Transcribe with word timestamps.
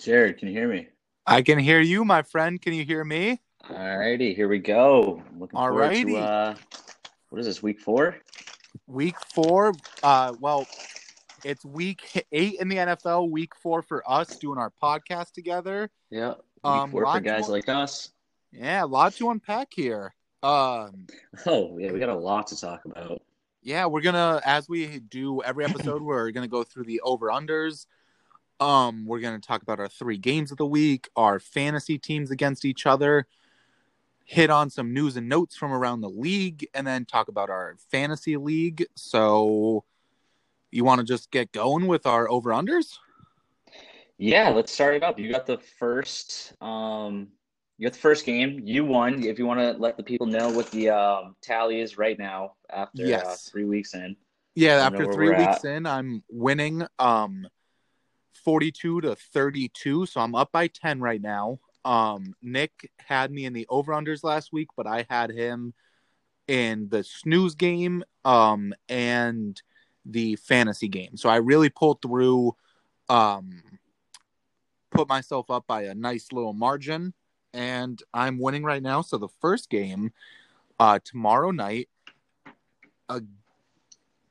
Jared, 0.00 0.38
can 0.38 0.48
you 0.48 0.54
hear 0.54 0.68
me? 0.68 0.88
I 1.26 1.42
can 1.42 1.58
hear 1.58 1.80
you, 1.80 2.04
my 2.04 2.22
friend. 2.22 2.60
Can 2.60 2.72
you 2.72 2.84
hear 2.84 3.04
me? 3.04 3.40
All 3.68 3.98
righty, 3.98 4.32
here 4.34 4.48
we 4.48 4.58
go. 4.58 5.22
Looking 5.38 5.58
forward 5.58 5.92
to 5.94 6.16
uh, 6.16 6.54
what 7.28 7.38
is 7.40 7.46
this? 7.46 7.62
Week 7.62 7.78
four? 7.78 8.16
Week 8.86 9.16
four. 9.34 9.74
Uh, 10.02 10.34
well, 10.40 10.66
it's 11.44 11.64
week 11.64 12.24
eight 12.32 12.54
in 12.60 12.68
the 12.68 12.76
NFL. 12.76 13.30
Week 13.30 13.52
four 13.62 13.82
for 13.82 14.02
us 14.10 14.36
doing 14.38 14.58
our 14.58 14.72
podcast 14.82 15.32
together. 15.32 15.90
Yeah. 16.10 16.28
Week 16.30 16.36
Um, 16.64 16.90
four 16.90 17.04
for 17.04 17.20
guys 17.20 17.42
more- 17.42 17.50
like 17.58 17.68
us. 17.68 18.10
Yeah, 18.52 18.82
a 18.84 18.86
lot 18.86 19.12
to 19.14 19.30
unpack 19.30 19.68
here. 19.74 20.14
Um, 20.42 21.06
Oh 21.46 21.76
yeah, 21.78 21.92
we 21.92 21.98
got 21.98 22.08
a 22.08 22.14
lot 22.14 22.46
to 22.48 22.58
talk 22.58 22.84
about. 22.86 23.20
yeah, 23.62 23.84
we're 23.86 24.00
gonna 24.00 24.40
as 24.44 24.68
we 24.68 25.00
do 25.00 25.42
every 25.42 25.66
episode, 25.66 26.00
we're 26.02 26.30
gonna 26.30 26.48
go 26.48 26.64
through 26.64 26.84
the 26.84 27.00
over 27.02 27.26
unders. 27.28 27.84
Um, 28.60 29.06
we're 29.06 29.20
gonna 29.20 29.38
talk 29.40 29.62
about 29.62 29.80
our 29.80 29.88
three 29.88 30.18
games 30.18 30.52
of 30.52 30.58
the 30.58 30.66
week, 30.66 31.08
our 31.16 31.40
fantasy 31.40 31.98
teams 31.98 32.30
against 32.30 32.64
each 32.64 32.86
other, 32.86 33.26
hit 34.24 34.50
on 34.50 34.68
some 34.68 34.92
news 34.92 35.16
and 35.16 35.28
notes 35.28 35.56
from 35.56 35.72
around 35.72 36.02
the 36.02 36.10
league, 36.10 36.68
and 36.74 36.86
then 36.86 37.06
talk 37.06 37.28
about 37.28 37.48
our 37.48 37.76
fantasy 37.90 38.36
league. 38.36 38.84
So, 38.94 39.84
you 40.70 40.84
want 40.84 41.00
to 41.00 41.06
just 41.06 41.30
get 41.30 41.52
going 41.52 41.86
with 41.86 42.06
our 42.06 42.30
over 42.30 42.50
unders? 42.50 42.98
Yeah, 44.18 44.50
let's 44.50 44.70
start 44.70 44.94
it 44.94 45.02
up. 45.02 45.18
You 45.18 45.32
got 45.32 45.46
the 45.46 45.58
first 45.58 46.52
um 46.60 47.28
you 47.78 47.86
got 47.86 47.94
the 47.94 48.00
first 48.00 48.26
game. 48.26 48.60
You 48.62 48.84
won. 48.84 49.24
If 49.24 49.38
you 49.38 49.46
want 49.46 49.60
to 49.60 49.72
let 49.80 49.96
the 49.96 50.02
people 50.02 50.26
know 50.26 50.50
what 50.50 50.70
the 50.70 50.90
um, 50.90 51.34
tally 51.40 51.80
is 51.80 51.96
right 51.96 52.18
now 52.18 52.52
after 52.68 53.14
uh, 53.14 53.36
three 53.36 53.64
weeks 53.64 53.94
in. 53.94 54.16
Yeah, 54.54 54.84
after 54.84 55.10
three 55.10 55.30
weeks 55.30 55.64
at. 55.64 55.76
in, 55.76 55.86
I'm 55.86 56.22
winning 56.28 56.86
um 56.98 57.48
42 58.44 59.02
to 59.02 59.14
32, 59.14 60.06
so 60.06 60.20
I'm 60.20 60.34
up 60.34 60.52
by 60.52 60.68
10 60.68 61.00
right 61.00 61.20
now. 61.20 61.58
Um 61.84 62.34
Nick 62.42 62.90
had 62.98 63.30
me 63.30 63.44
in 63.44 63.52
the 63.52 63.66
over-unders 63.68 64.22
last 64.22 64.52
week, 64.52 64.68
but 64.76 64.86
I 64.86 65.06
had 65.08 65.30
him 65.30 65.72
in 66.46 66.88
the 66.88 67.04
snooze 67.04 67.54
game 67.54 68.02
um 68.24 68.74
and 68.88 69.60
the 70.04 70.36
fantasy 70.36 70.88
game. 70.88 71.16
So 71.16 71.28
I 71.28 71.36
really 71.36 71.70
pulled 71.70 72.02
through 72.02 72.54
um 73.08 73.62
put 74.90 75.08
myself 75.08 75.50
up 75.50 75.66
by 75.66 75.82
a 75.84 75.94
nice 75.94 76.32
little 76.32 76.52
margin 76.52 77.14
and 77.54 78.02
I'm 78.12 78.38
winning 78.38 78.64
right 78.64 78.82
now. 78.82 79.02
So 79.02 79.16
the 79.16 79.28
first 79.40 79.70
game 79.70 80.12
uh 80.78 80.98
tomorrow 81.04 81.50
night 81.50 81.88
a 83.08 83.22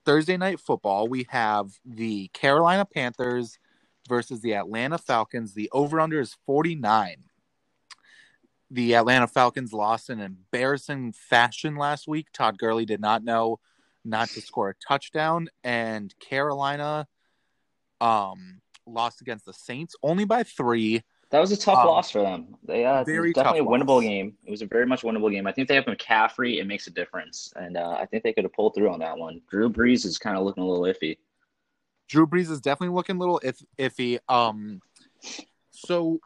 Thursday 0.06 0.38
night 0.38 0.60
football, 0.60 1.08
we 1.08 1.28
have 1.30 1.72
the 1.86 2.30
Carolina 2.30 2.86
Panthers 2.86 3.60
versus 4.10 4.42
the 4.42 4.56
Atlanta 4.56 4.98
Falcons. 4.98 5.54
The 5.54 5.70
over 5.72 6.00
under 6.02 6.20
is 6.20 6.36
49. 6.46 7.16
The 8.72 8.96
Atlanta 8.96 9.28
Falcons 9.28 9.72
lost 9.74 10.10
in 10.10 10.20
embarrassing 10.20 11.14
fashion 11.14 11.76
last 11.76 12.08
week. 12.08 12.28
Todd 12.34 12.58
Gurley 12.58 12.86
did 12.86 13.00
not 13.00 13.24
know 13.24 13.60
not 14.06 14.30
to 14.30 14.42
score 14.42 14.70
a 14.70 14.76
touchdown, 14.88 15.50
and 15.64 16.14
Carolina 16.20 17.08
um 18.02 18.62
lost 18.86 19.22
against 19.22 19.46
the 19.46 19.54
Saints 19.54 19.96
only 20.04 20.26
by 20.26 20.44
three. 20.44 21.04
That 21.32 21.40
was 21.40 21.52
a 21.52 21.58
tough 21.58 21.80
Um, 21.80 21.88
loss 21.88 22.10
for 22.10 22.22
them. 22.24 22.56
They 22.64 22.86
uh, 22.86 23.04
very 23.04 23.34
definitely 23.34 23.60
a 23.60 23.64
winnable 23.64 23.96
loss. 23.98 24.04
game. 24.04 24.36
It 24.46 24.52
was 24.52 24.64
a 24.64 24.66
very 24.66 24.86
much 24.88 25.02
winnable 25.04 25.32
game. 25.32 25.46
I 25.46 25.52
think 25.52 25.68
they 25.68 25.76
have 25.76 25.86
McCaffrey. 25.86 26.60
It 26.60 26.66
makes 26.66 26.88
a 26.88 26.92
difference, 26.92 27.54
and 27.56 27.78
uh, 27.78 27.98
I 28.00 28.06
think 28.06 28.24
they 28.24 28.34
could 28.34 28.46
have 28.46 28.54
pulled 28.54 28.74
through 28.74 28.90
on 28.92 29.00
that 29.00 29.16
one. 29.18 29.42
Drew 29.50 29.70
Brees 29.70 30.06
is 30.06 30.18
kind 30.18 30.38
of 30.38 30.44
looking 30.44 30.64
a 30.64 30.68
little 30.68 30.86
iffy. 30.86 31.18
Drew 32.10 32.28
Brees 32.28 32.50
is 32.50 32.60
definitely 32.60 32.96
looking 32.96 33.16
a 33.16 33.20
little 33.20 33.40
if, 33.44 33.64
iffy. 33.78 34.20
Um, 34.28 34.82
so 35.70 36.20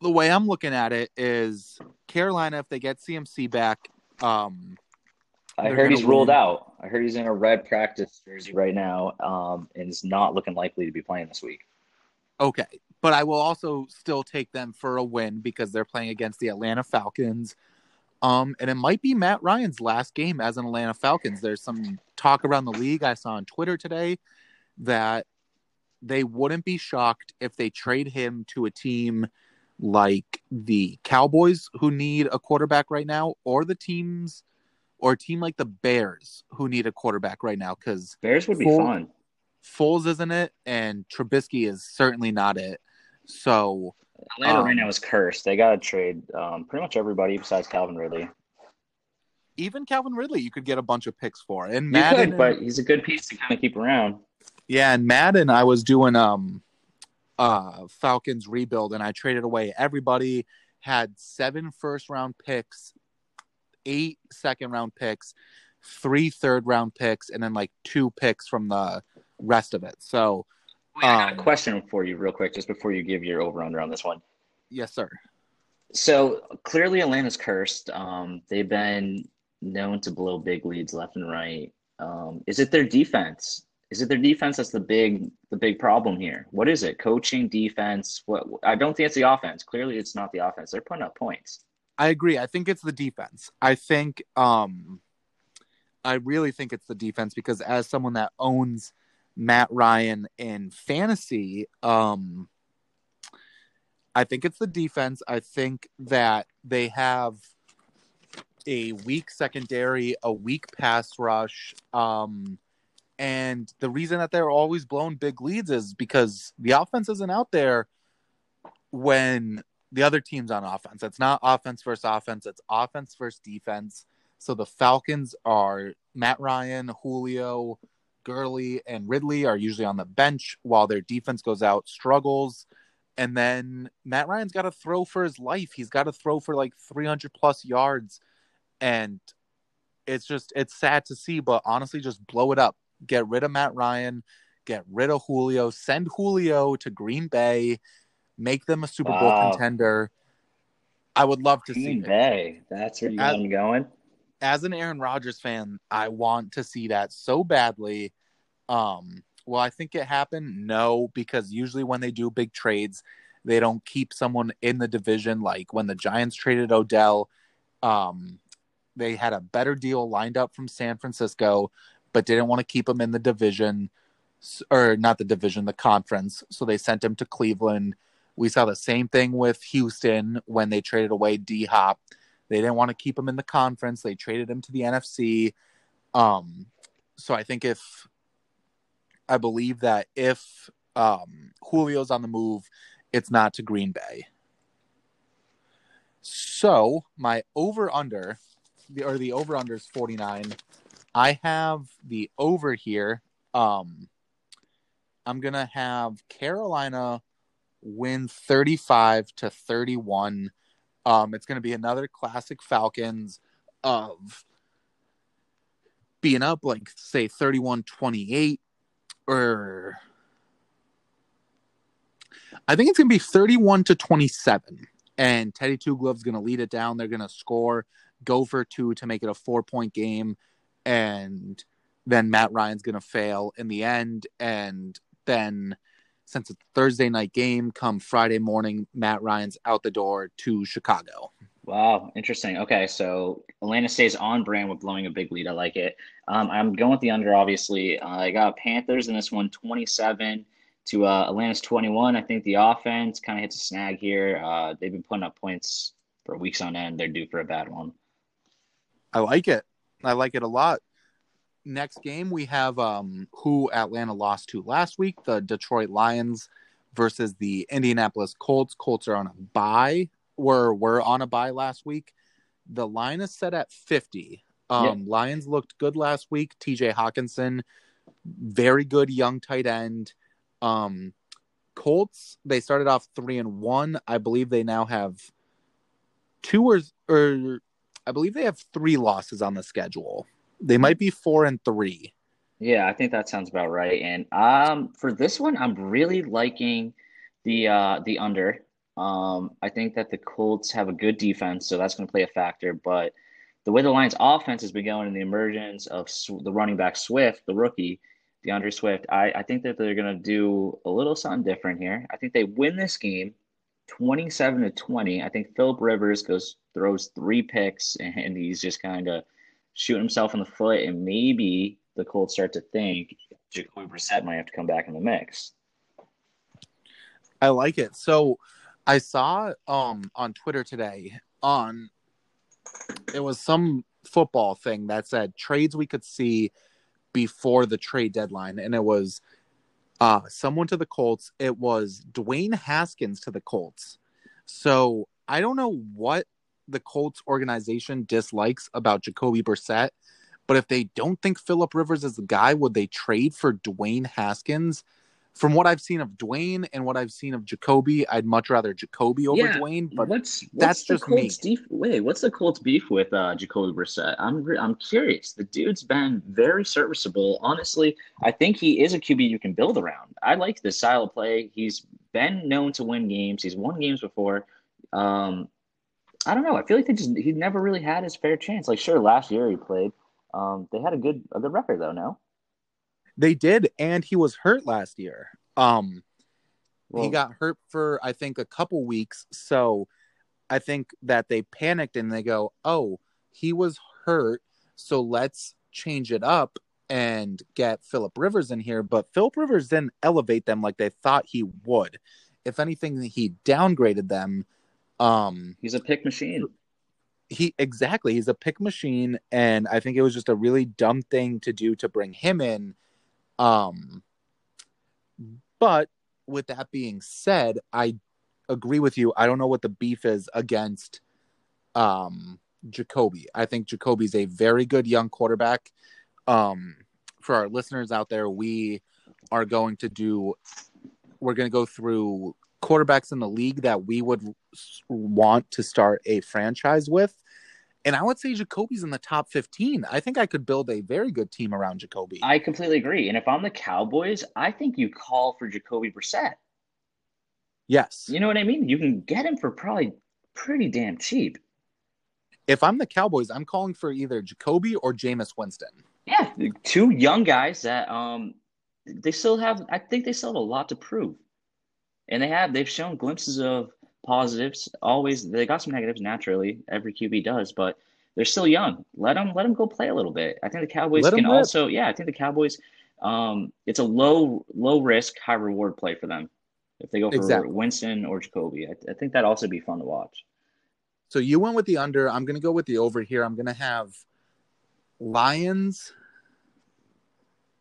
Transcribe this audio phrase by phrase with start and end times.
[0.00, 3.78] the way I'm looking at it is Carolina, if they get CMC back,
[4.22, 4.76] um,
[5.58, 6.72] I heard he's ruled out.
[6.80, 10.54] I heard he's in a red practice jersey right now, um, and is not looking
[10.54, 11.60] likely to be playing this week.
[12.40, 12.66] okay.
[13.02, 16.48] But I will also still take them for a win because they're playing against the
[16.48, 17.56] Atlanta Falcons.
[18.22, 21.40] Um, and it might be Matt Ryan's last game as an Atlanta Falcons.
[21.40, 24.18] There's some talk around the league I saw on Twitter today
[24.78, 25.26] that
[26.00, 29.26] they wouldn't be shocked if they trade him to a team
[29.80, 34.44] like the Cowboys who need a quarterback right now, or the teams
[34.98, 38.58] or a team like the Bears who need a quarterback right now because Bears would
[38.58, 39.08] be Full- fun.
[39.64, 42.80] Foles isn't it, and Trubisky is certainly not it.
[43.26, 43.94] So
[44.36, 45.44] Atlanta Um, right now is cursed.
[45.44, 48.28] They got to trade um, pretty much everybody besides Calvin Ridley.
[49.56, 51.66] even Calvin Ridley, you could get a bunch of picks for.
[51.66, 54.16] And Madden, could, but he's a good piece to kind of keep around.
[54.68, 56.62] yeah, and Madden, I was doing um,
[57.38, 60.46] uh, Falcons rebuild, and I traded away everybody.
[60.80, 62.92] Had seven first round picks,
[63.86, 65.32] eight second round picks,
[65.84, 69.02] three third round picks, and then like two picks from the
[69.38, 69.94] rest of it.
[70.00, 70.46] So
[70.96, 73.40] Wait, I got a Um, question for you, real quick, just before you give your
[73.42, 74.22] over under on this one.
[74.70, 75.08] yes, sir.
[75.94, 77.90] So clearly, Atlanta's cursed.
[77.90, 79.28] Um, they've been
[79.60, 81.72] known to blow big leads left and right.
[81.98, 83.66] Um, is it their defense?
[83.90, 86.46] Is it their defense that's the big the big problem here?
[86.50, 86.98] What is it?
[86.98, 88.22] Coaching, defense?
[88.26, 88.46] What?
[88.62, 89.62] I don't think it's the offense.
[89.64, 90.70] Clearly, it's not the offense.
[90.70, 91.60] They're putting up points.
[91.98, 92.38] I agree.
[92.38, 93.50] I think it's the defense.
[93.60, 95.00] I think um
[96.04, 98.92] I really think it's the defense because as someone that owns
[99.36, 102.48] Matt Ryan in fantasy, um
[104.14, 105.22] I think it's the defense.
[105.26, 107.38] I think that they have
[108.66, 111.74] a weak secondary, a weak pass rush.
[111.92, 112.58] Um
[113.18, 117.52] and the reason that they're always blown big leads is because the offense isn't out
[117.52, 117.86] there
[118.90, 119.62] when
[119.92, 121.02] the other team's on offense.
[121.02, 124.06] It's not offense versus offense, it's offense versus defense.
[124.38, 127.78] So the Falcons are Matt Ryan, Julio,
[128.24, 132.66] Gurley, and Ridley are usually on the bench while their defense goes out, struggles.
[133.18, 135.72] And then Matt Ryan's got to throw for his life.
[135.74, 138.20] He's got to throw for like 300 plus yards.
[138.80, 139.20] And
[140.06, 142.76] it's just, it's sad to see, but honestly, just blow it up.
[143.06, 144.22] Get rid of Matt Ryan,
[144.64, 147.80] get rid of Julio, send Julio to Green Bay,
[148.38, 150.10] make them a Super Bowl contender.
[151.14, 152.06] I would love to see Green it.
[152.06, 152.60] Bay.
[152.70, 153.86] That's where you As- going.
[154.42, 158.12] As an Aaron Rodgers fan, I want to see that so badly.
[158.68, 160.66] Um, well, I think it happened.
[160.66, 163.02] No, because usually when they do big trades,
[163.44, 165.42] they don't keep someone in the division.
[165.42, 167.30] Like when the Giants traded Odell,
[167.82, 168.40] um,
[168.96, 171.70] they had a better deal lined up from San Francisco,
[172.12, 173.90] but didn't want to keep him in the division.
[174.70, 176.42] or not the division, the conference.
[176.50, 177.96] So they sent him to Cleveland.
[178.36, 182.00] We saw the same thing with Houston when they traded away D Hop.
[182.52, 184.02] They didn't want to keep him in the conference.
[184.02, 185.54] They traded him to the NFC.
[186.12, 186.66] Um,
[187.16, 188.06] so I think if
[189.26, 192.68] I believe that if um, Julio's on the move,
[193.10, 194.26] it's not to Green Bay.
[196.20, 198.38] So my over under,
[199.02, 200.54] or the over under is 49.
[201.14, 203.22] I have the over here.
[203.54, 204.08] Um,
[205.24, 207.22] I'm going to have Carolina
[207.80, 210.50] win 35 to 31.
[211.04, 213.40] Um, it's going to be another classic Falcons
[213.82, 214.44] of
[216.20, 218.60] being up like say 31 28
[219.26, 219.96] or
[222.68, 224.86] I think it's going to be 31 to 27
[225.18, 226.96] and Teddy Two Gloves going to lead it down.
[226.96, 227.86] They're going to score,
[228.24, 230.36] go for two to make it a four point game,
[230.84, 231.62] and
[232.06, 234.26] then Matt Ryan's going to fail in the end.
[234.40, 235.76] And then,
[236.32, 240.64] since it's a Thursday night game, come Friday morning, Matt Ryan's out the door to
[240.64, 241.30] Chicago.
[241.64, 242.56] Wow, interesting.
[242.56, 245.46] Okay, so Atlanta stays on brand with blowing a big lead.
[245.46, 245.96] I like it.
[246.26, 248.00] Um, I'm going with the under, obviously.
[248.00, 250.44] Uh, I got Panthers in this one, 27
[250.86, 252.16] to uh, Atlanta's 21.
[252.16, 254.42] I think the offense kind of hits a snag here.
[254.44, 255.92] Uh, they've been putting up points
[256.24, 256.98] for weeks on end.
[256.98, 257.92] They're due for a bad one.
[259.12, 259.64] I like it.
[260.02, 260.80] I like it a lot.
[261.64, 266.48] Next game, we have um, who Atlanta lost to last week the Detroit Lions
[266.94, 268.74] versus the Indianapolis Colts.
[268.74, 272.12] Colts are on a bye, were, were on a bye last week.
[272.68, 274.44] The line is set at 50.
[274.70, 275.08] Um, yep.
[275.08, 276.54] Lions looked good last week.
[276.58, 277.60] TJ Hockenson,
[278.24, 280.14] very good young tight end.
[280.60, 281.12] Um,
[281.74, 283.98] Colts they started off three and one.
[284.06, 285.18] I believe they now have
[286.42, 287.60] two or or
[288.06, 290.26] I believe they have three losses on the schedule.
[290.62, 292.14] They might be four and three.
[292.58, 294.00] Yeah, I think that sounds about right.
[294.00, 296.94] And um, for this one, I'm really liking
[297.44, 298.64] the uh, the under.
[298.96, 302.22] Um, I think that the Colts have a good defense, so that's going to play
[302.22, 302.74] a factor.
[302.74, 303.14] But
[303.64, 306.08] the way the Lions' offense has been going, and the emergence of
[306.44, 308.00] the running back Swift, the rookie,
[308.46, 312.06] DeAndre Swift, I, I think that they're going to do a little something different here.
[312.10, 313.34] I think they win this game
[313.88, 315.22] 27 to 20.
[315.22, 319.24] I think Philip Rivers goes throws three picks and he's just kind of
[319.74, 320.80] shooting himself in the foot.
[320.80, 323.14] And maybe the Colts start to think
[323.52, 325.52] Jacoby Brissett might have to come back in the mix.
[327.40, 327.96] I like it.
[327.96, 328.38] So
[328.86, 331.90] I saw um on Twitter today on
[333.14, 336.52] it was some football thing that said trades we could see
[337.12, 339.20] before the trade deadline, and it was
[340.00, 341.30] uh, someone to the Colts.
[341.38, 343.98] It was Dwayne Haskins to the Colts.
[344.46, 346.26] So I don't know what
[346.68, 349.90] the Colts organization dislikes about Jacoby Brissett,
[350.46, 354.06] but if they don't think Philip Rivers is the guy, would they trade for Dwayne
[354.06, 354.84] Haskins?
[355.34, 358.74] from what I've seen of Dwayne and what I've seen of Jacoby, I'd much rather
[358.74, 359.58] Jacoby over yeah.
[359.58, 359.94] Dwayne.
[359.94, 361.56] But what's, what's that's just Colts me.
[361.56, 364.14] Beef, wait, what's the Colts beef with uh, Jacoby Brissett?
[364.18, 365.32] I'm I'm curious.
[365.32, 367.38] The dude's been very serviceable.
[367.42, 370.14] Honestly, I think he is a QB you can build around.
[370.22, 371.50] I like the style of play.
[371.54, 373.42] He's been known to win games.
[373.42, 374.46] He's won games before.
[374.92, 375.48] Um,
[376.26, 376.56] I don't know.
[376.56, 378.68] I feel like they just he never really had his fair chance.
[378.68, 379.92] Like sure, last year he played.
[380.34, 381.92] Um, they had a good a good record though.
[381.92, 382.18] No.
[383.16, 385.28] They did, and he was hurt last year.
[385.56, 386.02] Um,
[386.88, 389.88] well, he got hurt for I think a couple weeks, so
[390.48, 394.42] I think that they panicked and they go, "Oh, he was hurt,
[394.76, 396.58] so let's change it up
[396.88, 401.26] and get Philip Rivers in here." But Philip Rivers didn't elevate them like they thought
[401.26, 401.98] he would.
[402.44, 404.46] If anything, he downgraded them.
[405.02, 406.46] Um, he's a pick machine.
[407.28, 411.02] He exactly, he's a pick machine, and I think it was just a really dumb
[411.02, 412.74] thing to do to bring him in
[413.38, 414.02] um,
[415.58, 415.88] but
[416.26, 417.96] with that being said, I
[418.48, 419.12] agree with you.
[419.16, 421.00] I don't know what the beef is against
[421.74, 422.38] um,
[422.70, 423.26] Jacoby.
[423.34, 425.72] I think Jacoby's a very good young quarterback.
[426.26, 426.76] Um,
[427.20, 428.82] for our listeners out there, we
[429.30, 430.34] are going to do,
[431.20, 434.22] we're going to go through quarterbacks in the league that we would
[434.88, 437.14] want to start a franchise with.
[437.84, 439.84] And I would say Jacoby's in the top 15.
[439.90, 442.20] I think I could build a very good team around Jacoby.
[442.22, 443.08] I completely agree.
[443.08, 446.34] And if I'm the Cowboys, I think you call for Jacoby Brissett.
[447.66, 448.06] Yes.
[448.08, 448.68] You know what I mean?
[448.68, 449.92] You can get him for probably
[450.34, 451.38] pretty damn cheap.
[452.46, 455.68] If I'm the Cowboys, I'm calling for either Jacoby or Jameis Winston.
[456.06, 456.32] Yeah,
[456.64, 458.34] two young guys that um
[458.86, 461.14] they still have I think they still have a lot to prove.
[462.12, 463.70] And they have they've shown glimpses of
[464.06, 464.68] positives.
[464.82, 466.60] Always they got some negatives naturally.
[466.70, 467.78] Every QB does, but
[468.14, 468.84] they're still young.
[468.96, 470.38] Let them let them go play a little bit.
[470.42, 471.88] I think the Cowboys let can also yeah.
[471.88, 472.58] I think the Cowboys
[473.00, 476.28] Um, it's a low low risk, high reward play for them
[476.80, 477.50] if they go for Exactly.
[477.50, 478.66] Winston or Jacoby.
[478.66, 480.24] I, I think that'd also be fun to watch.
[481.08, 482.10] So you went with the under.
[482.10, 483.22] I'm going to go with the over here.
[483.24, 483.92] I'm going to have
[484.98, 485.92] Lions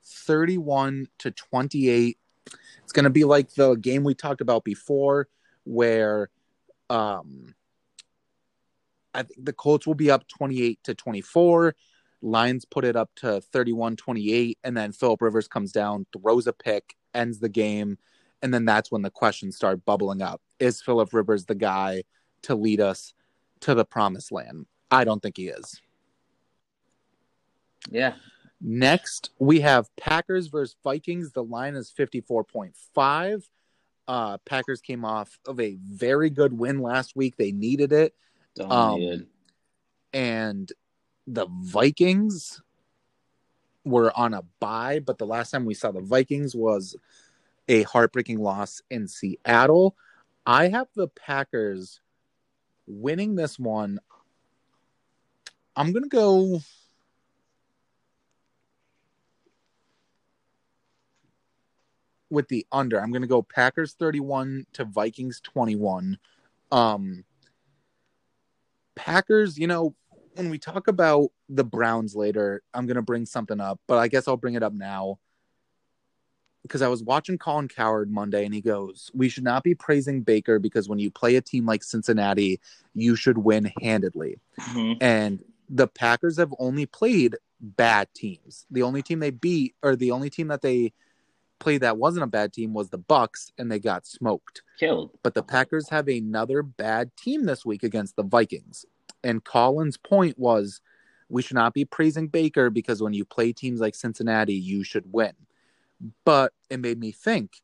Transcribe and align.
31 0.03 1.07
to 1.19 1.31
28. 1.31 2.17
It's 2.83 2.91
going 2.91 3.05
to 3.05 3.09
be 3.09 3.23
like 3.23 3.53
the 3.53 3.75
game 3.75 4.03
we 4.03 4.13
talked 4.13 4.41
about 4.41 4.63
before 4.63 5.27
where 5.63 6.29
um 6.89 7.53
I 9.13 9.23
think 9.23 9.45
the 9.45 9.53
Colts 9.53 9.85
will 9.85 9.95
be 9.95 10.09
up 10.09 10.27
28 10.27 10.79
to 10.85 10.95
24. 10.95 11.75
Lions 12.21 12.65
put 12.65 12.85
it 12.85 12.95
up 12.95 13.09
to 13.17 13.41
31 13.41 13.95
28 13.95 14.57
and 14.63 14.77
then 14.77 14.91
Philip 14.91 15.21
Rivers 15.21 15.47
comes 15.47 15.71
down, 15.71 16.05
throws 16.13 16.47
a 16.47 16.53
pick, 16.53 16.95
ends 17.13 17.39
the 17.39 17.49
game, 17.49 17.97
and 18.41 18.53
then 18.53 18.65
that's 18.65 18.91
when 18.91 19.01
the 19.01 19.09
questions 19.09 19.55
start 19.55 19.85
bubbling 19.85 20.21
up. 20.21 20.41
Is 20.59 20.81
Philip 20.81 21.13
Rivers 21.13 21.45
the 21.45 21.55
guy 21.55 22.03
to 22.43 22.55
lead 22.55 22.79
us 22.79 23.13
to 23.61 23.75
the 23.75 23.85
promised 23.85 24.31
land? 24.31 24.65
I 24.89 25.03
don't 25.03 25.21
think 25.21 25.37
he 25.37 25.47
is. 25.47 25.81
Yeah, 27.89 28.13
Next, 28.61 29.31
we 29.39 29.61
have 29.61 29.93
Packers 29.95 30.47
versus 30.47 30.75
Vikings. 30.83 31.31
The 31.31 31.43
line 31.43 31.75
is 31.75 31.91
54.5. 31.91 33.43
Uh, 34.07 34.37
Packers 34.45 34.81
came 34.81 35.03
off 35.03 35.39
of 35.47 35.59
a 35.59 35.77
very 35.83 36.29
good 36.29 36.53
win 36.53 36.79
last 36.79 37.15
week. 37.15 37.37
They 37.37 37.51
needed 37.51 37.91
it. 37.91 38.13
dominated. 38.55 39.27
And 40.13 40.71
the 41.25 41.47
Vikings 41.49 42.61
were 43.83 44.15
on 44.15 44.33
a 44.33 44.43
bye, 44.59 44.99
but 44.99 45.17
the 45.17 45.25
last 45.25 45.51
time 45.51 45.65
we 45.65 45.73
saw 45.73 45.91
the 45.91 46.01
Vikings 46.01 46.55
was 46.55 46.95
a 47.67 47.83
heartbreaking 47.83 48.39
loss 48.39 48.81
in 48.91 49.07
Seattle. 49.07 49.95
I 50.45 50.67
have 50.67 50.87
the 50.95 51.07
Packers 51.07 52.01
winning 52.85 53.35
this 53.35 53.57
one. 53.57 53.99
I'm 55.75 55.93
going 55.93 56.03
to 56.03 56.09
go 56.09 56.61
with 62.31 62.47
the 62.47 62.65
under. 62.71 62.99
I'm 62.99 63.11
going 63.11 63.21
to 63.21 63.27
go 63.27 63.41
Packers 63.41 63.93
31 63.93 64.65
to 64.73 64.85
Vikings 64.85 65.41
21. 65.41 66.17
Um 66.71 67.23
Packers, 68.95 69.57
you 69.57 69.67
know, 69.67 69.95
when 70.35 70.49
we 70.49 70.57
talk 70.57 70.87
about 70.87 71.31
the 71.49 71.63
Browns 71.63 72.15
later, 72.15 72.61
I'm 72.73 72.85
going 72.85 72.95
to 72.95 73.01
bring 73.01 73.25
something 73.25 73.59
up, 73.59 73.79
but 73.87 73.97
I 73.97 74.07
guess 74.07 74.27
I'll 74.27 74.37
bring 74.37 74.55
it 74.55 74.63
up 74.63 74.73
now. 74.73 75.19
Because 76.61 76.81
I 76.81 76.87
was 76.87 77.03
watching 77.03 77.37
Colin 77.37 77.67
Cowherd 77.67 78.11
Monday 78.11 78.45
and 78.45 78.53
he 78.53 78.61
goes, 78.61 79.09
We 79.13 79.29
should 79.29 79.43
not 79.43 79.63
be 79.63 79.73
praising 79.73 80.21
Baker 80.21 80.59
because 80.59 80.87
when 80.87 80.99
you 80.99 81.09
play 81.09 81.35
a 81.35 81.41
team 81.41 81.65
like 81.65 81.83
Cincinnati, 81.83 82.61
you 82.93 83.15
should 83.15 83.39
win 83.39 83.71
handedly. 83.81 84.39
Mhm. 84.59 84.97
And 85.01 85.43
the 85.69 85.87
Packers 85.87 86.37
have 86.37 86.53
only 86.59 86.85
played 86.85 87.35
bad 87.59 88.13
teams. 88.13 88.65
The 88.69 88.83
only 88.83 89.01
team 89.01 89.19
they 89.19 89.31
beat, 89.31 89.75
or 89.81 89.95
the 89.95 90.11
only 90.11 90.29
team 90.29 90.49
that 90.49 90.61
they 90.61 90.93
played 91.61 91.81
that 91.81 91.97
wasn't 91.97 92.23
a 92.23 92.27
bad 92.27 92.51
team, 92.51 92.73
was 92.73 92.89
the 92.89 92.97
Bucks, 92.97 93.51
and 93.57 93.71
they 93.71 93.79
got 93.79 94.05
smoked. 94.05 94.63
Killed. 94.79 95.11
But 95.23 95.33
the 95.33 95.43
Packers 95.43 95.87
have 95.89 96.09
another 96.09 96.61
bad 96.61 97.15
team 97.15 97.45
this 97.45 97.65
week 97.65 97.83
against 97.83 98.17
the 98.17 98.23
Vikings. 98.23 98.85
And 99.23 99.43
Colin's 99.43 99.97
point 99.97 100.37
was 100.37 100.81
we 101.29 101.41
should 101.41 101.55
not 101.55 101.73
be 101.73 101.85
praising 101.85 102.27
Baker 102.27 102.69
because 102.69 103.01
when 103.01 103.13
you 103.13 103.23
play 103.23 103.53
teams 103.53 103.79
like 103.79 103.95
Cincinnati, 103.95 104.55
you 104.55 104.83
should 104.83 105.05
win. 105.13 105.33
But 106.25 106.51
it 106.69 106.79
made 106.79 106.99
me 106.99 107.11
think 107.11 107.61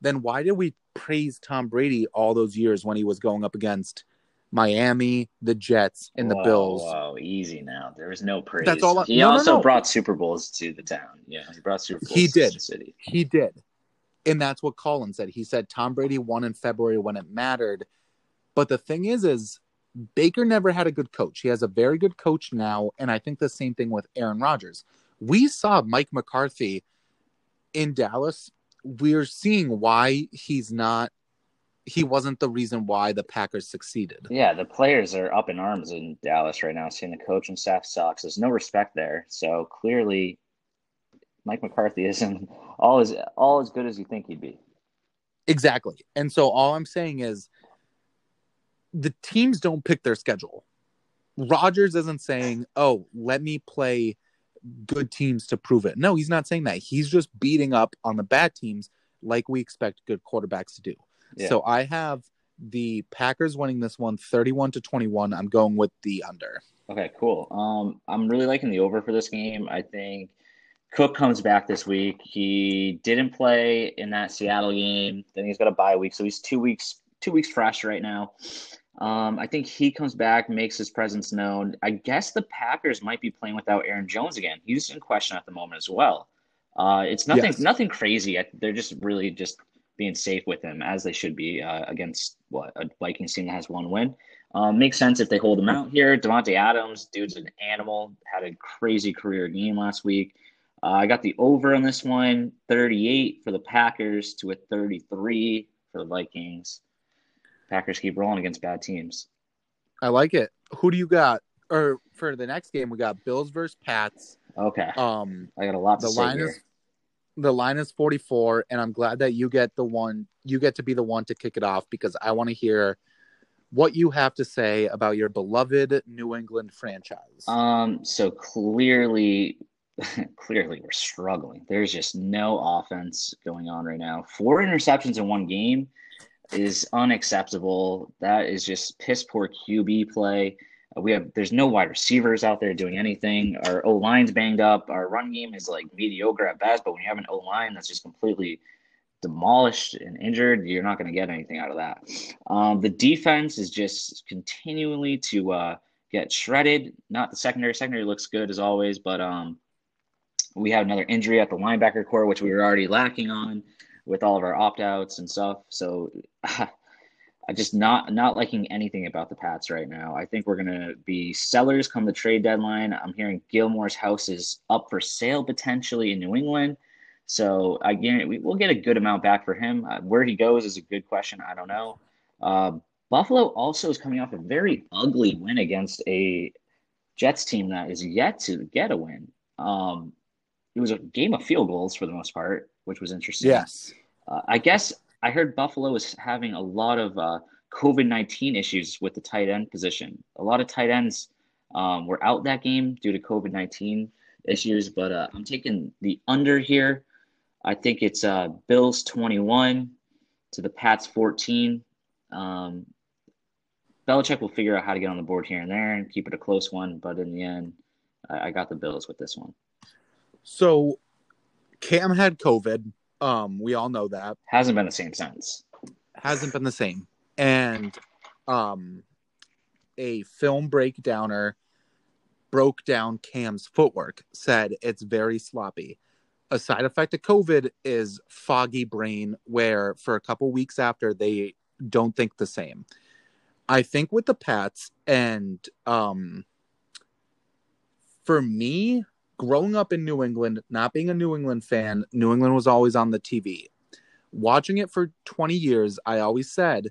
then 0.00 0.22
why 0.22 0.42
did 0.42 0.52
we 0.52 0.74
praise 0.94 1.38
Tom 1.38 1.68
Brady 1.68 2.06
all 2.08 2.34
those 2.34 2.56
years 2.56 2.84
when 2.84 2.96
he 2.96 3.04
was 3.04 3.18
going 3.18 3.44
up 3.44 3.54
against 3.54 4.04
Miami, 4.52 5.28
the 5.42 5.54
Jets, 5.54 6.10
and 6.16 6.30
the 6.30 6.34
Whoa, 6.36 6.44
Bills? 6.44 6.82
Whoa, 6.82 7.16
easy 7.20 7.62
now. 7.62 7.94
There 7.96 8.08
was 8.08 8.22
no 8.22 8.42
praise. 8.42 8.66
That's 8.66 8.82
all 8.82 8.98
I- 8.98 9.04
he 9.04 9.18
no, 9.18 9.28
no, 9.28 9.32
also 9.32 9.56
no. 9.56 9.60
brought 9.60 9.86
Super 9.86 10.14
Bowls 10.14 10.50
to 10.52 10.72
the 10.72 10.82
town. 10.82 11.20
Yeah, 11.26 11.42
he 11.54 11.60
brought 11.60 11.82
Super 11.82 12.00
Bowls 12.00 12.10
He 12.12 12.26
to 12.26 12.32
did. 12.32 12.54
the 12.54 12.60
city. 12.60 12.94
He 12.98 13.24
did. 13.24 13.62
And 14.26 14.40
that's 14.40 14.62
what 14.62 14.76
Colin 14.76 15.14
said. 15.14 15.28
He 15.30 15.44
said 15.44 15.68
Tom 15.68 15.94
Brady 15.94 16.18
won 16.18 16.44
in 16.44 16.52
February 16.54 16.98
when 16.98 17.16
it 17.16 17.30
mattered. 17.30 17.86
But 18.54 18.68
the 18.68 18.76
thing 18.78 19.04
is, 19.06 19.24
is 19.24 19.60
Baker 20.14 20.44
never 20.44 20.72
had 20.72 20.86
a 20.86 20.92
good 20.92 21.10
coach. 21.12 21.40
He 21.40 21.48
has 21.48 21.62
a 21.62 21.68
very 21.68 21.96
good 21.96 22.16
coach 22.16 22.52
now. 22.52 22.90
And 22.98 23.10
I 23.10 23.18
think 23.18 23.38
the 23.38 23.48
same 23.48 23.74
thing 23.74 23.88
with 23.90 24.06
Aaron 24.16 24.38
Rodgers. 24.40 24.84
We 25.20 25.48
saw 25.48 25.80
Mike 25.82 26.08
McCarthy 26.12 26.84
in 27.72 27.94
Dallas. 27.94 28.50
We're 28.84 29.24
seeing 29.26 29.80
why 29.80 30.28
he's 30.32 30.72
not, 30.72 31.12
he 31.90 32.04
wasn't 32.04 32.38
the 32.38 32.48
reason 32.48 32.86
why 32.86 33.12
the 33.12 33.24
Packers 33.24 33.68
succeeded. 33.68 34.26
Yeah, 34.30 34.54
the 34.54 34.64
players 34.64 35.14
are 35.14 35.32
up 35.34 35.48
in 35.48 35.58
arms 35.58 35.90
in 35.90 36.16
Dallas 36.22 36.62
right 36.62 36.74
now, 36.74 36.88
seeing 36.88 37.12
the 37.12 37.24
coach 37.24 37.48
and 37.48 37.58
staff 37.58 37.84
sucks. 37.84 38.22
There's 38.22 38.38
no 38.38 38.48
respect 38.48 38.94
there. 38.94 39.26
So 39.28 39.66
clearly, 39.70 40.38
Mike 41.44 41.62
McCarthy 41.62 42.06
isn't 42.08 42.48
all 42.78 43.00
as 43.00 43.14
all 43.36 43.60
as 43.60 43.70
good 43.70 43.86
as 43.86 43.98
you 43.98 44.04
think 44.04 44.26
he'd 44.28 44.40
be. 44.40 44.60
Exactly. 45.46 46.04
And 46.14 46.30
so 46.30 46.48
all 46.48 46.74
I'm 46.74 46.86
saying 46.86 47.20
is 47.20 47.48
the 48.94 49.14
teams 49.22 49.58
don't 49.60 49.84
pick 49.84 50.02
their 50.02 50.14
schedule. 50.14 50.64
Rodgers 51.36 51.94
isn't 51.96 52.20
saying, 52.20 52.66
"Oh, 52.76 53.06
let 53.14 53.42
me 53.42 53.58
play 53.58 54.16
good 54.86 55.10
teams 55.10 55.48
to 55.48 55.56
prove 55.56 55.86
it." 55.86 55.98
No, 55.98 56.14
he's 56.14 56.28
not 56.28 56.46
saying 56.46 56.64
that. 56.64 56.78
He's 56.78 57.10
just 57.10 57.28
beating 57.40 57.72
up 57.72 57.96
on 58.04 58.16
the 58.16 58.22
bad 58.22 58.54
teams 58.54 58.90
like 59.22 59.48
we 59.48 59.60
expect 59.60 60.02
good 60.06 60.20
quarterbacks 60.22 60.76
to 60.76 60.82
do. 60.82 60.94
Yeah. 61.36 61.48
So 61.48 61.62
I 61.64 61.84
have 61.84 62.22
the 62.58 63.02
Packers 63.10 63.56
winning 63.56 63.80
this 63.80 63.98
one 63.98 64.16
31 64.16 64.72
to 64.72 64.80
21. 64.80 65.32
I'm 65.32 65.46
going 65.48 65.76
with 65.76 65.90
the 66.02 66.24
under. 66.28 66.60
Okay, 66.90 67.10
cool. 67.18 67.46
Um, 67.50 68.00
I'm 68.08 68.28
really 68.28 68.46
liking 68.46 68.70
the 68.70 68.80
over 68.80 69.00
for 69.00 69.12
this 69.12 69.28
game. 69.28 69.68
I 69.70 69.80
think 69.82 70.30
Cook 70.92 71.14
comes 71.14 71.40
back 71.40 71.66
this 71.68 71.86
week. 71.86 72.20
He 72.22 73.00
didn't 73.04 73.30
play 73.30 73.94
in 73.96 74.10
that 74.10 74.32
Seattle 74.32 74.72
game. 74.72 75.24
Then 75.36 75.44
he's 75.46 75.56
got 75.56 75.68
a 75.68 75.72
bye 75.72 75.94
week, 75.96 76.14
so 76.14 76.24
he's 76.24 76.40
two 76.40 76.58
weeks 76.58 76.96
two 77.20 77.30
weeks 77.32 77.48
fresh 77.48 77.84
right 77.84 78.02
now. 78.02 78.32
Um, 78.98 79.38
I 79.38 79.46
think 79.46 79.66
he 79.66 79.90
comes 79.90 80.14
back, 80.14 80.50
makes 80.50 80.76
his 80.76 80.90
presence 80.90 81.32
known. 81.32 81.76
I 81.82 81.90
guess 81.90 82.32
the 82.32 82.42
Packers 82.42 83.02
might 83.02 83.20
be 83.20 83.30
playing 83.30 83.54
without 83.56 83.84
Aaron 83.86 84.08
Jones 84.08 84.36
again. 84.36 84.58
He's 84.64 84.90
in 84.90 85.00
question 85.00 85.36
at 85.36 85.46
the 85.46 85.52
moment 85.52 85.78
as 85.78 85.88
well. 85.88 86.28
Uh, 86.76 87.04
it's 87.06 87.26
nothing 87.28 87.44
Yes. 87.44 87.58
nothing 87.60 87.88
crazy. 87.88 88.38
I- 88.38 88.46
They're 88.54 88.72
just 88.72 88.94
really 89.00 89.30
just 89.30 89.58
being 90.00 90.14
safe 90.14 90.42
with 90.46 90.62
him 90.62 90.80
as 90.80 91.04
they 91.04 91.12
should 91.12 91.36
be 91.36 91.60
uh, 91.62 91.84
against 91.86 92.38
what 92.48 92.72
a 92.76 92.88
Vikings 93.00 93.34
team 93.34 93.44
that 93.44 93.52
has 93.52 93.68
one 93.68 93.90
win. 93.90 94.14
Um, 94.54 94.78
makes 94.78 94.96
sense 94.96 95.20
if 95.20 95.28
they 95.28 95.36
hold 95.36 95.58
him 95.58 95.68
out 95.68 95.90
here. 95.90 96.16
Davante 96.16 96.56
Adams, 96.56 97.04
dude's 97.12 97.36
an 97.36 97.50
animal. 97.60 98.16
Had 98.24 98.42
a 98.44 98.54
crazy 98.54 99.12
career 99.12 99.46
game 99.46 99.76
last 99.76 100.02
week. 100.02 100.34
Uh, 100.82 100.92
I 100.92 101.06
got 101.06 101.20
the 101.20 101.34
over 101.36 101.74
on 101.74 101.82
this 101.82 102.02
one, 102.02 102.50
38 102.70 103.42
for 103.44 103.52
the 103.52 103.58
Packers 103.58 104.32
to 104.36 104.52
a 104.52 104.54
33 104.70 105.68
for 105.92 105.98
the 105.98 106.06
Vikings. 106.06 106.80
Packers 107.68 107.98
keep 107.98 108.16
rolling 108.16 108.38
against 108.38 108.62
bad 108.62 108.80
teams. 108.80 109.26
I 110.00 110.08
like 110.08 110.32
it. 110.32 110.50
Who 110.78 110.90
do 110.90 110.96
you 110.96 111.06
got? 111.08 111.42
Or 111.68 111.98
for 112.14 112.36
the 112.36 112.46
next 112.46 112.72
game, 112.72 112.88
we 112.88 112.96
got 112.96 113.22
Bills 113.26 113.50
versus 113.50 113.76
Pats. 113.84 114.38
Okay, 114.56 114.90
Um, 114.96 115.50
I 115.60 115.66
got 115.66 115.74
a 115.74 115.78
lot 115.78 116.00
to 116.00 116.06
the 116.06 116.12
say 116.12 116.20
line 116.22 116.38
here. 116.38 116.54
The 117.40 117.52
line 117.52 117.78
is 117.78 117.90
44 117.92 118.64
and 118.70 118.80
i'm 118.80 118.92
glad 118.92 119.18
that 119.20 119.32
you 119.34 119.48
get 119.48 119.74
the 119.76 119.84
one 119.84 120.26
you 120.44 120.58
get 120.58 120.74
to 120.76 120.82
be 120.82 120.94
the 120.94 121.02
one 121.02 121.24
to 121.26 121.34
kick 121.34 121.56
it 121.56 121.62
off 121.62 121.84
because 121.90 122.16
i 122.22 122.32
want 122.32 122.48
to 122.48 122.54
hear 122.54 122.98
what 123.72 123.94
you 123.94 124.10
have 124.10 124.34
to 124.34 124.44
say 124.44 124.86
about 124.88 125.16
your 125.16 125.28
beloved 125.28 126.02
new 126.06 126.34
england 126.34 126.72
franchise 126.72 127.44
Um, 127.48 128.04
so 128.04 128.30
clearly, 128.30 129.58
clearly 130.36 130.80
we're 130.82 130.90
struggling. 130.92 131.64
There's 131.68 131.92
just 131.92 132.14
no 132.16 132.58
offense 132.58 133.34
going 133.44 133.68
on 133.68 133.84
right 133.84 133.98
now. 133.98 134.24
Four 134.36 134.62
interceptions 134.62 135.18
in 135.18 135.28
one 135.28 135.46
game 135.46 135.88
is 136.52 136.88
unacceptable. 136.92 138.12
That 138.20 138.46
is 138.46 138.64
just 138.64 138.98
piss 138.98 139.24
poor 139.24 139.48
QB 139.68 140.10
play. 140.10 140.56
Uh, 140.96 141.00
we 141.00 141.12
have 141.12 141.30
there's 141.34 141.52
no 141.52 141.66
wide 141.66 141.88
receivers 141.88 142.44
out 142.44 142.60
there 142.60 142.74
doing 142.74 142.98
anything. 142.98 143.56
Our 143.64 143.84
O 143.86 143.96
line's 143.96 144.32
banged 144.32 144.60
up. 144.60 144.90
Our 144.90 145.08
run 145.08 145.32
game 145.32 145.54
is 145.54 145.68
like 145.68 145.86
mediocre 145.94 146.48
at 146.48 146.58
best. 146.58 146.84
But 146.84 146.92
when 146.92 147.02
you 147.02 147.08
have 147.08 147.18
an 147.18 147.26
O 147.28 147.38
line 147.38 147.74
that's 147.74 147.88
just 147.88 148.02
completely 148.02 148.60
demolished 149.22 149.94
and 149.94 150.20
injured, 150.20 150.66
you're 150.66 150.82
not 150.82 150.98
going 150.98 151.06
to 151.06 151.18
get 151.18 151.30
anything 151.30 151.58
out 151.58 151.70
of 151.70 151.76
that. 151.76 152.02
Um, 152.46 152.80
the 152.80 152.88
defense 152.88 153.58
is 153.58 153.70
just 153.70 154.24
continually 154.26 155.18
to 155.30 155.52
uh, 155.52 155.76
get 156.10 156.32
shredded. 156.32 156.94
Not 157.08 157.30
the 157.30 157.36
secondary. 157.36 157.74
Secondary 157.74 158.04
looks 158.04 158.26
good 158.26 158.50
as 158.50 158.58
always, 158.58 158.98
but 158.98 159.20
um, 159.20 159.58
we 160.54 160.70
have 160.70 160.86
another 160.86 161.06
injury 161.08 161.40
at 161.40 161.50
the 161.50 161.56
linebacker 161.56 162.04
corps, 162.04 162.26
which 162.26 162.42
we 162.42 162.50
were 162.50 162.64
already 162.64 162.88
lacking 162.88 163.30
on 163.30 163.62
with 164.06 164.22
all 164.22 164.36
of 164.36 164.42
our 164.42 164.56
opt 164.56 164.80
outs 164.80 165.18
and 165.18 165.30
stuff. 165.30 165.58
So 165.68 166.10
I 167.50 167.52
just 167.52 167.74
not 167.74 168.12
not 168.12 168.36
liking 168.36 168.70
anything 168.70 169.06
about 169.06 169.28
the 169.28 169.34
Pats 169.34 169.70
right 169.70 169.88
now. 169.88 170.14
I 170.14 170.24
think 170.24 170.46
we're 170.46 170.54
gonna 170.54 170.92
be 171.04 171.32
sellers 171.32 171.88
come 171.88 172.04
the 172.04 172.12
trade 172.12 172.44
deadline. 172.44 172.92
I'm 172.92 173.12
hearing 173.14 173.42
Gilmore's 173.50 173.96
house 173.96 174.28
is 174.28 174.60
up 174.70 174.86
for 174.88 175.00
sale 175.00 175.42
potentially 175.42 176.12
in 176.12 176.20
New 176.20 176.36
England. 176.36 176.76
So 177.26 177.80
again, 177.82 178.28
we, 178.28 178.38
will 178.38 178.54
get 178.54 178.70
a 178.70 178.74
good 178.76 178.96
amount 178.96 179.24
back 179.24 179.44
for 179.44 179.54
him. 179.54 179.84
Uh, 179.84 179.98
where 180.00 180.22
he 180.22 180.36
goes 180.36 180.64
is 180.64 180.76
a 180.76 180.80
good 180.80 181.08
question. 181.08 181.40
I 181.40 181.56
don't 181.56 181.66
know. 181.66 181.98
Uh, 182.40 182.72
Buffalo 183.10 183.46
also 183.46 183.90
is 183.90 183.98
coming 183.98 184.20
off 184.20 184.32
a 184.32 184.38
very 184.38 184.84
ugly 184.92 185.34
win 185.34 185.58
against 185.58 186.04
a 186.06 186.52
Jets 187.16 187.44
team 187.44 187.70
that 187.70 187.90
is 187.90 188.06
yet 188.06 188.38
to 188.42 188.58
get 188.66 188.92
a 188.92 188.96
win. 188.96 189.26
Um, 189.58 190.12
it 190.76 190.80
was 190.80 190.92
a 190.92 190.98
game 190.98 191.34
of 191.34 191.42
field 191.42 191.66
goals 191.66 191.96
for 191.96 192.06
the 192.06 192.12
most 192.12 192.32
part, 192.32 192.70
which 192.84 193.00
was 193.00 193.10
interesting. 193.10 193.50
Yes. 193.50 193.92
Uh, 194.28 194.42
I 194.46 194.58
guess 194.58 194.92
I 195.22 195.30
heard 195.30 195.54
Buffalo 195.54 195.94
is 195.94 196.14
having 196.18 196.54
a 196.54 196.60
lot 196.60 196.98
of 196.98 197.18
uh, 197.18 197.40
COVID 197.72 198.06
19 198.06 198.56
issues 198.56 198.98
with 199.00 199.14
the 199.14 199.20
tight 199.20 199.48
end 199.48 199.70
position. 199.70 200.22
A 200.36 200.42
lot 200.42 200.60
of 200.60 200.66
tight 200.66 200.90
ends 200.90 201.28
um, 201.74 202.06
were 202.06 202.22
out 202.24 202.44
that 202.44 202.62
game 202.62 202.96
due 203.00 203.12
to 203.12 203.18
COVID 203.18 203.52
19 203.52 204.10
issues, 204.46 204.88
but 204.88 205.12
uh, 205.12 205.28
I'm 205.34 205.44
taking 205.44 205.92
the 206.00 206.20
under 206.26 206.58
here. 206.58 207.04
I 207.64 207.74
think 207.74 208.02
it's 208.02 208.24
uh, 208.24 208.48
Bills 208.68 209.02
21 209.02 209.90
to 210.52 210.62
the 210.62 210.70
Pats 210.70 211.06
14. 211.06 211.84
Um, 212.32 212.86
Belichick 214.08 214.40
will 214.40 214.48
figure 214.48 214.76
out 214.76 214.84
how 214.84 214.94
to 214.94 215.00
get 215.00 215.10
on 215.10 215.18
the 215.18 215.22
board 215.22 215.46
here 215.46 215.60
and 215.60 215.70
there 215.70 215.94
and 215.94 216.10
keep 216.10 216.26
it 216.26 216.34
a 216.34 216.38
close 216.38 216.72
one, 216.72 216.98
but 216.98 217.18
in 217.18 217.32
the 217.32 217.42
end, 217.42 217.74
I, 218.28 218.48
I 218.48 218.50
got 218.50 218.68
the 218.68 218.74
Bills 218.74 219.06
with 219.06 219.18
this 219.18 219.36
one. 219.36 219.52
So 220.42 220.98
Cam 221.80 222.14
had 222.16 222.38
COVID. 222.38 222.92
Um, 223.20 223.58
we 223.60 223.74
all 223.74 223.88
know 223.88 224.08
that. 224.08 224.36
Hasn't 224.46 224.76
been 224.76 224.86
the 224.86 224.92
same 224.92 225.12
since. 225.12 225.64
Hasn't 226.14 226.52
been 226.52 226.64
the 226.64 226.72
same. 226.72 227.06
And 227.38 227.96
um 228.48 229.02
a 229.98 230.22
film 230.22 230.68
breakdowner 230.68 231.56
broke 232.50 232.84
down 232.84 233.18
Cam's 233.18 233.66
footwork, 233.66 234.24
said 234.32 234.74
it's 234.82 235.02
very 235.02 235.38
sloppy. 235.38 235.98
A 236.50 236.58
side 236.58 236.84
effect 236.84 237.14
of 237.14 237.22
COVID 237.22 237.70
is 237.84 238.20
foggy 238.28 238.84
brain, 238.84 239.36
where 239.44 239.94
for 239.94 240.16
a 240.16 240.20
couple 240.20 240.50
weeks 240.50 240.78
after 240.78 241.14
they 241.14 241.54
don't 241.88 242.16
think 242.16 242.36
the 242.36 242.46
same. 242.46 242.84
I 243.68 243.82
think 243.82 244.10
with 244.10 244.26
the 244.26 244.34
Pats 244.34 244.90
and 245.06 245.66
um 245.86 246.44
for 248.24 248.42
me, 248.42 249.04
growing 249.40 249.74
up 249.74 249.90
in 249.90 250.04
New 250.04 250.22
England, 250.22 250.60
not 250.68 250.92
being 250.92 251.08
a 251.08 251.14
New 251.14 251.34
England 251.34 251.64
fan, 251.64 252.04
New 252.12 252.34
England 252.34 252.54
was 252.54 252.66
always 252.66 252.94
on 252.94 253.10
the 253.10 253.18
TV. 253.18 253.68
Watching 254.32 254.76
it 254.76 254.90
for 254.90 255.12
20 255.24 255.54
years, 255.54 255.98
I 256.04 256.18
always 256.18 256.52
said 256.52 256.88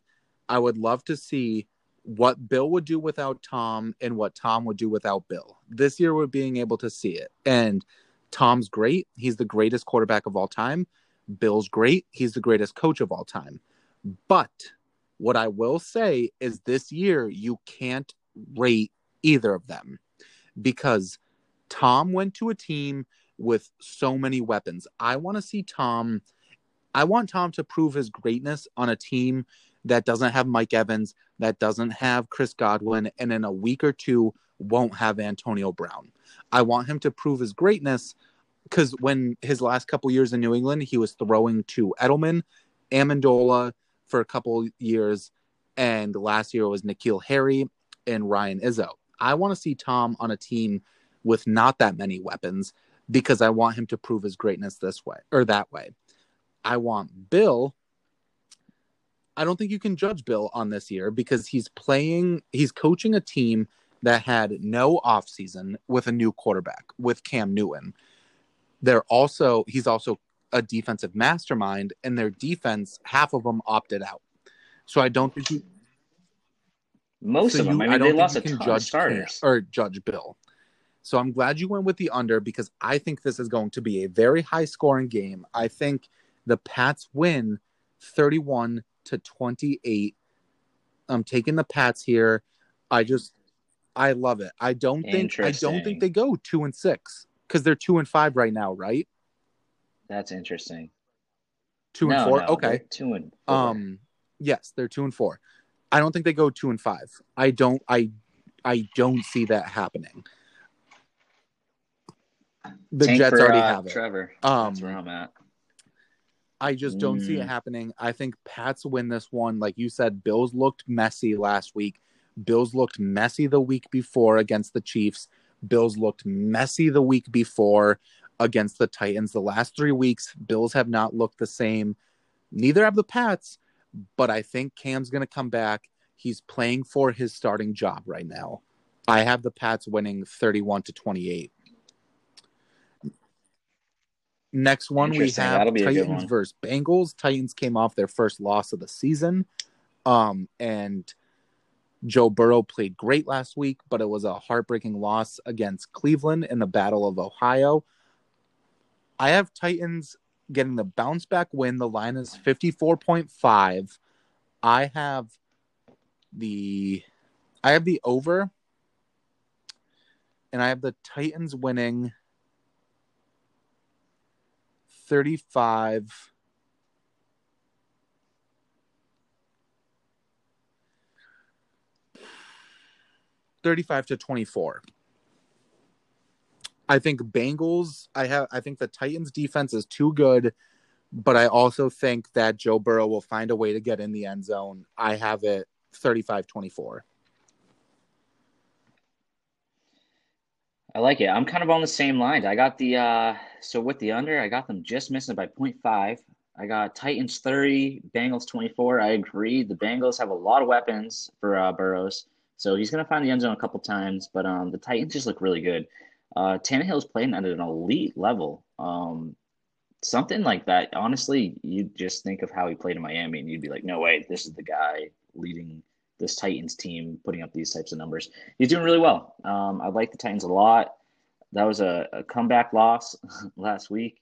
I 0.50 0.58
would 0.58 0.76
love 0.76 1.04
to 1.04 1.16
see 1.16 1.68
what 2.02 2.50
Bill 2.50 2.72
would 2.72 2.86
do 2.86 2.98
without 2.98 3.44
Tom 3.44 3.94
and 4.02 4.18
what 4.18 4.34
Tom 4.34 4.66
would 4.66 4.78
do 4.78 4.90
without 4.90 5.28
Bill. 5.28 5.60
This 5.70 6.00
year, 6.00 6.16
we're 6.16 6.26
being 6.26 6.58
able 6.58 6.80
to 6.80 6.90
see 6.90 7.12
it. 7.12 7.32
And 7.46 7.86
Tom's 8.32 8.68
great. 8.68 9.08
He's 9.16 9.36
the 9.36 9.46
greatest 9.46 9.86
quarterback 9.86 10.26
of 10.26 10.36
all 10.36 10.48
time. 10.48 10.88
Bill's 11.40 11.70
great. 11.70 12.08
He's 12.10 12.34
the 12.34 12.42
greatest 12.42 12.74
coach 12.74 13.00
of 13.00 13.12
all 13.12 13.26
time. 13.26 13.60
But 14.28 14.50
what 15.20 15.38
I 15.38 15.50
will 15.50 15.78
say 15.78 16.32
is 16.40 16.62
this 16.62 16.92
year, 16.92 17.30
you 17.30 17.60
can't 17.68 18.12
rate 18.56 18.92
either 19.22 19.54
of 19.54 19.68
them 19.68 20.00
because 20.60 21.20
Tom 21.70 22.12
went 22.12 22.34
to 22.36 22.50
a 22.50 22.56
team 22.56 23.06
with 23.38 23.70
so 23.80 24.18
many 24.18 24.42
weapons. 24.42 24.88
I 25.00 25.16
want 25.16 25.38
to 25.38 25.42
see 25.42 25.64
Tom. 25.64 26.22
I 26.94 27.04
want 27.04 27.30
Tom 27.30 27.52
to 27.52 27.64
prove 27.64 27.94
his 27.94 28.10
greatness 28.10 28.68
on 28.76 28.90
a 28.90 28.96
team 28.96 29.46
that 29.86 30.06
doesn't 30.06 30.32
have 30.32 30.48
Mike 30.48 30.74
Evans, 30.74 31.16
that 31.40 31.60
doesn't 31.60 31.92
have 31.92 32.30
Chris 32.30 32.54
Godwin, 32.54 33.12
and 33.18 33.32
in 33.32 33.44
a 33.44 33.52
week 33.52 33.84
or 33.84 33.94
two 33.94 34.34
won't 34.58 34.96
have 34.96 35.20
Antonio 35.20 35.72
Brown. 35.72 36.12
I 36.52 36.64
want 36.64 36.88
him 36.88 37.00
to 37.00 37.12
prove 37.12 37.40
his 37.40 37.54
greatness 37.54 38.16
because 38.64 38.92
when 39.00 39.38
his 39.42 39.62
last 39.62 39.88
couple 39.88 40.12
years 40.12 40.34
in 40.34 40.42
New 40.42 40.54
England, 40.54 40.84
he 40.84 40.98
was 40.98 41.14
throwing 41.14 41.64
to 41.66 41.96
Edelman, 42.00 42.44
Amendola 42.92 43.72
for 44.08 44.20
a 44.20 44.26
couple 44.26 44.68
years, 44.80 45.32
and 45.78 46.16
last 46.16 46.54
year 46.54 46.68
was 46.68 46.82
N'Keal 46.82 47.24
Harry 47.24 47.70
and 48.06 48.30
Ryan 48.30 48.60
Izzo. 48.60 48.90
I 49.20 49.36
want 49.36 49.54
to 49.54 49.60
see 49.60 49.76
Tom 49.76 50.18
on 50.20 50.32
a 50.32 50.38
team 50.38 50.82
with 51.24 51.48
not 51.48 51.80
that 51.80 51.98
many 51.98 52.20
weapons 52.20 52.74
because 53.10 53.42
I 53.42 53.50
want 53.50 53.78
him 53.78 53.88
to 53.88 53.98
prove 53.98 54.24
his 54.24 54.36
greatness 54.36 54.76
this 54.76 55.06
way 55.06 55.18
or 55.32 55.46
that 55.46 55.72
way. 55.72 55.90
I 56.64 56.78
want 56.78 57.30
Bill. 57.30 57.76
I 59.38 59.46
don't 59.46 59.58
think 59.58 59.72
you 59.72 59.80
can 59.80 59.96
judge 59.96 60.26
Bill 60.26 60.50
on 60.54 60.70
this 60.70 60.92
year 60.92 61.12
because 61.12 61.48
he's 61.48 61.70
playing, 61.70 62.42
he's 62.52 62.72
coaching 62.72 63.16
a 63.16 63.22
team 63.22 63.68
that 64.04 64.24
had 64.24 64.64
no 64.64 65.00
offseason 65.06 65.76
with 65.88 66.08
a 66.08 66.12
new 66.12 66.32
quarterback 66.32 66.86
with 66.98 67.24
Cam 67.24 67.54
Newton. 67.54 67.94
They're 68.82 69.04
also, 69.04 69.66
he's 69.68 69.88
also 69.88 70.20
a 70.52 70.62
defensive 70.62 71.16
mastermind, 71.16 71.94
and 72.04 72.18
their 72.18 72.30
defense, 72.30 73.00
half 73.04 73.34
of 73.34 73.44
them 73.44 73.62
opted 73.66 74.02
out. 74.02 74.22
So 74.86 75.02
I 75.02 75.10
don't 75.10 75.34
think 75.34 75.52
you. 75.52 75.64
Most 77.22 77.54
so 77.54 77.60
of 77.60 77.66
them. 77.66 77.80
You, 77.80 77.84
I 77.84 77.88
mean, 77.90 78.02
I 78.02 78.06
they 78.06 78.14
lost 78.14 78.36
a 78.38 78.42
ton 78.42 78.60
judge 78.60 78.82
of 78.82 78.84
starters. 78.84 79.40
Cam, 79.40 79.50
or 79.50 79.62
Judge 79.62 80.04
Bill. 80.06 80.38
So 81.02 81.18
I'm 81.18 81.32
glad 81.32 81.60
you 81.60 81.68
went 81.68 81.86
with 81.86 81.98
the 81.98 82.10
under 82.10 82.40
because 82.40 82.72
I 82.82 82.98
think 82.98 83.22
this 83.22 83.40
is 83.40 83.48
going 83.48 83.70
to 83.72 83.82
be 83.82 84.04
a 84.04 84.10
very 84.10 84.42
high 84.42 84.66
scoring 84.66 85.08
game. 85.08 85.46
I 85.54 85.68
think 85.68 86.10
the 86.46 86.58
Pats 86.58 87.10
win 87.14 87.60
31 88.02 88.84
to 89.06 89.18
28. 89.18 90.16
I'm 91.08 91.24
taking 91.24 91.56
the 91.56 91.64
Pats 91.64 92.04
here. 92.04 92.44
I 92.92 93.04
just 93.04 93.34
I 93.96 94.12
love 94.14 94.42
it. 94.42 94.52
I 94.60 94.74
don't 94.74 95.04
think 95.04 95.40
I 95.40 95.52
don't 95.52 95.84
think 95.84 96.00
they 96.00 96.10
go 96.10 96.36
2 96.36 96.64
and 96.64 96.76
6 96.76 97.28
cuz 97.48 97.64
they're 97.64 97.76
2 97.76 97.98
and 97.98 98.08
5 98.08 98.36
right 98.36 98.54
now, 98.54 98.74
right? 98.74 99.08
That's 100.08 100.32
interesting. 100.32 100.92
2 101.94 102.12
and 102.12 102.22
4. 102.22 102.40
No, 102.40 102.46
okay. 102.48 102.82
2 102.90 103.14
and 103.14 103.34
4. 103.48 103.56
Um 103.56 104.00
yes, 104.40 104.74
they're 104.76 104.88
2 104.88 105.06
and 105.06 105.14
4. 105.14 105.40
I 105.92 106.00
don't 106.00 106.12
think 106.12 106.26
they 106.26 106.34
go 106.34 106.50
2 106.50 106.70
and 106.70 106.80
5. 106.80 107.22
I 107.36 107.52
don't 107.52 107.82
I 107.88 108.12
I 108.64 108.88
don't 108.96 109.24
see 109.24 109.46
that 109.46 109.70
happening 109.70 110.24
the 112.92 113.06
Tank 113.06 113.18
Jets 113.18 113.30
for, 113.32 113.42
already 113.42 113.60
uh, 113.60 113.76
have 113.76 113.86
it. 113.86 113.92
Trevor. 113.92 114.32
Um, 114.44 114.74
That's 114.74 114.82
where 114.82 114.98
I'm 114.98 115.08
at. 115.08 115.32
I 116.62 116.76
just 116.76 116.98
don't 116.98 117.22
see 117.22 117.38
it 117.38 117.46
Mm. 117.46 117.48
happening. 117.48 117.94
I 117.98 118.12
think 118.12 118.36
Pats 118.44 118.86
win 118.86 119.08
this 119.08 119.32
one. 119.32 119.60
Like 119.60 119.78
you 119.78 119.90
said, 119.90 120.24
Bills 120.24 120.54
looked 120.54 120.84
messy 120.88 121.38
last 121.38 121.74
week. 121.74 122.02
Bills 122.44 122.74
looked 122.76 123.00
messy 123.00 123.48
the 123.48 123.62
week 123.62 123.90
before 123.92 124.38
against 124.38 124.74
the 124.74 124.82
Chiefs. 124.82 125.30
Bills 125.66 125.98
looked 125.98 126.26
messy 126.26 126.90
the 126.90 127.02
week 127.02 127.32
before 127.32 128.00
against 128.42 128.78
the 128.78 128.88
Titans. 128.88 129.32
The 129.32 129.40
last 129.42 129.76
three 129.76 129.92
weeks, 129.94 130.34
Bills 130.36 130.74
have 130.74 130.90
not 130.90 131.14
looked 131.16 131.38
the 131.40 131.48
same. 131.48 131.96
Neither 132.52 132.84
have 132.84 132.96
the 132.96 133.04
Pats, 133.04 133.58
but 134.18 134.30
I 134.30 134.42
think 134.42 134.76
Cam's 134.76 135.10
going 135.10 135.22
to 135.22 135.28
come 135.28 135.50
back. 135.50 135.90
He's 136.16 136.42
playing 136.42 136.84
for 136.84 137.12
his 137.12 137.34
starting 137.34 137.74
job 137.74 138.04
right 138.06 138.28
now. 138.28 138.62
I 139.08 139.22
have 139.22 139.42
the 139.44 139.52
Pats 139.52 139.88
winning 139.88 140.26
31 140.26 140.84
to 140.84 140.94
28. 140.94 141.52
Next 144.52 144.90
one 144.90 145.12
we 145.12 145.20
have 145.20 145.36
That'll 145.36 145.72
be 145.72 145.84
a 145.84 145.94
good 145.94 146.08
Titans 146.08 146.24
versus 146.24 146.54
Bengals. 146.64 147.16
Titans 147.16 147.54
came 147.54 147.78
off 147.78 147.96
their 147.96 148.08
first 148.08 148.40
loss 148.40 148.74
of 148.74 148.80
the 148.80 148.88
season. 148.88 149.46
Um, 150.06 150.48
and 150.60 151.12
Joe 152.06 152.30
Burrow 152.30 152.64
played 152.64 152.98
great 152.98 153.28
last 153.28 153.58
week, 153.58 153.80
but 153.90 154.02
it 154.02 154.10
was 154.10 154.24
a 154.24 154.34
heartbreaking 154.36 154.94
loss 154.94 155.40
against 155.46 155.92
Cleveland 155.92 156.48
in 156.50 156.60
the 156.60 156.68
Battle 156.68 157.08
of 157.08 157.20
Ohio. 157.20 157.84
I 159.20 159.30
have 159.32 159.54
Titans 159.54 160.16
getting 160.52 160.76
the 160.76 160.84
bounce 160.84 161.26
back 161.26 161.50
win. 161.52 161.78
The 161.78 161.88
line 161.88 162.18
is 162.18 162.36
54.5. 162.36 163.98
I 164.64 164.92
have 164.94 165.28
the 166.34 167.04
I 167.64 167.72
have 167.72 167.86
the 167.86 168.00
over 168.04 168.50
and 170.52 170.62
I 170.62 170.70
have 170.70 170.82
the 170.82 170.96
Titans 171.04 171.56
winning 171.56 172.14
35 175.10 176.32
35 183.62 184.06
to 184.06 184.18
24. 184.18 184.82
I 186.88 187.00
think 187.00 187.22
Bengals, 187.22 188.08
I 188.16 188.26
have 188.28 188.48
I 188.52 188.60
think 188.62 188.80
the 188.80 188.88
Titans 188.88 189.32
defense 189.32 189.74
is 189.74 189.86
too 189.86 190.14
good, 190.14 190.54
but 191.12 191.36
I 191.36 191.48
also 191.48 191.90
think 191.90 192.32
that 192.34 192.58
Joe 192.58 192.80
Burrow 192.80 193.08
will 193.08 193.22
find 193.22 193.52
a 193.52 193.56
way 193.56 193.74
to 193.74 193.80
get 193.80 194.00
in 194.00 194.12
the 194.12 194.26
end 194.26 194.46
zone. 194.46 194.86
I 194.98 195.16
have 195.16 195.44
it 195.44 195.68
35-24. 195.96 197.00
I 200.96 201.00
like 201.00 201.22
it. 201.22 201.28
I'm 201.28 201.46
kind 201.46 201.64
of 201.64 201.70
on 201.70 201.82
the 201.82 201.88
same 201.88 202.20
lines. 202.20 202.46
I 202.46 202.56
got 202.56 202.78
the 202.78 202.98
uh 202.98 203.36
so 203.62 203.80
with 203.80 204.00
the 204.00 204.12
under, 204.12 204.40
I 204.40 204.48
got 204.48 204.68
them 204.68 204.84
just 204.84 205.12
missing 205.12 205.36
by 205.36 205.48
0.5. 205.48 206.20
I 206.58 206.66
got 206.66 206.96
Titans 206.96 207.40
30, 207.40 208.02
Bengals 208.14 208.48
24. 208.48 209.00
I 209.00 209.12
agree. 209.12 209.64
The 209.64 209.76
Bengals 209.76 210.20
have 210.20 210.30
a 210.30 210.34
lot 210.34 210.62
of 210.62 210.68
weapons 210.68 211.30
for 211.40 211.58
uh, 211.58 211.72
Burrows, 211.72 212.26
so 212.58 212.76
he's 212.76 212.92
going 212.92 213.04
to 213.04 213.08
find 213.08 213.26
the 213.26 213.32
end 213.32 213.42
zone 213.42 213.54
a 213.54 213.60
couple 213.60 213.80
times. 213.80 214.30
But 214.34 214.46
um, 214.46 214.72
the 214.72 214.78
Titans 214.78 215.14
just 215.14 215.26
look 215.26 215.40
really 215.40 215.62
good. 215.62 215.88
Uh, 216.36 216.58
Tannehill's 216.58 217.06
playing 217.06 217.34
at 217.34 217.46
an 217.46 217.62
elite 217.62 218.18
level. 218.18 218.66
Um, 218.78 219.36
something 220.04 220.44
like 220.44 220.66
that. 220.66 220.90
Honestly, 220.94 221.56
you 221.64 221.90
just 221.96 222.24
think 222.24 222.42
of 222.42 222.52
how 222.52 222.68
he 222.68 222.76
played 222.76 222.98
in 222.98 223.02
Miami, 223.02 223.40
and 223.40 223.50
you'd 223.50 223.62
be 223.62 223.70
like, 223.70 223.86
no 223.86 224.00
way, 224.00 224.26
this 224.30 224.46
is 224.46 224.54
the 224.54 224.64
guy 224.64 225.10
leading 225.36 225.82
this 226.20 226.36
Titans 226.36 226.76
team, 226.76 227.20
putting 227.24 227.42
up 227.42 227.52
these 227.52 227.74
types 227.74 227.92
of 227.92 227.98
numbers. 227.98 228.30
He's 228.58 228.68
doing 228.68 228.84
really 228.84 229.00
well. 229.00 229.36
Um, 229.44 229.82
I 229.82 229.88
like 229.88 230.12
the 230.12 230.18
Titans 230.18 230.44
a 230.44 230.48
lot. 230.48 230.94
That 231.54 231.64
was 231.64 231.82
a, 231.82 232.08
a 232.14 232.24
comeback 232.24 232.74
loss 232.74 233.16
last 233.58 233.90
week. 233.90 234.22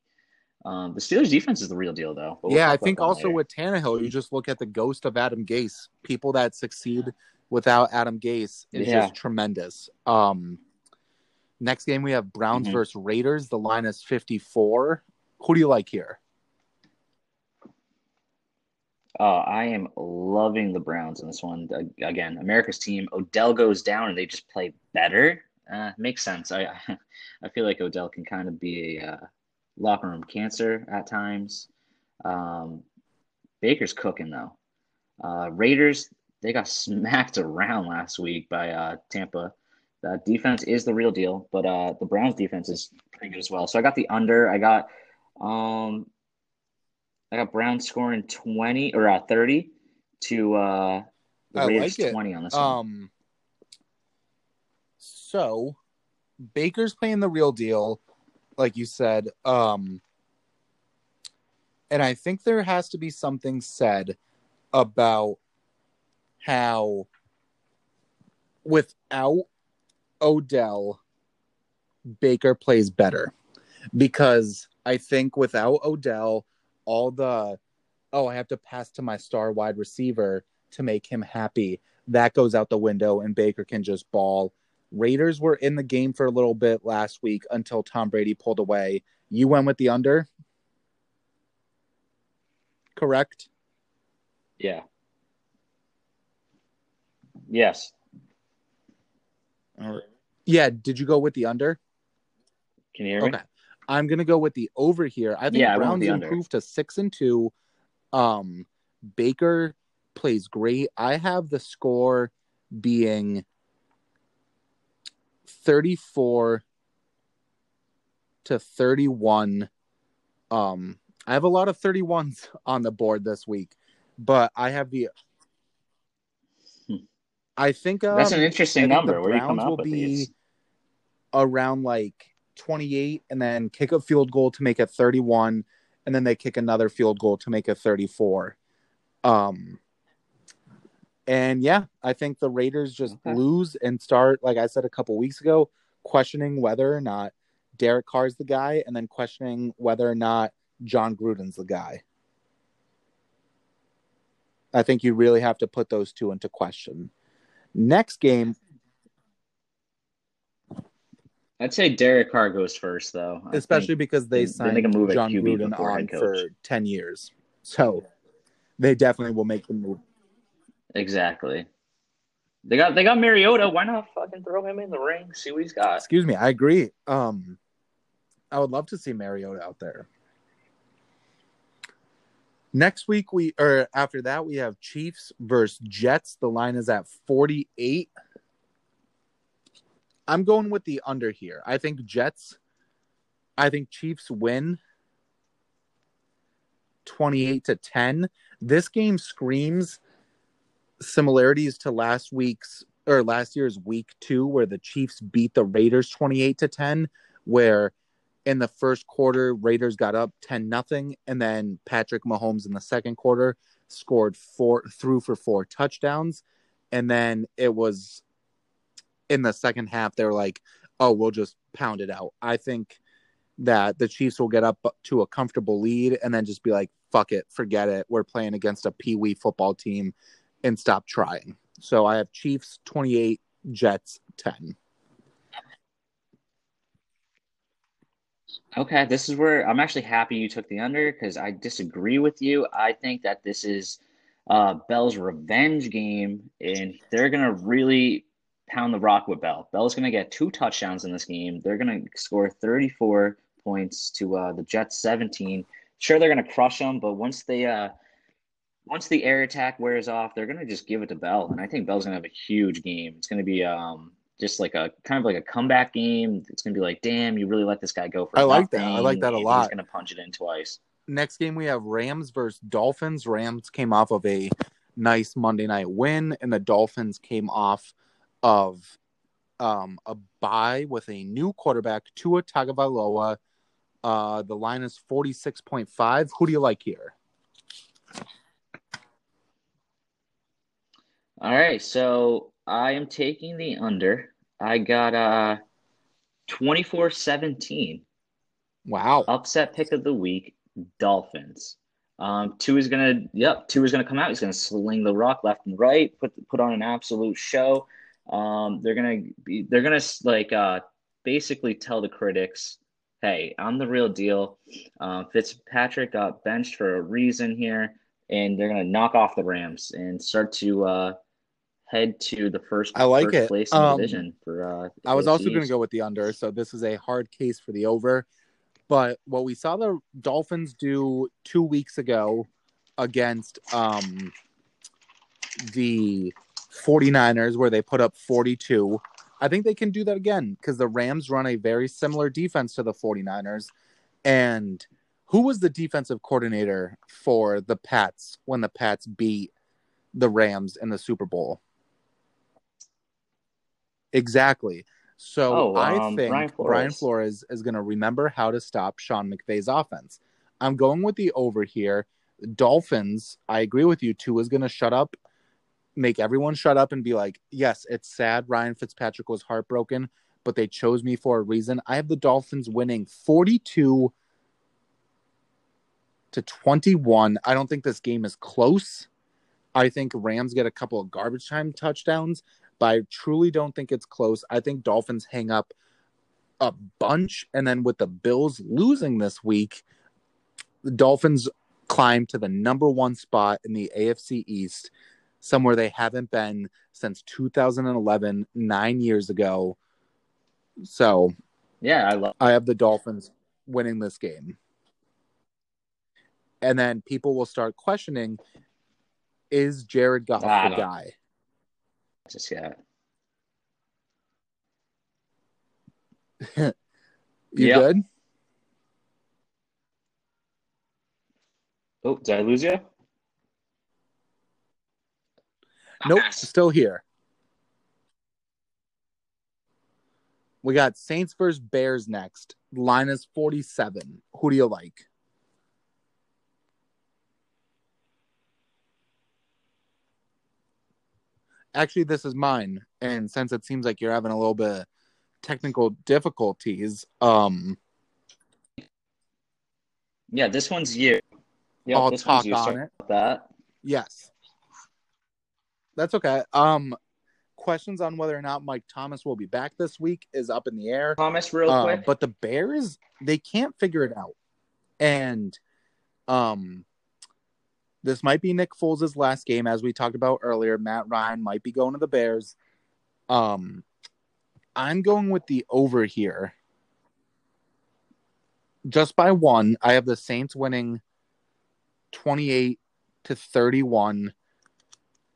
Um, 0.66 0.94
the 0.94 1.00
Steelers 1.00 1.30
defense 1.30 1.62
is 1.62 1.70
the 1.70 1.76
real 1.76 1.94
deal, 1.94 2.14
though. 2.14 2.40
We'll 2.42 2.56
yeah, 2.56 2.72
I 2.72 2.78
think 2.78 3.00
also 3.00 3.24
later. 3.24 3.32
with 3.32 3.48
Tannehill, 3.48 4.02
you 4.02 4.10
just 4.10 4.34
look 4.34 4.50
at 4.50 4.60
the 4.60 4.66
ghost 4.66 5.06
of 5.06 5.18
Adam 5.18 5.46
Gase. 5.46 5.88
People 6.04 6.34
that 6.34 6.56
succeed 6.56 7.06
without 7.50 7.90
Adam 7.94 8.20
Gase 8.20 8.66
is 8.74 8.88
yeah. 8.88 9.02
just 9.02 9.16
tremendous. 9.16 9.90
Um, 10.06 10.60
next 11.60 11.86
game 11.86 12.02
we 12.02 12.12
have 12.12 12.34
Browns 12.34 12.68
mm-hmm. 12.68 12.74
versus 12.74 12.96
Raiders. 12.96 13.50
The 13.50 13.58
line 13.58 13.86
is 13.86 14.04
fifty 14.04 14.40
four. 14.40 15.04
Who 15.40 15.54
do 15.54 15.60
you 15.60 15.68
like 15.68 15.88
here? 15.88 16.20
Uh, 19.20 19.40
I 19.40 19.66
am 19.66 19.88
loving 19.96 20.74
the 20.74 20.80
Browns 20.80 21.22
in 21.22 21.28
this 21.28 21.42
one. 21.42 21.68
Again, 22.04 22.38
America's 22.38 22.78
team. 22.78 23.08
Odell 23.12 23.54
goes 23.54 23.82
down 23.82 24.10
and 24.10 24.18
they 24.18 24.26
just 24.26 24.50
play 24.50 24.74
better. 24.94 25.44
Uh, 25.72 25.92
makes 25.98 26.24
sense. 26.24 26.52
I 26.52 26.68
I 27.44 27.50
feel 27.54 27.66
like 27.66 27.82
Odell 27.82 28.10
can 28.10 28.26
kind 28.26 28.48
of 28.48 28.60
be 28.60 29.00
a 29.00 29.14
uh, 29.14 29.18
locker 29.78 30.08
room 30.08 30.24
cancer 30.24 30.86
at 30.92 31.08
times. 31.08 31.68
Um, 32.24 32.84
Baker's 33.62 33.94
cooking 33.94 34.30
though. 34.30 34.58
Uh, 35.24 35.50
Raiders 35.52 36.10
they 36.42 36.54
got 36.54 36.68
smacked 36.68 37.38
around 37.38 37.88
last 37.88 38.20
week 38.20 38.50
by 38.50 38.72
uh, 38.72 38.96
Tampa. 39.10 39.54
The 40.04 40.22
defense 40.26 40.64
is 40.64 40.86
the 40.86 40.94
real 40.94 41.12
deal, 41.12 41.50
but 41.52 41.66
uh, 41.66 41.94
the 42.00 42.06
Browns 42.06 42.36
defense 42.36 42.70
is 42.70 42.92
pretty 43.14 43.34
good 43.34 43.40
as 43.40 43.50
well. 43.50 43.66
So 43.66 43.80
I 43.80 43.82
got 43.82 43.96
the 43.96 44.08
under. 44.10 44.50
I 44.50 44.60
got 44.60 44.88
um, 45.42 46.06
I 47.32 47.38
got 47.38 47.52
Browns 47.52 47.88
scoring 47.88 48.24
twenty 48.24 48.94
or 48.94 49.10
uh, 49.10 49.20
thirty 49.20 49.72
to 50.22 50.56
uh, 50.56 51.04
the 51.52 51.68
Raiders 51.68 52.00
like 52.00 52.12
twenty 52.12 52.34
on 52.34 52.44
this 52.44 52.54
um, 52.54 52.66
one. 52.66 53.10
So 54.98 55.76
Baker's 56.54 56.96
playing 56.96 57.20
the 57.20 57.30
real 57.30 57.52
deal 57.52 58.00
like 58.58 58.76
you 58.76 58.86
said. 58.86 59.30
Um, 59.46 60.02
and 61.90 62.04
I 62.04 62.16
think 62.16 62.44
there 62.44 62.64
has 62.64 62.90
to 62.90 62.98
be 62.98 63.10
something 63.10 63.62
said 63.62 64.18
about 64.74 65.38
how 66.40 67.08
without 68.64 69.44
Odell, 70.22 71.00
Baker 72.20 72.56
plays 72.56 72.90
better. 72.90 73.32
Because 73.96 74.68
I 74.86 74.98
think 74.98 75.38
without 75.38 75.80
Odell, 75.86 76.46
all 76.88 77.12
the, 77.12 77.60
oh, 78.14 78.28
I 78.28 78.36
have 78.36 78.48
to 78.48 78.58
pass 78.58 78.90
to 78.92 79.04
my 79.04 79.18
star 79.18 79.52
wide 79.52 79.78
receiver 79.78 80.44
to 80.72 80.84
make 80.84 81.06
him 81.06 81.22
happy, 81.22 81.82
that 82.08 82.34
goes 82.34 82.56
out 82.56 82.70
the 82.70 82.78
window 82.78 83.20
and 83.20 83.36
Baker 83.36 83.64
can 83.66 83.84
just 83.84 84.10
ball 84.12 84.54
Raiders 84.92 85.42
were 85.42 85.56
in 85.56 85.76
the 85.76 85.84
game 85.84 86.14
for 86.14 86.26
a 86.26 86.32
little 86.32 86.54
bit 86.54 86.86
last 86.86 87.22
week 87.22 87.44
until 87.52 87.84
Tom 87.84 88.10
Brady 88.10 88.34
pulled 88.34 88.60
away. 88.60 89.04
You 89.30 89.48
went 89.48 89.66
with 89.66 89.78
the 89.78 89.90
under? 89.90 90.28
Correct? 92.96 93.50
Yeah. 94.58 94.82
Yes. 97.50 97.92
All 99.80 99.94
right. 99.94 100.04
Yeah, 100.46 100.70
did 100.70 100.98
you 100.98 101.06
go 101.06 101.20
with 101.20 101.34
the 101.34 101.46
under? 101.46 101.80
Can 102.96 103.06
you 103.06 103.20
hear 103.20 103.30
me? 103.30 103.38
I'm 103.88 104.08
gonna 104.08 104.26
go 104.26 104.38
with 104.38 104.54
the 104.54 104.70
over 104.76 105.06
here. 105.06 105.36
I 105.40 105.50
think 105.50 105.62
yeah, 105.62 105.78
Browns 105.78 106.06
improved 106.06 106.52
to 106.52 106.62
six 106.62 106.98
and 106.98 107.12
two. 107.12 107.52
Um 108.14 108.66
Baker 109.16 109.76
plays 110.16 110.48
great. 110.48 110.90
I 110.98 111.18
have 111.18 111.50
the 111.50 111.60
score 111.60 112.32
being 112.82 113.46
34 115.48 116.64
to 118.46 118.60
31. 118.60 119.70
Um, 120.50 120.98
I 121.26 121.34
have 121.34 121.44
a 121.44 121.50
lot 121.50 121.68
of 121.68 121.80
31s 121.80 122.48
on 122.66 122.82
the 122.82 122.92
board 122.92 123.24
this 123.24 123.48
week, 123.48 123.76
but 124.18 124.52
I 124.56 124.72
have 124.72 124.90
the. 124.90 125.10
Hmm. 126.88 126.96
I 127.56 127.72
think 127.72 128.04
um, 128.04 128.18
that's 128.18 128.32
an 128.32 128.42
interesting 128.42 128.90
number. 128.90 129.22
The 129.22 129.22
Browns 129.22 129.64
will 129.66 129.78
be 129.78 129.92
these? 129.92 130.32
around 131.34 131.84
like 131.84 132.30
28 132.58 133.24
and 133.30 133.42
then 133.42 133.70
kick 133.70 133.92
a 133.92 134.00
field 134.00 134.32
goal 134.32 134.52
to 134.52 134.64
make 134.64 134.80
it 134.80 134.90
31 134.90 135.64
and 136.06 136.16
then 136.16 136.24
they 136.24 136.36
kick 136.36 136.58
another 136.58 136.90
field 136.90 137.20
goal 137.20 137.38
to 137.38 137.50
make 137.50 137.68
it 137.68 137.78
34. 137.78 138.56
Um, 139.24 139.80
and 141.28 141.62
yeah, 141.62 141.86
I 142.02 142.14
think 142.14 142.40
the 142.40 142.50
Raiders 142.50 142.94
just 142.94 143.16
okay. 143.26 143.36
lose 143.36 143.76
and 143.76 144.02
start, 144.02 144.40
like 144.42 144.58
I 144.58 144.68
said 144.68 144.86
a 144.86 144.90
couple 144.90 145.18
weeks 145.18 145.42
ago, 145.42 145.70
questioning 146.04 146.62
whether 146.62 146.96
or 146.96 147.02
not 147.02 147.34
Derek 147.76 148.06
Carr's 148.06 148.38
the 148.38 148.46
guy, 148.46 148.84
and 148.88 148.96
then 148.96 149.08
questioning 149.08 149.74
whether 149.78 150.10
or 150.10 150.16
not 150.16 150.54
Jon 150.84 151.16
Gruden's 151.16 151.58
the 151.58 151.66
guy. 151.66 152.04
I 154.74 154.84
think 154.84 155.04
you 155.04 155.14
really 155.14 155.42
have 155.42 155.58
to 155.60 155.68
put 155.68 155.90
those 155.90 156.14
two 156.14 156.32
into 156.32 156.50
question. 156.50 157.12
Next 157.76 158.20
game. 158.20 158.56
I'd 161.60 161.74
say 161.74 161.90
Derek 161.90 162.32
Carr 162.32 162.52
goes 162.52 162.76
first, 162.76 163.14
though. 163.14 163.42
I 163.52 163.58
Especially 163.58 163.96
because 163.96 164.28
they, 164.28 164.46
signed 164.46 164.78
they 164.78 164.82
signed 164.84 165.12
Jon 165.12 165.32
Gruden 165.32 165.80
on 165.80 166.08
for 166.08 166.50
10 166.64 166.86
years. 166.86 167.32
So 167.64 168.04
they 168.78 168.94
definitely 168.94 169.34
will 169.34 169.46
make 169.46 169.66
the 169.68 169.74
move. 169.74 170.00
Exactly. 170.94 171.66
They 172.64 172.76
got 172.76 172.96
they 172.96 173.04
got 173.04 173.18
Mariota. 173.18 173.70
Why 173.70 173.86
not 173.86 174.08
fucking 174.14 174.44
throw 174.44 174.66
him 174.66 174.80
in 174.80 174.90
the 174.90 175.00
ring? 175.00 175.34
See 175.34 175.52
what 175.52 175.62
he's 175.62 175.74
got. 175.74 175.98
Excuse 175.98 176.26
me. 176.26 176.36
I 176.36 176.50
agree. 176.50 176.92
Um, 177.08 177.58
I 178.52 178.60
would 178.60 178.72
love 178.72 178.88
to 178.88 178.98
see 178.98 179.14
Mariota 179.14 179.64
out 179.64 179.80
there. 179.80 180.08
Next 182.74 183.08
week 183.08 183.32
we 183.32 183.54
or 183.58 183.88
after 183.96 184.22
that 184.24 184.46
we 184.46 184.58
have 184.58 184.80
Chiefs 184.80 185.32
versus 185.40 185.80
Jets. 185.84 186.38
The 186.42 186.50
line 186.50 186.76
is 186.76 186.90
at 186.90 187.08
48. 187.26 188.10
I'm 190.28 190.44
going 190.44 190.70
with 190.70 190.84
the 190.84 191.02
under 191.06 191.32
here. 191.32 191.62
I 191.66 191.78
think 191.78 192.04
Jets 192.06 192.58
I 193.58 193.70
think 193.70 193.90
Chiefs 193.90 194.30
win 194.30 194.78
28 197.06 197.64
to 197.66 197.76
10. 197.76 198.30
This 198.62 198.88
game 198.88 199.18
screams 199.18 200.00
similarities 201.02 201.78
to 201.80 201.92
last 201.92 202.32
week's 202.32 202.84
or 203.08 203.24
last 203.24 203.56
year's 203.56 203.80
week 203.80 204.10
two, 204.20 204.46
where 204.46 204.66
the 204.66 204.78
Chiefs 204.78 205.22
beat 205.22 205.54
the 205.54 205.64
Raiders 205.64 206.10
28 206.10 206.58
to 206.58 206.68
10, 206.68 207.08
where 207.46 207.94
in 208.46 208.60
the 208.60 208.68
first 208.68 209.08
quarter, 209.08 209.56
Raiders 209.56 209.96
got 209.96 210.14
up 210.14 210.34
10 210.42 210.68
nothing, 210.68 211.16
and 211.26 211.42
then 211.42 211.80
Patrick 211.86 212.24
Mahomes 212.24 212.66
in 212.66 212.74
the 212.74 212.82
second 212.82 213.16
quarter 213.16 213.56
scored 213.88 214.36
four 214.36 214.84
through 214.92 215.22
for 215.22 215.38
four 215.38 215.64
touchdowns. 215.64 216.44
And 216.92 217.10
then 217.10 217.46
it 217.56 217.74
was 217.74 218.24
in 219.30 219.42
the 219.42 219.52
second 219.52 219.88
half, 219.88 220.16
they're 220.16 220.34
like, 220.34 220.62
oh, 221.00 221.12
we'll 221.12 221.32
just 221.32 221.56
pound 221.74 222.02
it 222.02 222.10
out. 222.10 222.34
I 222.42 222.58
think 222.58 222.98
that 223.60 223.98
the 223.98 224.08
Chiefs 224.08 224.40
will 224.40 224.48
get 224.48 224.64
up 224.64 224.78
to 225.04 225.22
a 225.22 225.28
comfortable 225.28 225.82
lead 225.82 226.20
and 226.24 226.34
then 226.34 226.46
just 226.46 226.64
be 226.64 226.72
like, 226.72 226.90
fuck 227.12 227.32
it, 227.32 227.46
forget 227.50 227.90
it. 227.90 228.06
We're 228.10 228.24
playing 228.24 228.54
against 228.54 228.86
a 228.86 228.92
pee 228.92 229.16
wee 229.16 229.34
football 229.34 229.74
team 229.74 230.14
and 230.64 230.78
stop 230.78 231.08
trying. 231.08 231.56
So 231.80 232.06
I 232.06 232.18
have 232.18 232.32
Chiefs 232.32 232.80
28, 232.86 233.42
Jets 233.72 234.20
10. 234.38 234.76
Okay, 238.76 239.06
this 239.06 239.28
is 239.28 239.36
where 239.36 239.68
I'm 239.68 239.80
actually 239.80 240.04
happy 240.04 240.36
you 240.36 240.48
took 240.48 240.68
the 240.68 240.80
under 240.80 241.12
because 241.12 241.36
I 241.36 241.52
disagree 241.52 242.20
with 242.20 242.42
you. 242.42 242.68
I 242.74 242.94
think 242.94 243.24
that 243.24 243.44
this 243.44 243.64
is 243.64 244.00
uh, 244.50 244.76
Bell's 244.88 245.18
revenge 245.18 245.90
game, 245.90 246.50
and 246.62 246.94
they're 247.12 247.30
gonna 247.30 247.54
really 247.54 248.27
pound 248.70 248.94
the 248.94 249.00
rock 249.00 249.28
with 249.28 249.42
Bell. 249.42 249.70
Bell's 249.72 249.96
gonna 249.96 250.12
get 250.12 250.32
two 250.32 250.52
touchdowns 250.52 251.06
in 251.06 251.12
this 251.12 251.26
game. 251.26 251.60
They're 251.62 251.78
gonna 251.78 252.02
score 252.16 252.50
34 252.50 253.38
points 253.64 254.10
to 254.12 254.38
uh, 254.38 254.54
the 254.54 254.64
Jets 254.64 255.02
17. 255.02 255.66
Sure, 256.00 256.20
they're 256.20 256.30
gonna 256.30 256.44
crush 256.44 256.80
them, 256.80 257.00
but 257.00 257.14
once 257.14 257.44
they 257.44 257.66
uh, 257.66 257.90
once 258.86 259.08
the 259.08 259.24
air 259.24 259.44
attack 259.44 259.80
wears 259.80 260.08
off, 260.08 260.34
they're 260.36 260.46
gonna 260.46 260.66
just 260.66 260.88
give 260.88 261.02
it 261.02 261.10
to 261.10 261.16
Bell, 261.16 261.50
and 261.52 261.60
I 261.60 261.68
think 261.68 261.88
Bell's 261.88 262.06
gonna 262.06 262.16
have 262.16 262.26
a 262.26 262.30
huge 262.48 262.84
game. 262.84 263.16
It's 263.18 263.28
gonna 263.28 263.44
be 263.44 263.64
um 263.64 264.12
just 264.40 264.60
like 264.60 264.76
a 264.76 264.92
kind 265.04 265.20
of 265.20 265.26
like 265.26 265.36
a 265.36 265.42
comeback 265.42 265.94
game. 265.94 266.44
It's 266.50 266.62
gonna 266.62 266.74
be 266.74 266.80
like, 266.80 267.02
damn, 267.02 267.38
you 267.38 267.48
really 267.48 267.64
let 267.64 267.82
this 267.82 267.92
guy 267.92 268.08
go 268.08 268.26
for. 268.26 268.38
I 268.38 268.44
like 268.44 268.70
that. 268.72 268.84
I 268.84 269.00
like 269.00 269.20
that 269.22 269.34
a 269.34 269.38
lot. 269.38 269.62
He's 269.62 269.70
gonna 269.70 269.84
punch 269.84 270.12
it 270.12 270.20
in 270.20 270.32
twice. 270.32 270.80
Next 271.08 271.38
game 271.38 271.56
we 271.56 271.66
have 271.66 271.84
Rams 271.84 272.32
versus 272.32 272.60
Dolphins. 272.60 273.26
Rams 273.26 273.70
came 273.70 273.94
off 273.94 274.12
of 274.12 274.26
a 274.26 274.50
nice 274.96 275.36
Monday 275.36 275.68
night 275.68 275.90
win, 275.90 276.36
and 276.42 276.52
the 276.52 276.60
Dolphins 276.60 277.18
came 277.18 277.50
off 277.50 277.94
of 278.48 278.98
um, 279.60 280.00
a 280.06 280.16
bye 280.40 280.86
with 280.88 281.10
a 281.10 281.26
new 281.26 281.52
quarterback, 281.52 282.04
Tua 282.16 282.44
Tagovailoa. 282.44 283.36
Uh, 284.02 284.42
the 284.44 284.56
line 284.56 284.84
is 284.84 284.98
46.5. 285.12 286.30
Who 286.40 286.46
do 286.46 286.52
you 286.54 286.62
like 286.62 286.82
here? 286.82 287.14
All 291.42 291.52
right, 291.52 291.82
so 291.82 292.54
I 292.66 292.94
am 292.94 293.08
taking 293.08 293.58
the 293.58 293.78
under. 293.78 294.34
I 294.62 294.78
got 294.78 295.14
uh 295.14 295.58
24-17. 296.50 298.02
Wow. 298.86 299.26
Upset 299.28 299.76
pick 299.76 299.92
of 299.92 300.06
the 300.06 300.14
week, 300.14 300.56
Dolphins. 301.00 301.76
Um, 302.18 302.56
Tua 302.58 302.80
is 302.80 302.88
gonna, 302.88 303.24
yep, 303.34 303.68
Tua 303.68 303.84
is 303.84 303.92
gonna 303.92 304.06
come 304.06 304.20
out. 304.20 304.30
He's 304.30 304.40
gonna 304.40 304.54
sling 304.54 305.04
the 305.04 305.14
rock 305.14 305.42
left 305.44 305.66
and 305.66 305.78
right, 305.78 306.18
put 306.18 306.32
put 306.48 306.62
on 306.62 306.72
an 306.72 306.82
absolute 306.82 307.38
show. 307.38 307.88
Um, 308.30 308.82
they're 308.82 308.96
gonna 308.96 309.22
be, 309.44 309.66
they're 309.70 309.82
gonna 309.82 310.02
like 310.24 310.52
uh, 310.54 310.82
basically 311.24 311.74
tell 311.74 312.02
the 312.02 312.10
critics, 312.10 312.78
"Hey, 313.22 313.56
I'm 313.58 313.78
the 313.78 313.88
real 313.88 314.10
deal." 314.10 314.60
Uh, 315.00 315.24
Fitzpatrick 315.32 316.12
got 316.14 316.44
benched 316.44 316.76
for 316.76 316.98
a 316.98 317.02
reason 317.02 317.56
here, 317.56 317.94
and 318.30 318.60
they're 318.60 318.70
gonna 318.70 318.84
knock 318.84 319.16
off 319.16 319.36
the 319.36 319.44
Rams 319.44 319.92
and 319.94 320.22
start 320.22 320.52
to 320.54 320.86
uh, 320.86 321.14
head 321.86 322.20
to 322.20 322.50
the 322.50 322.60
first. 322.60 322.94
I 322.98 323.06
like 323.06 323.26
first 323.26 323.36
it. 323.36 323.48
place 323.48 323.72
in 323.72 323.80
the 323.80 323.86
Um, 323.86 323.98
division 323.98 324.34
for. 324.44 324.86
Uh, 324.86 324.90
I 325.06 325.16
was 325.16 325.28
also 325.28 325.46
going 325.46 325.62
to 325.62 325.68
go 325.68 325.78
with 325.78 325.92
the 325.92 326.02
under, 326.02 326.34
so 326.34 326.52
this 326.52 326.74
is 326.74 326.84
a 326.84 326.96
hard 326.96 327.32
case 327.32 327.60
for 327.60 327.72
the 327.72 327.86
over. 327.86 328.26
But 328.90 329.20
what 329.26 329.44
we 329.44 329.56
saw 329.56 329.76
the 329.78 330.00
Dolphins 330.20 330.74
do 330.74 331.28
two 331.44 331.62
weeks 331.64 331.98
ago 331.98 332.48
against 332.98 333.60
um, 333.74 334.32
the 335.74 336.34
49ers, 336.78 337.58
where 337.58 337.70
they 337.70 337.82
put 337.82 338.02
up 338.02 338.16
42, 338.16 339.00
I 339.40 339.48
think 339.48 339.66
they 339.66 339.76
can 339.76 339.92
do 339.92 340.04
that 340.06 340.18
again 340.18 340.58
because 340.60 340.78
the 340.78 340.88
Rams 340.88 341.30
run 341.30 341.46
a 341.46 341.56
very 341.56 341.88
similar 341.88 342.30
defense 342.30 342.76
to 342.76 342.84
the 342.84 342.94
49ers. 342.94 343.68
And 344.26 344.86
who 345.26 345.42
was 345.42 345.60
the 345.60 345.70
defensive 345.70 346.22
coordinator 346.22 346.98
for 347.08 347.62
the 347.62 347.76
Pats 347.76 348.38
when 348.46 348.62
the 348.62 348.70
Pats 348.70 349.06
beat 349.06 349.52
the 350.14 350.30
Rams 350.30 350.78
in 350.82 350.90
the 350.90 350.98
Super 350.98 351.26
Bowl? 351.26 351.62
Exactly. 354.14 354.86
So 355.18 355.74
Oh, 355.74 355.76
I 355.76 355.98
um, 355.98 356.16
think 356.16 356.30
Brian 356.30 356.52
Brian 356.58 356.92
Flores. 356.92 357.00
Flores 357.00 357.44
is 357.50 357.62
going 357.62 357.74
to 357.74 357.82
remember 357.82 358.30
how 358.30 358.52
to 358.52 358.62
stop 358.62 359.00
Sean 359.00 359.32
McVay's 359.32 359.68
offense. 359.68 360.20
I'm 360.62 360.76
going 360.76 361.02
with 361.02 361.16
the 361.16 361.32
over 361.34 361.64
here. 361.64 362.06
Dolphins, 362.56 363.38
I 363.50 363.62
agree 363.62 363.86
with 363.86 364.04
you. 364.04 364.14
Tua 364.14 364.42
is 364.42 364.50
going 364.50 364.62
to 364.62 364.70
shut 364.70 364.94
up, 364.94 365.16
make 365.98 366.20
everyone 366.20 366.56
shut 366.56 366.78
up 366.78 366.92
and 366.92 367.04
be 367.04 367.14
like, 367.14 367.40
yes, 367.52 367.86
it's 367.90 368.16
sad. 368.16 368.46
Ryan 368.48 368.76
Fitzpatrick 368.76 369.30
was 369.30 369.42
heartbroken, 369.42 370.10
but 370.44 370.56
they 370.56 370.68
chose 370.68 371.04
me 371.04 371.16
for 371.16 371.40
a 371.40 371.44
reason. 371.44 371.82
I 371.88 371.96
have 371.96 372.08
the 372.08 372.16
Dolphins 372.16 372.70
winning 372.70 373.06
42 373.06 374.14
to 376.32 376.42
21. 376.42 377.38
I 377.44 377.54
don't 377.54 377.68
think 377.68 377.84
this 377.84 378.00
game 378.00 378.26
is 378.26 378.36
close. 378.36 379.08
I 379.74 379.90
think 379.90 380.12
Rams 380.16 380.54
get 380.54 380.66
a 380.66 380.72
couple 380.72 381.00
of 381.00 381.12
garbage 381.12 381.48
time 381.48 381.74
touchdowns, 381.74 382.44
but 382.80 382.86
I 382.86 383.02
truly 383.10 383.52
don't 383.52 383.76
think 383.76 383.92
it's 383.92 384.06
close. 384.06 384.44
I 384.50 384.60
think 384.60 384.84
Dolphins 384.84 385.28
hang 385.30 385.52
up 385.52 385.74
a 386.60 386.74
bunch. 387.00 387.48
And 387.54 387.68
then 387.68 387.84
with 387.84 387.98
the 387.98 388.08
Bills 388.08 388.62
losing 388.68 389.18
this 389.18 389.44
week, 389.44 389.84
the 390.84 390.92
Dolphins 390.92 391.50
climb 391.88 392.26
to 392.28 392.38
the 392.38 392.50
number 392.50 392.90
one 392.90 393.16
spot 393.16 393.60
in 393.66 393.74
the 393.74 393.92
AFC 393.98 394.44
East, 394.48 394.92
somewhere 395.40 395.76
they 395.76 395.90
haven't 395.90 396.32
been 396.32 396.70
since 396.92 397.22
2011, 397.24 398.48
nine 398.56 399.00
years 399.02 399.30
ago. 399.30 399.78
So 400.84 401.34
Yeah, 401.82 402.10
I 402.10 402.16
love. 402.16 402.36
I 402.40 402.52
have 402.52 402.66
the 402.66 402.76
Dolphins 402.76 403.32
winning 403.66 404.00
this 404.00 404.18
game. 404.18 404.58
And 406.62 406.78
then 406.78 407.04
people 407.06 407.36
will 407.36 407.46
start 407.46 407.76
questioning 407.76 408.38
is 409.50 409.84
Jared 409.84 410.26
Goff 410.26 410.42
the 410.42 410.76
guy? 410.76 411.14
Just 412.30 412.52
yeah. 412.52 412.74
You 417.54 417.68
Yep. 417.68 417.82
good? 417.82 418.04
Oh, 422.04 422.18
did 422.18 422.40
I 422.40 422.42
lose 422.42 422.64
you? 422.64 422.80
Nope, 426.06 426.22
still 426.32 426.70
here. 426.70 427.04
We 430.64 430.74
got 430.74 430.98
Saints 430.98 431.34
versus 431.38 431.60
Bears 431.60 432.08
next. 432.08 432.56
Line 432.74 433.10
is 433.10 433.28
47. 433.34 434.22
Who 434.42 434.50
do 434.50 434.56
you 434.56 434.66
like? 434.68 435.06
Actually, 441.74 442.04
this 442.06 442.26
is 442.26 442.34
mine. 442.36 442.82
And 443.02 443.30
since 443.30 443.52
it 443.52 443.66
seems 443.66 443.86
like 443.86 444.02
you're 444.02 444.12
having 444.12 444.32
a 444.32 444.38
little 444.38 444.56
bit 444.56 444.70
of 444.82 444.86
technical 445.44 445.92
difficulties, 446.06 447.06
um, 447.22 447.78
Yeah, 450.32 450.48
this 450.50 450.70
one's 450.70 450.98
you. 450.98 451.20
Yeah, 451.86 451.98
I'll 452.00 452.12
this 452.12 452.24
talk 452.24 452.44
one's 452.44 452.46
you. 452.48 452.56
on 452.56 452.78
it. 452.80 452.90
that. 453.08 453.48
Yes. 453.84 454.32
That's 455.98 456.14
okay. 456.14 456.44
Um 456.54 456.96
questions 457.58 458.00
on 458.00 458.16
whether 458.16 458.38
or 458.38 458.42
not 458.42 458.64
Mike 458.64 458.84
Thomas 458.88 459.26
will 459.26 459.36
be 459.36 459.48
back 459.48 459.74
this 459.78 460.00
week 460.00 460.26
is 460.32 460.50
up 460.50 460.68
in 460.68 460.78
the 460.78 460.90
air. 460.90 461.16
Thomas, 461.16 461.52
real 461.52 461.70
Uh, 461.72 461.84
quick. 461.84 462.06
but 462.06 462.20
the 462.22 462.28
Bears, 462.30 462.98
they 463.22 463.38
can't 463.40 463.76
figure 463.78 464.04
it 464.06 464.16
out. 464.16 464.36
And 465.00 465.58
um 466.30 466.86
this 468.04 468.24
might 468.24 468.42
be 468.42 468.54
Nick 468.54 468.70
Foles' 468.82 469.18
last 469.18 469.46
game 469.46 469.68
as 469.68 469.84
we 469.84 469.92
talked 469.92 470.16
about 470.16 470.40
earlier. 470.44 470.78
Matt 470.78 471.06
Ryan 471.10 471.44
might 471.44 471.64
be 471.64 471.72
going 471.74 471.94
to 471.94 472.00
the 472.00 472.08
Bears. 472.08 472.56
Um 473.28 473.84
I'm 474.76 475.02
going 475.02 475.32
with 475.32 475.46
the 475.48 475.66
over 475.70 476.06
here. 476.06 476.54
Just 478.88 479.16
by 479.16 479.32
one. 479.32 479.76
I 479.82 479.94
have 479.94 480.06
the 480.06 480.16
Saints 480.16 480.56
winning 480.56 481.02
28 482.14 482.80
to 483.26 483.36
31 483.36 484.34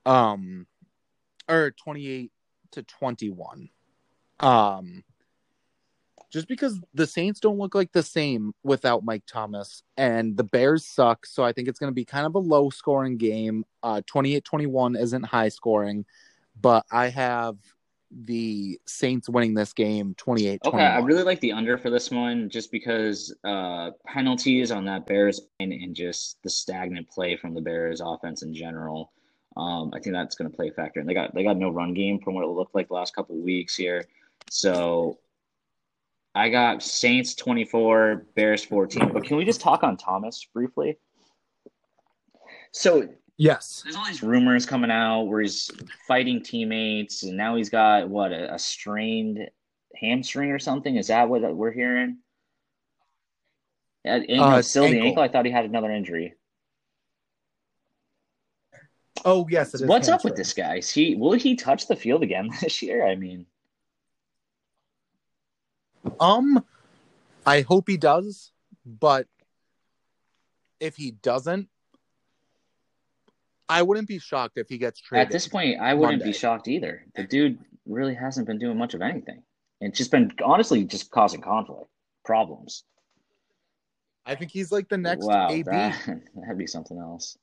um 0.06 0.66
or 1.50 1.72
28 1.72 2.32
to 2.72 2.84
21 2.84 3.70
um 4.40 5.04
just 6.32 6.48
because 6.48 6.80
the 6.94 7.06
saints 7.06 7.42
don't 7.42 7.58
look 7.58 7.76
like 7.76 7.92
the 7.92 8.04
same 8.04 8.54
without 8.64 9.04
mike 9.04 9.24
thomas 9.28 9.84
and 9.98 10.38
the 10.38 10.44
bears 10.44 10.86
suck 10.86 11.26
so 11.26 11.44
i 11.44 11.52
think 11.52 11.68
it's 11.68 11.80
going 11.80 11.92
to 11.92 11.96
be 11.96 12.06
kind 12.06 12.26
of 12.26 12.36
a 12.36 12.40
low 12.40 12.70
scoring 12.70 13.18
game. 13.18 13.66
Uh 13.84 14.02
28-21 14.10 15.00
isn't 15.00 15.24
high 15.24 15.50
scoring 15.50 16.06
but 16.60 16.86
i 16.92 17.08
have 17.08 17.58
the 18.26 18.80
saints 18.86 19.30
winning 19.30 19.54
this 19.54 19.74
game 19.74 20.14
28 20.18 20.62
Okay, 20.66 20.78
I 20.78 21.00
really 21.00 21.24
like 21.24 21.40
the 21.40 21.54
under 21.54 21.78
for 21.78 21.90
this 21.90 22.12
one 22.12 22.50
just 22.50 22.72
because 22.72 23.34
uh, 23.44 23.92
penalties 24.06 24.72
on 24.72 24.86
that 24.86 25.06
Bears 25.06 25.42
and 25.60 25.96
just 25.96 26.38
the 26.44 26.50
stagnant 26.50 27.10
play 27.10 27.38
from 27.38 27.54
the 27.54 27.62
Bears 27.62 28.02
offense 28.04 28.44
in 28.44 28.54
general. 28.54 29.12
Um, 29.58 29.92
I 29.94 30.00
think 30.00 30.14
that's 30.14 30.36
going 30.36 30.50
to 30.50 30.56
play 30.56 30.70
a 30.70 30.72
factor. 30.72 31.00
And 31.00 31.10
they 31.10 31.14
got 31.14 31.34
they 31.36 31.44
got 31.44 31.58
no 31.58 31.70
run 31.70 31.94
game 31.94 32.20
from 32.20 32.36
what 32.36 32.44
it 32.44 32.48
looked 32.48 32.74
like 32.74 32.88
the 32.88 32.94
last 32.94 33.14
couple 33.16 33.36
of 33.36 33.42
weeks 33.42 33.76
here. 33.76 34.06
So 34.50 35.20
I 36.34 36.50
got 36.50 36.82
Saints 36.82 37.36
24, 37.36 38.28
Bears 38.36 38.64
14. 38.64 39.12
But 39.12 39.26
can 39.26 39.36
we 39.38 39.44
just 39.44 39.60
talk 39.62 39.84
on 39.84 39.98
Thomas 39.98 40.46
briefly? 40.54 40.98
So 42.72 43.08
yes 43.38 43.82
there's 43.84 43.96
all 43.96 44.06
these 44.06 44.22
rumors 44.22 44.66
coming 44.66 44.92
out 44.92 45.24
where 45.24 45.42
he's 45.42 45.72
fighting 46.08 46.44
teammates, 46.44 47.24
and 47.24 47.36
now 47.36 47.56
he's 47.56 47.70
got 47.70 48.08
what 48.08 48.32
a, 48.32 48.54
a 48.54 48.60
strained 48.60 49.40
hamstring 49.96 50.52
or 50.52 50.60
something. 50.60 50.96
Is 50.96 51.08
that 51.08 51.28
what 51.28 51.42
we're 51.56 51.72
hearing? 51.72 52.18
Uh, 54.06 54.20
ankle, 54.30 54.44
Uh, 54.44 54.58
it's 54.60 54.68
still 54.70 54.84
the 54.84 54.90
ankle. 54.90 55.08
ankle. 55.08 55.24
I 55.24 55.28
thought 55.28 55.46
he 55.46 55.52
had 55.52 55.66
another 55.66 55.92
injury. 55.92 56.34
Oh 59.26 59.48
yes 59.50 59.74
it 59.74 59.82
is 59.82 59.88
What's 59.88 60.10
up 60.10 60.24
with 60.24 60.36
this 60.36 60.54
guy? 60.54 60.78
Is 60.78 60.90
he 60.90 61.16
will 61.16 61.34
he 61.34 61.56
touch 61.56 61.88
the 61.88 61.96
field 61.96 62.24
again 62.24 62.50
this 62.62 62.82
year? 62.82 63.06
I 63.06 63.16
mean, 63.16 63.46
Um, 66.20 66.64
I 67.46 67.62
hope 67.62 67.88
he 67.88 67.98
does, 67.98 68.52
but 68.86 69.28
if 70.80 70.96
he 70.96 71.12
doesn't, 71.12 71.70
I 73.70 73.84
wouldn't 73.84 74.08
be 74.08 74.20
shocked 74.20 74.58
if 74.58 74.68
he 74.68 74.78
gets 74.78 75.00
traded. 75.00 75.28
at 75.28 75.32
this 75.32 75.48
point, 75.48 75.80
I 75.80 75.94
wouldn't 75.94 76.20
Monday. 76.20 76.34
be 76.34 76.38
shocked 76.38 76.68
either. 76.68 77.06
The 77.16 77.24
dude 77.24 77.60
really 77.86 78.14
hasn't 78.16 78.48
been 78.48 78.58
doing 78.60 78.78
much 78.78 78.94
of 78.94 79.02
anything. 79.02 79.44
It's 79.80 79.98
just 79.98 80.12
been 80.12 80.32
honestly 80.44 80.84
just 80.84 81.10
causing 81.10 81.42
conflict, 81.42 81.88
problems. 82.26 82.84
I 84.26 84.36
think 84.36 84.52
he's 84.52 84.72
like 84.72 84.90
the 84.90 84.98
next 84.98 85.26
wow, 85.26 85.50
AB. 85.50 85.64
that, 85.64 85.98
that'd 86.36 86.58
be 86.58 86.68
something 86.68 86.98
else. 86.98 87.38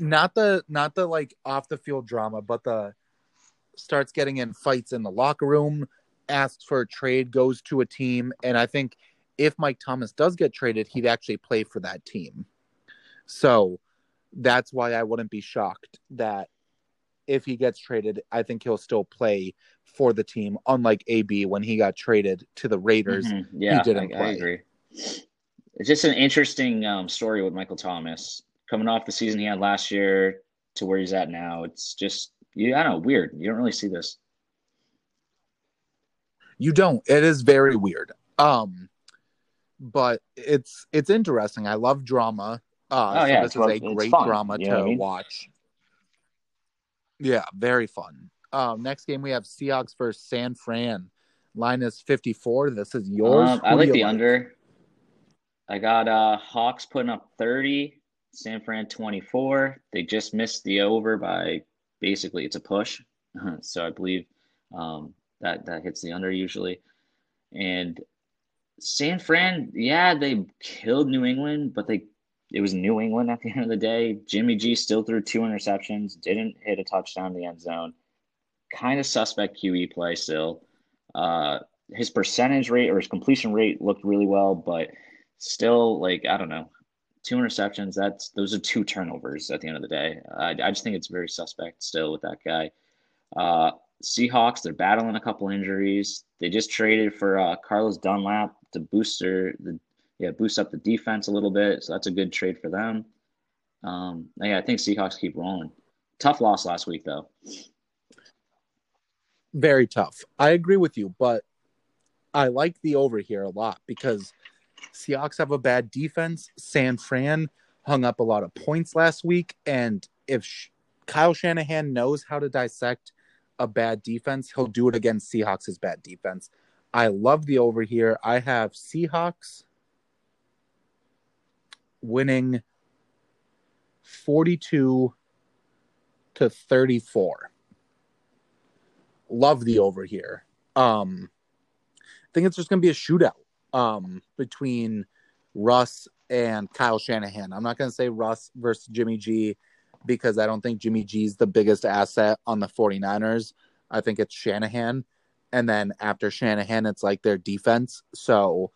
Not 0.00 0.34
the 0.34 0.62
not 0.68 0.94
the 0.94 1.06
like 1.06 1.34
off 1.44 1.68
the 1.68 1.76
field 1.76 2.06
drama, 2.06 2.40
but 2.40 2.62
the 2.64 2.94
starts 3.76 4.12
getting 4.12 4.38
in 4.38 4.52
fights 4.52 4.92
in 4.92 5.02
the 5.02 5.10
locker 5.10 5.46
room, 5.46 5.88
asks 6.28 6.64
for 6.64 6.80
a 6.80 6.86
trade, 6.86 7.30
goes 7.30 7.62
to 7.62 7.80
a 7.80 7.86
team, 7.86 8.32
and 8.42 8.56
I 8.56 8.66
think 8.66 8.96
if 9.38 9.54
Mike 9.58 9.78
Thomas 9.84 10.12
does 10.12 10.34
get 10.34 10.52
traded, 10.52 10.88
he'd 10.88 11.06
actually 11.06 11.36
play 11.36 11.64
for 11.64 11.80
that 11.80 12.04
team. 12.04 12.44
So 13.26 13.78
that's 14.32 14.72
why 14.72 14.92
I 14.92 15.04
wouldn't 15.04 15.30
be 15.30 15.40
shocked 15.40 16.00
that 16.10 16.48
if 17.26 17.44
he 17.44 17.56
gets 17.56 17.78
traded, 17.78 18.22
I 18.32 18.42
think 18.42 18.64
he'll 18.64 18.78
still 18.78 19.04
play 19.04 19.54
for 19.84 20.12
the 20.12 20.24
team. 20.24 20.58
Unlike 20.66 21.04
AB 21.06 21.46
when 21.46 21.62
he 21.62 21.76
got 21.76 21.94
traded 21.94 22.46
to 22.56 22.68
the 22.68 22.78
Raiders, 22.78 23.26
Mm-hmm. 23.26 23.62
Yeah, 23.62 23.76
he 23.76 23.82
didn't 23.82 24.14
I, 24.14 24.24
I 24.24 24.28
agree. 24.30 24.60
It's 24.90 25.86
just 25.86 26.04
an 26.04 26.14
interesting 26.14 26.84
um, 26.84 27.08
story 27.08 27.42
with 27.42 27.54
Michael 27.54 27.76
Thomas 27.76 28.42
coming 28.70 28.88
off 28.88 29.04
the 29.04 29.12
season 29.12 29.40
he 29.40 29.46
had 29.46 29.60
last 29.60 29.90
year 29.90 30.40
to 30.76 30.86
where 30.86 30.98
he's 30.98 31.12
at 31.12 31.30
now. 31.30 31.64
It's 31.64 31.94
just, 31.94 32.32
you, 32.54 32.74
I 32.74 32.82
don't 32.82 32.92
know, 32.92 32.98
weird. 32.98 33.32
You 33.36 33.48
don't 33.48 33.56
really 33.56 33.72
see 33.72 33.88
this. 33.88 34.18
You 36.58 36.72
don't. 36.72 37.02
It 37.08 37.22
is 37.24 37.42
very 37.42 37.76
weird. 37.76 38.12
Um, 38.38 38.88
but 39.80 40.20
it's 40.36 40.86
it's 40.92 41.08
interesting. 41.08 41.68
I 41.68 41.74
love 41.74 42.04
drama. 42.04 42.60
Uh, 42.90 43.14
Oh, 43.16 43.20
so 43.20 43.26
yeah, 43.26 43.42
this 43.42 43.54
is 43.54 43.62
a 43.62 43.94
great 43.94 44.10
fun, 44.10 44.26
drama 44.26 44.56
you 44.58 44.66
to 44.66 44.72
I 44.78 44.82
mean? 44.82 44.98
watch. 44.98 45.48
Yeah, 47.20 47.44
very 47.56 47.86
fun. 47.86 48.30
Um, 48.52 48.82
next 48.82 49.04
game 49.04 49.22
we 49.22 49.30
have 49.30 49.44
Seahawks 49.44 49.96
versus 49.96 50.22
San 50.22 50.54
Fran. 50.54 51.10
Line 51.54 51.82
is 51.82 52.00
fifty 52.00 52.32
four. 52.32 52.70
This 52.70 52.94
is 52.94 53.08
yours. 53.08 53.50
Um, 53.50 53.60
I 53.62 53.74
like 53.74 53.92
the 53.92 54.04
under. 54.04 54.54
I 55.68 55.78
got 55.78 56.08
uh, 56.08 56.38
Hawks 56.38 56.86
putting 56.86 57.10
up 57.10 57.30
30, 57.38 57.97
San 58.32 58.60
Fran 58.60 58.86
24. 58.86 59.80
They 59.92 60.02
just 60.02 60.34
missed 60.34 60.64
the 60.64 60.80
over 60.82 61.16
by 61.16 61.62
basically 62.00 62.44
it's 62.44 62.56
a 62.56 62.60
push. 62.60 63.00
So 63.60 63.86
I 63.86 63.90
believe 63.90 64.26
um, 64.76 65.14
that 65.40 65.66
that 65.66 65.82
hits 65.82 66.02
the 66.02 66.12
under 66.12 66.30
usually. 66.30 66.80
And 67.52 68.00
San 68.80 69.18
Fran, 69.18 69.70
yeah, 69.74 70.14
they 70.14 70.44
killed 70.60 71.08
New 71.08 71.24
England, 71.24 71.74
but 71.74 71.86
they 71.86 72.04
it 72.50 72.60
was 72.60 72.74
New 72.74 73.00
England 73.00 73.30
at 73.30 73.40
the 73.40 73.50
end 73.54 73.62
of 73.62 73.68
the 73.68 73.76
day. 73.76 74.18
Jimmy 74.26 74.56
G 74.56 74.74
still 74.74 75.02
threw 75.02 75.20
two 75.20 75.40
interceptions, 75.40 76.20
didn't 76.20 76.56
hit 76.60 76.78
a 76.78 76.84
touchdown 76.84 77.32
in 77.32 77.34
the 77.34 77.46
end 77.46 77.60
zone. 77.60 77.94
Kind 78.74 79.00
of 79.00 79.06
suspect 79.06 79.60
QB 79.62 79.92
play 79.92 80.14
still. 80.14 80.62
Uh, 81.14 81.60
his 81.90 82.10
percentage 82.10 82.70
rate 82.70 82.90
or 82.90 82.98
his 82.98 83.08
completion 83.08 83.52
rate 83.52 83.80
looked 83.80 84.04
really 84.04 84.26
well, 84.26 84.54
but 84.54 84.90
still, 85.38 86.00
like 86.00 86.26
I 86.28 86.36
don't 86.36 86.48
know, 86.50 86.70
two 87.22 87.36
interceptions. 87.36 87.94
That's 87.94 88.30
those 88.30 88.54
are 88.54 88.58
two 88.58 88.84
turnovers 88.84 89.50
at 89.50 89.60
the 89.60 89.68
end 89.68 89.76
of 89.76 89.82
the 89.82 89.88
day. 89.88 90.20
I, 90.36 90.50
I 90.50 90.70
just 90.70 90.84
think 90.84 90.96
it's 90.96 91.08
very 91.08 91.28
suspect 91.28 91.82
still 91.82 92.12
with 92.12 92.22
that 92.22 92.38
guy. 92.44 92.70
Uh, 93.36 93.72
Seahawks, 94.02 94.62
they're 94.62 94.72
battling 94.72 95.16
a 95.16 95.20
couple 95.20 95.48
injuries. 95.48 96.24
They 96.40 96.48
just 96.48 96.70
traded 96.70 97.14
for 97.14 97.38
uh, 97.38 97.56
Carlos 97.56 97.98
Dunlap 97.98 98.54
to 98.72 98.80
boost 98.80 99.20
their 99.20 99.54
the 99.60 99.78
yeah 100.18 100.30
boost 100.30 100.58
up 100.58 100.70
the 100.70 100.78
defense 100.78 101.28
a 101.28 101.32
little 101.32 101.50
bit. 101.50 101.84
So 101.84 101.92
that's 101.92 102.06
a 102.06 102.12
good 102.12 102.32
trade 102.32 102.58
for 102.60 102.70
them. 102.70 103.04
Um, 103.84 104.28
yeah, 104.42 104.58
I 104.58 104.62
think 104.62 104.78
Seahawks 104.78 105.18
keep 105.18 105.36
rolling. 105.36 105.70
Tough 106.18 106.40
loss 106.40 106.64
last 106.66 106.86
week 106.86 107.04
though. 107.04 107.28
Very 109.54 109.86
tough. 109.86 110.24
I 110.38 110.50
agree 110.50 110.76
with 110.76 110.98
you, 110.98 111.14
but 111.18 111.44
I 112.34 112.48
like 112.48 112.80
the 112.82 112.96
over 112.96 113.18
here 113.18 113.42
a 113.42 113.50
lot 113.50 113.80
because 113.86 114.32
Seahawks 114.94 115.38
have 115.38 115.50
a 115.50 115.58
bad 115.58 115.90
defense. 115.90 116.50
San 116.58 116.96
Fran 116.96 117.48
hung 117.82 118.04
up 118.04 118.20
a 118.20 118.24
lot 118.24 118.42
of 118.42 118.54
points 118.54 118.94
last 118.94 119.24
week, 119.24 119.54
and 119.66 120.06
if 120.26 120.44
Sh- 120.44 120.68
Kyle 121.06 121.34
Shanahan 121.34 121.92
knows 121.92 122.24
how 122.28 122.38
to 122.38 122.48
dissect 122.48 123.12
a 123.58 123.66
bad 123.66 124.02
defense, 124.02 124.52
he'll 124.54 124.66
do 124.66 124.88
it 124.88 124.94
against 124.94 125.32
Seahawks' 125.32 125.80
bad 125.80 126.02
defense. 126.02 126.50
I 126.92 127.08
love 127.08 127.46
the 127.46 127.58
over 127.58 127.82
here. 127.82 128.18
I 128.22 128.40
have 128.40 128.72
Seahawks 128.72 129.64
winning 132.00 132.62
42 134.02 135.14
to 136.34 136.50
34 136.50 137.50
love 139.30 139.64
the 139.64 139.78
over 139.78 140.04
here. 140.04 140.44
Um, 140.76 141.30
I 142.00 142.28
think 142.32 142.46
it's 142.46 142.56
just 142.56 142.68
going 142.68 142.80
to 142.80 142.86
be 142.86 142.90
a 142.90 142.94
shootout 142.94 143.32
um, 143.72 144.22
between 144.36 145.06
Russ 145.54 146.08
and 146.30 146.72
Kyle 146.72 146.98
Shanahan. 146.98 147.52
I'm 147.52 147.62
not 147.62 147.78
going 147.78 147.90
to 147.90 147.94
say 147.94 148.08
Russ 148.08 148.50
versus 148.54 148.86
Jimmy 148.86 149.16
G 149.16 149.56
because 150.06 150.38
I 150.38 150.46
don't 150.46 150.60
think 150.60 150.80
Jimmy 150.80 151.04
G 151.04 151.24
is 151.24 151.36
the 151.36 151.46
biggest 151.46 151.84
asset 151.84 152.38
on 152.46 152.60
the 152.60 152.68
49ers. 152.68 153.52
I 153.90 154.00
think 154.00 154.18
it's 154.18 154.34
Shanahan. 154.34 155.04
And 155.52 155.68
then 155.68 155.92
after 156.00 156.30
Shanahan, 156.30 156.86
it's 156.86 157.02
like 157.02 157.22
their 157.22 157.38
defense. 157.38 158.02
So, 158.14 158.70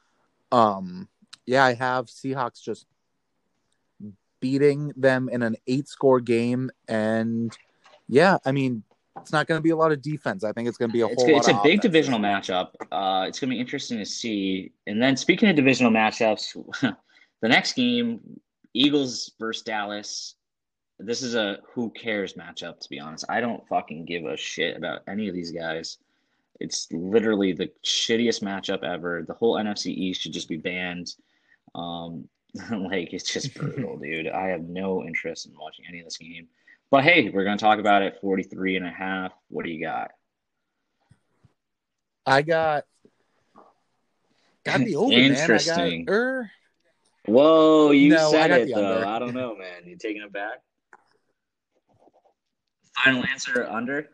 um, 0.50 1.08
yeah, 1.46 1.64
I 1.64 1.74
have 1.74 2.06
Seahawks 2.06 2.62
just 2.62 2.86
beating 4.40 4.92
them 4.96 5.28
in 5.30 5.42
an 5.42 5.56
eight 5.66 5.88
score 5.88 6.20
game. 6.20 6.70
And 6.88 7.56
yeah, 8.08 8.38
I 8.44 8.52
mean, 8.52 8.84
it's 9.20 9.32
not 9.32 9.46
going 9.46 9.58
to 9.58 9.62
be 9.62 9.70
a 9.70 9.76
lot 9.76 9.92
of 9.92 10.00
defense. 10.00 10.44
I 10.44 10.52
think 10.52 10.68
it's 10.68 10.78
going 10.78 10.90
to 10.90 10.92
be 10.92 11.02
a 11.02 11.06
whole 11.06 11.16
lot 11.16 11.38
it's 11.38 11.48
a 11.48 11.54
big 11.62 11.78
offense. 11.78 11.82
divisional 11.82 12.18
matchup. 12.18 12.68
Uh, 12.90 13.26
it's 13.28 13.38
going 13.38 13.50
to 13.50 13.54
be 13.56 13.60
interesting 13.60 13.98
to 13.98 14.06
see. 14.06 14.72
And 14.86 15.00
then 15.02 15.16
speaking 15.16 15.48
of 15.48 15.56
divisional 15.56 15.92
matchups, 15.92 16.54
the 17.42 17.48
next 17.48 17.74
game, 17.74 18.20
Eagles 18.74 19.32
versus 19.38 19.62
Dallas. 19.62 20.36
This 20.98 21.22
is 21.22 21.34
a 21.34 21.58
who 21.72 21.90
cares 21.90 22.34
matchup, 22.34 22.78
to 22.80 22.88
be 22.88 23.00
honest. 23.00 23.24
I 23.28 23.40
don't 23.40 23.66
fucking 23.68 24.04
give 24.04 24.24
a 24.24 24.36
shit 24.36 24.76
about 24.76 25.00
any 25.08 25.28
of 25.28 25.34
these 25.34 25.50
guys. 25.50 25.98
It's 26.60 26.86
literally 26.92 27.52
the 27.52 27.70
shittiest 27.84 28.42
matchup 28.42 28.84
ever. 28.84 29.24
The 29.26 29.34
whole 29.34 29.56
NFC 29.56 29.86
East 29.86 30.22
should 30.22 30.32
just 30.32 30.48
be 30.48 30.58
banned. 30.58 31.14
Um, 31.74 32.28
like 32.70 33.12
it's 33.12 33.30
just 33.30 33.54
brutal, 33.58 33.98
dude. 33.98 34.28
I 34.28 34.48
have 34.48 34.62
no 34.62 35.02
interest 35.02 35.46
in 35.46 35.52
watching 35.58 35.86
any 35.88 35.98
of 35.98 36.04
this 36.04 36.18
game. 36.18 36.46
But 36.92 37.04
hey, 37.04 37.30
we're 37.30 37.44
going 37.44 37.56
to 37.56 37.64
talk 37.64 37.78
about 37.78 38.02
it 38.02 38.18
43 38.20 38.76
and 38.76 38.86
a 38.86 38.90
half. 38.90 39.32
What 39.48 39.64
do 39.64 39.70
you 39.70 39.80
got? 39.82 40.10
I 42.26 42.42
got 42.42 42.84
got 44.62 44.80
the 44.80 44.96
over, 44.96 45.10
man. 45.10 45.30
I 45.32 45.38
Interesting. 45.40 46.04
got, 46.04 46.12
er, 46.12 46.50
Whoa, 47.24 47.92
you 47.92 48.10
No, 48.10 48.30
said 48.30 48.50
it 48.50 48.68
though. 48.74 48.98
under. 48.98 49.06
I 49.06 49.18
don't 49.18 49.32
know, 49.32 49.56
man. 49.56 49.86
You 49.86 49.96
taking 49.96 50.20
it 50.20 50.34
back? 50.34 50.60
Final 53.02 53.24
answer 53.24 53.66
under? 53.66 54.10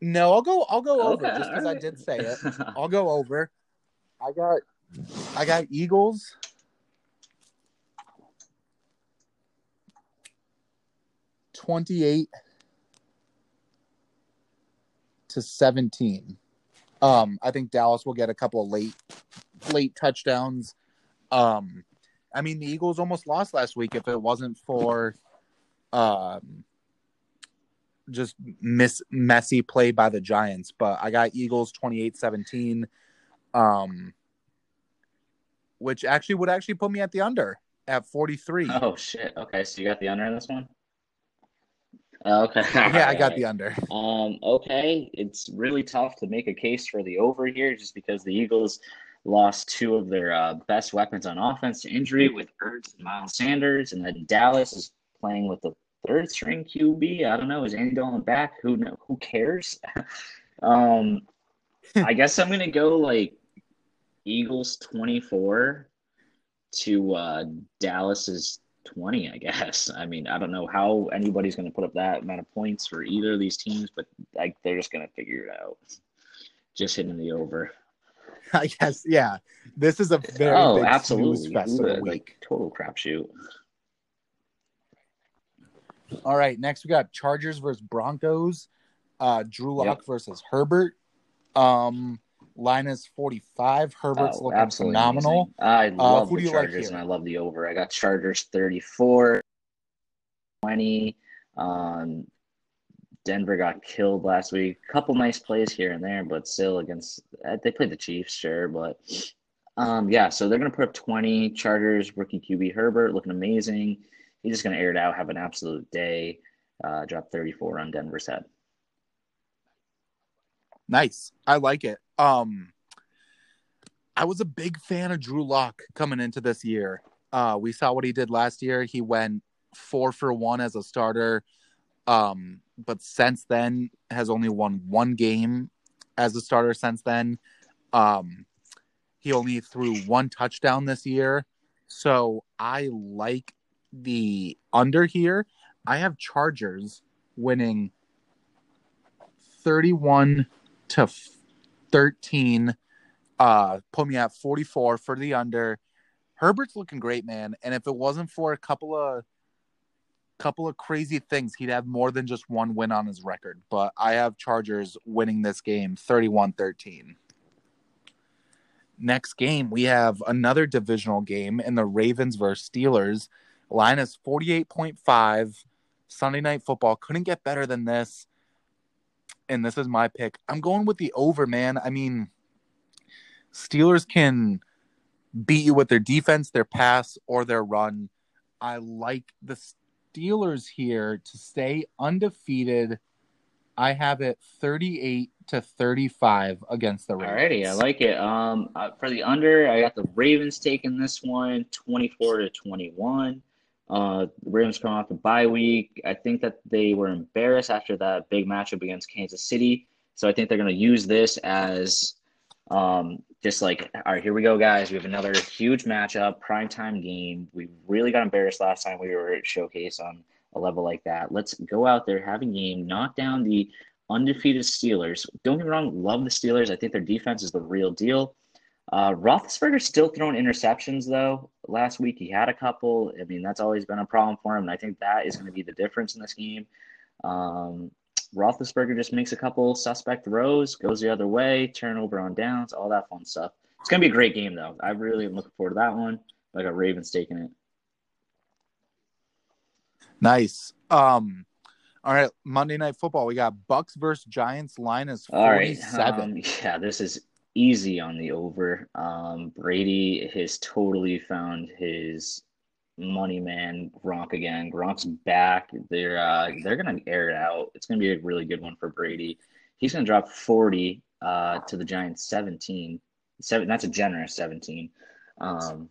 no, 0.00 0.34
I'll 0.34 0.42
go. 0.42 0.64
I'll 0.68 0.82
go 0.82 1.02
over 1.08 1.26
just 1.36 1.50
because 1.50 1.66
I 1.66 1.74
did 1.74 1.98
say 1.98 2.20
it. 2.20 2.38
I'll 2.76 2.86
go 2.86 3.10
over. 3.10 3.50
I 4.24 4.30
got 4.30 4.60
I 5.36 5.44
got 5.44 5.64
Eagles. 5.68 6.36
Twenty-eight 11.66 12.28
to 15.28 15.42
seventeen. 15.42 16.38
Um, 17.02 17.38
I 17.42 17.50
think 17.50 17.70
Dallas 17.70 18.06
will 18.06 18.14
get 18.14 18.30
a 18.30 18.34
couple 18.34 18.62
of 18.62 18.70
late 18.70 18.94
late 19.72 19.94
touchdowns. 19.94 20.74
Um, 21.30 21.84
I 22.34 22.42
mean 22.42 22.60
the 22.60 22.66
Eagles 22.66 22.98
almost 22.98 23.26
lost 23.26 23.54
last 23.54 23.76
week 23.76 23.94
if 23.94 24.06
it 24.08 24.20
wasn't 24.20 24.58
for 24.58 25.14
um 25.92 26.64
just 28.10 28.36
miss 28.60 29.02
messy 29.10 29.62
play 29.62 29.90
by 29.90 30.08
the 30.08 30.20
Giants. 30.20 30.72
But 30.76 30.98
I 31.02 31.10
got 31.10 31.34
Eagles 31.34 31.72
28-17. 31.72 32.84
Um 33.54 34.12
which 35.78 36.04
actually 36.04 36.36
would 36.36 36.48
actually 36.48 36.74
put 36.74 36.90
me 36.90 37.00
at 37.00 37.12
the 37.12 37.20
under 37.20 37.58
at 37.88 38.06
43. 38.06 38.70
oh 38.82 38.96
shit. 38.96 39.32
Okay, 39.36 39.64
so 39.64 39.80
you 39.80 39.88
got 39.88 40.00
the 40.00 40.08
under 40.08 40.24
on 40.24 40.34
this 40.34 40.48
one? 40.48 40.68
Okay. 42.26 42.62
yeah, 42.74 43.08
I 43.08 43.14
got 43.14 43.36
the 43.36 43.44
under. 43.44 43.74
Um, 43.90 44.38
okay, 44.42 45.10
it's 45.14 45.48
really 45.54 45.82
tough 45.82 46.16
to 46.16 46.26
make 46.26 46.48
a 46.48 46.54
case 46.54 46.86
for 46.88 47.02
the 47.02 47.18
over 47.18 47.46
here 47.46 47.76
just 47.76 47.94
because 47.94 48.24
the 48.24 48.34
Eagles 48.34 48.80
lost 49.24 49.68
two 49.68 49.94
of 49.94 50.08
their 50.08 50.34
uh, 50.34 50.54
best 50.66 50.92
weapons 50.92 51.24
on 51.24 51.38
offense 51.38 51.82
to 51.82 51.90
injury 51.90 52.28
with 52.28 52.48
Ertz 52.62 52.94
and 52.94 53.04
Miles 53.04 53.36
Sanders, 53.36 53.92
and 53.92 54.04
then 54.04 54.24
Dallas 54.26 54.72
is 54.72 54.92
playing 55.20 55.48
with 55.48 55.60
the 55.62 55.72
third 56.06 56.30
string 56.30 56.64
QB. 56.64 57.24
I 57.24 57.36
don't 57.36 57.48
know. 57.48 57.64
Is 57.64 57.74
Andy 57.74 57.94
Dalton 57.94 58.20
back? 58.20 58.54
Who 58.62 58.76
know? 58.76 58.98
Who 59.06 59.16
cares? 59.18 59.80
um, 60.62 61.22
I 61.96 62.12
guess 62.12 62.38
I'm 62.38 62.50
gonna 62.50 62.70
go 62.70 62.96
like 62.96 63.34
Eagles 64.24 64.76
24 64.76 65.88
to 66.72 67.14
uh, 67.14 67.44
Dallas's 67.80 68.60
20. 68.94 69.30
I 69.30 69.36
guess. 69.38 69.90
I 69.94 70.06
mean, 70.06 70.26
I 70.26 70.38
don't 70.38 70.50
know 70.52 70.66
how 70.66 71.06
anybody's 71.12 71.54
gonna 71.56 71.70
put 71.70 71.84
up 71.84 71.94
that 71.94 72.22
amount 72.22 72.40
of 72.40 72.50
points 72.52 72.86
for 72.86 73.02
either 73.02 73.34
of 73.34 73.38
these 73.40 73.56
teams, 73.56 73.90
but 73.94 74.06
like 74.34 74.56
they're 74.62 74.76
just 74.76 74.92
gonna 74.92 75.08
figure 75.14 75.44
it 75.46 75.60
out. 75.60 75.78
Just 76.74 76.96
hitting 76.96 77.16
the 77.16 77.32
over. 77.32 77.72
I 78.52 78.66
guess 78.66 79.02
yeah. 79.06 79.38
This 79.76 80.00
is 80.00 80.12
a 80.12 80.18
very 80.18 80.56
oh, 80.56 80.76
big 80.76 80.84
absolutely. 80.84 81.36
snooze 81.36 81.52
fest 81.52 81.80
of 81.80 81.86
the 81.86 81.94
the- 81.96 82.02
week. 82.02 82.12
like 82.12 82.36
total 82.48 82.70
crapshoot. 82.70 83.28
All 86.24 86.36
right, 86.36 86.58
next 86.58 86.84
we 86.84 86.88
got 86.88 87.12
Chargers 87.12 87.58
versus 87.58 87.82
Broncos. 87.82 88.68
Uh, 89.18 89.42
Drew 89.48 89.74
Lock 89.74 89.86
Yep. 89.86 90.06
versus 90.06 90.42
Herbert. 90.50 90.94
Um, 91.56 92.20
line 92.56 92.86
is 92.86 93.06
45. 93.16 93.94
Herbert's 93.94 94.38
Oh, 94.40 94.44
looking 94.46 94.70
phenomenal. 94.70 95.50
amazing. 95.58 96.00
I 96.00 96.04
love 96.04 96.30
who 96.30 96.36
the 96.38 96.44
like 96.46 96.52
Chargers 96.52 96.88
here? 96.88 96.88
and 96.88 96.96
I 96.98 97.02
love 97.02 97.24
the 97.24 97.38
over. 97.38 97.68
I 97.68 97.74
got 97.74 97.90
Chargers 97.90 98.44
34, 98.52 99.40
20. 100.62 101.16
Um, 101.56 102.26
Denver 103.24 103.56
got 103.56 103.82
killed 103.82 104.24
last 104.24 104.52
week. 104.52 104.78
A 104.88 104.92
couple 104.92 105.14
nice 105.14 105.38
plays 105.38 105.72
here 105.72 105.92
and 105.92 106.02
there, 106.02 106.24
but 106.24 106.46
still 106.46 106.78
against 106.78 107.22
uh, 107.48 107.56
they 107.62 107.70
played 107.72 107.90
the 107.90 107.96
Chiefs, 107.96 108.32
sure, 108.32 108.68
but 108.68 109.00
um, 109.76 110.08
yeah. 110.08 110.28
So 110.28 110.48
they're 110.48 110.58
gonna 110.58 110.70
put 110.70 110.84
up 110.88 110.94
20. 110.94 111.50
Chargers 111.50 112.16
rookie 112.16 112.40
QB 112.40 112.74
Herbert 112.74 113.14
looking 113.14 113.32
amazing. 113.32 113.98
He's 114.42 114.52
just 114.54 114.64
gonna 114.64 114.76
air 114.76 114.90
it 114.90 114.96
out, 114.96 115.16
have 115.16 115.28
an 115.28 115.36
absolute 115.36 115.90
day. 115.90 116.38
Uh, 116.84 117.04
drop 117.06 117.30
34 117.32 117.80
on 117.80 117.90
Denver's 117.90 118.26
head. 118.28 118.44
Nice. 120.88 121.32
I 121.46 121.56
like 121.56 121.82
it. 121.84 121.98
Um 122.18 122.72
I 124.16 124.24
was 124.24 124.40
a 124.40 124.46
big 124.46 124.78
fan 124.80 125.12
of 125.12 125.20
Drew 125.20 125.44
Lock 125.44 125.82
coming 125.94 126.20
into 126.20 126.40
this 126.40 126.64
year. 126.64 127.02
Uh 127.32 127.58
we 127.60 127.72
saw 127.72 127.92
what 127.92 128.04
he 128.04 128.12
did 128.12 128.30
last 128.30 128.62
year. 128.62 128.84
He 128.84 129.00
went 129.00 129.42
4 129.74 130.12
for 130.12 130.32
1 130.32 130.60
as 130.60 130.74
a 130.74 130.82
starter. 130.82 131.42
Um 132.06 132.60
but 132.78 133.02
since 133.02 133.44
then 133.44 133.90
has 134.10 134.30
only 134.30 134.48
won 134.48 134.82
one 134.86 135.14
game 135.14 135.70
as 136.16 136.34
a 136.36 136.40
starter 136.40 136.74
since 136.74 137.02
then. 137.02 137.38
Um 137.92 138.46
he 139.18 139.32
only 139.32 139.60
threw 139.60 139.96
one 140.02 140.28
touchdown 140.28 140.84
this 140.84 141.04
year. 141.04 141.44
So 141.88 142.44
I 142.58 142.90
like 142.92 143.52
the 143.92 144.56
under 144.72 145.04
here. 145.04 145.46
I 145.86 145.98
have 145.98 146.16
Chargers 146.16 147.02
winning 147.36 147.90
31 149.62 150.46
to 150.88 151.08
13 151.90 152.76
uh 153.38 153.80
put 153.92 154.08
me 154.08 154.16
at 154.16 154.34
44 154.34 154.98
for 154.98 155.16
the 155.16 155.34
under. 155.34 155.78
Herbert's 156.34 156.76
looking 156.76 157.00
great 157.00 157.24
man. 157.24 157.54
And 157.62 157.74
if 157.74 157.86
it 157.86 157.94
wasn't 157.94 158.30
for 158.30 158.52
a 158.52 158.58
couple 158.58 158.94
of 158.94 159.24
couple 160.38 160.68
of 160.68 160.76
crazy 160.76 161.18
things 161.18 161.54
he'd 161.54 161.70
have 161.70 161.86
more 161.86 162.10
than 162.10 162.26
just 162.26 162.50
one 162.50 162.74
win 162.74 162.92
on 162.92 163.06
his 163.06 163.22
record. 163.22 163.62
But 163.70 163.92
i 163.96 164.12
have 164.12 164.36
chargers 164.36 164.96
winning 165.04 165.42
this 165.42 165.60
game 165.60 165.96
31-13 165.96 167.16
next 168.98 169.34
game 169.34 169.70
we 169.70 169.82
have 169.84 170.22
another 170.26 170.66
divisional 170.66 171.20
game 171.20 171.60
in 171.60 171.74
the 171.74 171.84
ravens 171.84 172.36
versus 172.36 172.68
steelers. 172.68 173.28
Line 173.70 173.98
is 173.98 174.18
48.5 174.26 175.64
sunday 176.08 176.40
night 176.40 176.62
football 176.62 176.96
couldn't 176.96 177.24
get 177.24 177.42
better 177.42 177.66
than 177.66 177.84
this 177.84 178.26
and 179.48 179.64
this 179.64 179.78
is 179.78 179.88
my 179.88 180.08
pick. 180.08 180.38
I'm 180.48 180.60
going 180.60 180.84
with 180.84 180.98
the 180.98 181.12
over, 181.14 181.46
man. 181.46 181.78
I 181.78 181.90
mean, 181.90 182.28
Steelers 183.52 184.06
can 184.06 184.60
beat 185.44 185.64
you 185.64 185.74
with 185.74 185.88
their 185.88 185.98
defense, 185.98 186.50
their 186.50 186.64
pass, 186.64 187.18
or 187.26 187.44
their 187.44 187.64
run. 187.64 188.08
I 188.60 188.78
like 188.78 189.32
the 189.42 189.58
Steelers 190.14 190.66
here 190.66 191.20
to 191.24 191.38
stay 191.38 191.86
undefeated. 191.98 192.98
I 193.76 193.92
have 193.92 194.22
it 194.22 194.38
38 194.60 195.30
to 195.48 195.60
35 195.60 196.64
against 196.70 197.08
the 197.08 197.16
Ravens. 197.16 197.38
Alrighty, 197.38 197.66
I 197.66 197.72
like 197.74 198.00
it. 198.00 198.18
Um, 198.18 198.70
uh, 198.74 198.90
for 198.98 199.10
the 199.10 199.22
under, 199.22 199.68
I 199.68 199.80
got 199.80 199.94
the 199.94 200.08
Ravens 200.14 200.58
taking 200.58 200.98
this 200.98 201.22
one, 201.22 201.66
24 201.72 202.38
to 202.38 202.50
21. 202.50 203.42
Uh, 203.88 204.26
Ravens 204.44 204.78
coming 204.78 204.96
off 204.96 205.08
the 205.08 205.14
bye 205.14 205.46
week. 205.46 206.00
I 206.04 206.14
think 206.14 206.40
that 206.42 206.58
they 206.68 206.94
were 206.94 207.08
embarrassed 207.08 207.70
after 207.70 207.96
that 207.98 208.28
big 208.28 208.46
matchup 208.46 208.82
against 208.82 209.10
Kansas 209.10 209.42
City. 209.42 209.86
So 210.14 210.28
I 210.28 210.32
think 210.32 210.48
they're 210.48 210.58
going 210.58 210.74
to 210.74 210.74
use 210.74 211.06
this 211.06 211.36
as 211.38 212.14
um, 212.70 213.22
just 213.42 213.62
like, 213.62 213.90
all 213.94 214.14
right, 214.14 214.22
here 214.22 214.32
we 214.32 214.42
go, 214.42 214.58
guys. 214.58 214.90
We 214.90 214.96
have 214.96 215.04
another 215.04 215.32
huge 215.34 215.84
matchup, 215.84 216.36
primetime 216.40 217.02
game. 217.02 217.48
We 217.52 217.68
really 217.86 218.10
got 218.10 218.22
embarrassed 218.22 218.60
last 218.60 218.82
time 218.82 218.98
we 218.98 219.14
were 219.14 219.34
at 219.34 219.46
Showcase 219.46 220.00
on 220.00 220.24
a 220.54 220.58
level 220.58 220.82
like 220.82 221.04
that. 221.04 221.30
Let's 221.30 221.54
go 221.54 221.86
out 221.86 222.06
there, 222.06 222.24
have 222.24 222.42
a 222.42 222.46
game, 222.46 222.86
knock 222.86 223.14
down 223.14 223.44
the 223.44 223.70
undefeated 224.10 224.62
Steelers. 224.62 225.26
Don't 225.44 225.58
get 225.58 225.64
me 225.64 225.70
wrong, 225.70 226.02
love 226.02 226.24
the 226.24 226.30
Steelers. 226.30 226.70
I 226.70 226.76
think 226.76 226.92
their 226.92 227.00
defense 227.00 227.42
is 227.42 227.52
the 227.52 227.60
real 227.60 227.90
deal. 227.90 228.34
Uh, 228.92 229.12
Roethlisberger's 229.12 229.84
still 229.84 230.08
throwing 230.08 230.36
interceptions 230.36 231.08
though. 231.08 231.50
Last 231.66 231.98
week 231.98 232.16
he 232.18 232.30
had 232.30 232.48
a 232.48 232.54
couple. 232.54 233.12
I 233.20 233.24
mean, 233.24 233.42
that's 233.42 233.60
always 233.60 233.84
been 233.84 233.98
a 233.98 234.06
problem 234.06 234.38
for 234.42 234.56
him, 234.56 234.64
and 234.64 234.70
I 234.70 234.76
think 234.76 234.98
that 235.00 235.26
is 235.26 235.36
going 235.36 235.46
to 235.46 235.52
be 235.52 235.62
the 235.62 235.72
difference 235.72 236.14
in 236.14 236.22
this 236.22 236.34
game. 236.34 236.66
Um, 237.24 237.90
Roethlisberger 238.34 238.96
just 238.96 239.12
makes 239.12 239.32
a 239.32 239.36
couple 239.36 239.74
suspect 239.74 240.24
throws, 240.24 240.76
goes 240.76 241.00
the 241.00 241.08
other 241.08 241.26
way, 241.26 241.66
turnover 241.68 242.20
on 242.20 242.34
downs, 242.34 242.72
all 242.72 242.88
that 242.90 243.08
fun 243.08 243.24
stuff. 243.24 243.52
It's 243.80 243.88
going 243.88 244.00
to 244.00 244.06
be 244.06 244.10
a 244.10 244.14
great 244.14 244.34
game 244.34 244.54
though. 244.54 244.76
I 244.80 244.90
really 244.90 245.26
am 245.26 245.34
looking 245.34 245.52
forward 245.56 245.70
to 245.70 245.76
that 245.76 245.96
one. 245.96 246.20
I 246.56 246.62
got 246.62 246.76
Ravens 246.76 247.10
taking 247.10 247.38
it. 247.38 247.50
Nice. 250.20 250.72
Um, 250.90 251.44
all 252.02 252.14
right, 252.14 252.30
Monday 252.44 252.76
Night 252.76 252.96
Football. 252.96 253.26
We 253.26 253.34
got 253.34 253.54
Bucks 253.66 253.94
versus 253.96 254.24
Giants. 254.24 254.78
Line 254.78 255.08
is 255.08 255.26
right. 255.32 255.76
47. 255.76 256.20
Um, 256.20 256.36
yeah, 256.62 256.78
this 256.78 257.00
is 257.00 257.26
easy 257.56 257.98
on 257.98 258.18
the 258.18 258.30
over. 258.32 258.88
Um, 258.94 259.52
Brady 259.56 260.30
has 260.34 260.58
totally 260.58 261.18
found 261.18 261.68
his 261.78 262.42
money 262.98 263.40
man 263.40 263.90
Gronk 264.04 264.32
again. 264.32 264.70
Gronk's 264.70 265.04
back. 265.04 265.70
They're 265.90 266.18
uh, 266.18 266.50
they're 266.62 266.76
gonna 266.76 266.98
air 267.06 267.30
it 267.30 267.36
out. 267.36 267.70
It's 267.74 267.86
gonna 267.86 267.98
be 267.98 268.12
a 268.12 268.20
really 268.20 268.44
good 268.44 268.60
one 268.60 268.76
for 268.76 268.90
Brady. 268.90 269.38
He's 269.78 269.92
gonna 269.92 270.04
drop 270.04 270.28
40 270.28 271.02
uh, 271.22 271.60
to 271.60 271.76
the 271.76 271.84
Giants 271.84 272.28
17. 272.28 273.00
Seven, 273.40 273.68
that's 273.68 273.84
a 273.84 273.88
generous 273.88 274.34
17. 274.34 274.88
Um, 275.40 275.90